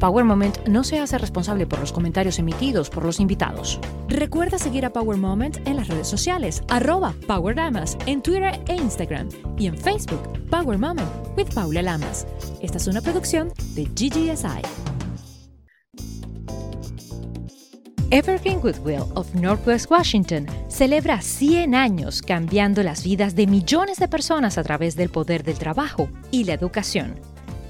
Power 0.00 0.24
Moment 0.24 0.66
no 0.66 0.82
se 0.82 0.98
hace 0.98 1.18
responsable 1.18 1.66
por 1.66 1.78
los 1.78 1.92
comentarios 1.92 2.38
emitidos 2.38 2.88
por 2.88 3.04
los 3.04 3.20
invitados. 3.20 3.78
Recuerda 4.08 4.56
seguir 4.56 4.86
a 4.86 4.92
Power 4.94 5.18
Moment 5.18 5.58
en 5.66 5.76
las 5.76 5.88
redes 5.88 6.08
sociales, 6.08 6.62
arroba 6.68 7.14
Power 7.26 7.54
Lamas, 7.54 7.98
en 8.06 8.22
Twitter 8.22 8.58
e 8.66 8.76
Instagram 8.76 9.28
y 9.58 9.66
en 9.66 9.76
Facebook, 9.76 10.22
Power 10.48 10.78
Moment 10.78 11.10
with 11.36 11.52
Paula 11.54 11.82
Lamas. 11.82 12.26
Esta 12.62 12.78
es 12.78 12.86
una 12.86 13.02
producción 13.02 13.52
de 13.74 13.84
GGSI. 13.84 14.62
Evergreen 18.10 18.60
Goodwill 18.60 19.04
of 19.14 19.32
Northwest 19.34 19.90
Washington 19.90 20.46
celebra 20.68 21.20
100 21.20 21.74
años 21.74 22.22
cambiando 22.22 22.82
las 22.82 23.04
vidas 23.04 23.36
de 23.36 23.46
millones 23.46 23.98
de 23.98 24.08
personas 24.08 24.56
a 24.56 24.64
través 24.64 24.96
del 24.96 25.10
poder 25.10 25.44
del 25.44 25.58
trabajo 25.58 26.08
y 26.30 26.44
la 26.44 26.54
educación 26.54 27.20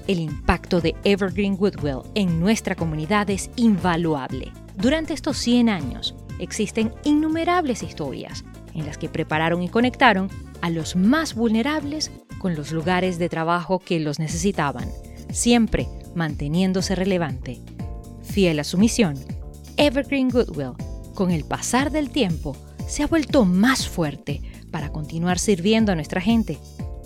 el 0.07 0.19
impacto 0.19 0.81
de 0.81 0.95
Evergreen 1.05 1.57
Goodwill 1.57 2.03
en 2.15 2.41
nuestra 2.41 2.75
comunidad 2.75 3.31
es 3.31 3.51
invaluable. 3.57 4.53
Durante 4.77 5.15
estos 5.15 5.37
100 5.39 5.69
años 5.69 6.15
existen 6.39 6.93
innumerables 7.05 7.83
historias 7.83 8.45
en 8.75 8.87
las 8.87 8.99
que 8.99 9.09
prepararon 9.09 9.63
y 9.63 9.69
conectaron 9.69 10.31
a 10.63 10.71
los 10.71 10.97
más 10.97 11.35
vulnerables 11.35 12.11
con 12.39 12.55
los 12.55 12.73
lugares 12.73 13.19
de 13.19 13.29
trabajo 13.29 13.79
que 13.79 14.01
los 14.01 14.19
necesitaban, 14.19 14.89
siempre 15.31 15.89
manteniéndose 16.15 16.95
relevante. 16.95 17.61
Fiel 18.23 18.59
a 18.61 18.65
su 18.65 18.79
misión, 18.79 19.15
Evergreen 19.77 20.31
Goodwill, 20.31 20.73
con 21.15 21.31
el 21.31 21.45
pasar 21.45 21.91
del 21.91 22.11
tiempo, 22.11 22.57
se 22.87 23.03
ha 23.03 23.07
vuelto 23.07 23.45
más 23.45 23.89
fuerte 23.89 24.41
para 24.71 24.91
continuar 24.91 25.39
sirviendo 25.39 25.93
a 25.93 25.95
nuestra 25.95 26.21
gente. 26.21 26.59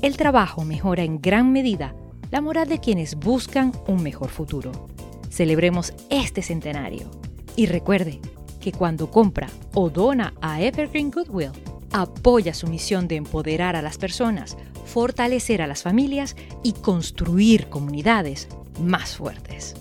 El 0.03 0.17
trabajo 0.17 0.65
mejora 0.65 1.03
en 1.03 1.21
gran 1.21 1.53
medida 1.53 1.95
la 2.35 2.41
moral 2.41 2.69
de 2.69 2.81
quienes 2.81 3.15
buscan 3.15 3.71
un 3.87 4.03
mejor 4.03 4.29
futuro. 4.29 4.89
Celebremos 5.31 5.95
este 6.11 6.43
centenario 6.43 7.09
y 7.55 7.67
recuerde 7.67 8.21
que 8.61 8.73
cuando 8.73 9.09
compra 9.09 9.49
o 9.73 9.89
dona 9.89 10.35
a 10.41 10.61
Evergreen 10.61 11.13
Goodwill, 11.13 11.53
apoya 11.93 12.53
su 12.53 12.67
misión 12.67 13.07
de 13.07 13.15
empoderar 13.15 13.77
a 13.77 13.83
las 13.83 13.99
personas, 13.99 14.57
fortalecer 14.85 15.63
a 15.63 15.69
las 15.69 15.85
familias 15.85 16.35
y 16.65 16.73
construir 16.73 17.69
comunidades 17.69 18.49
más 18.81 19.15
fuertes. 19.15 19.77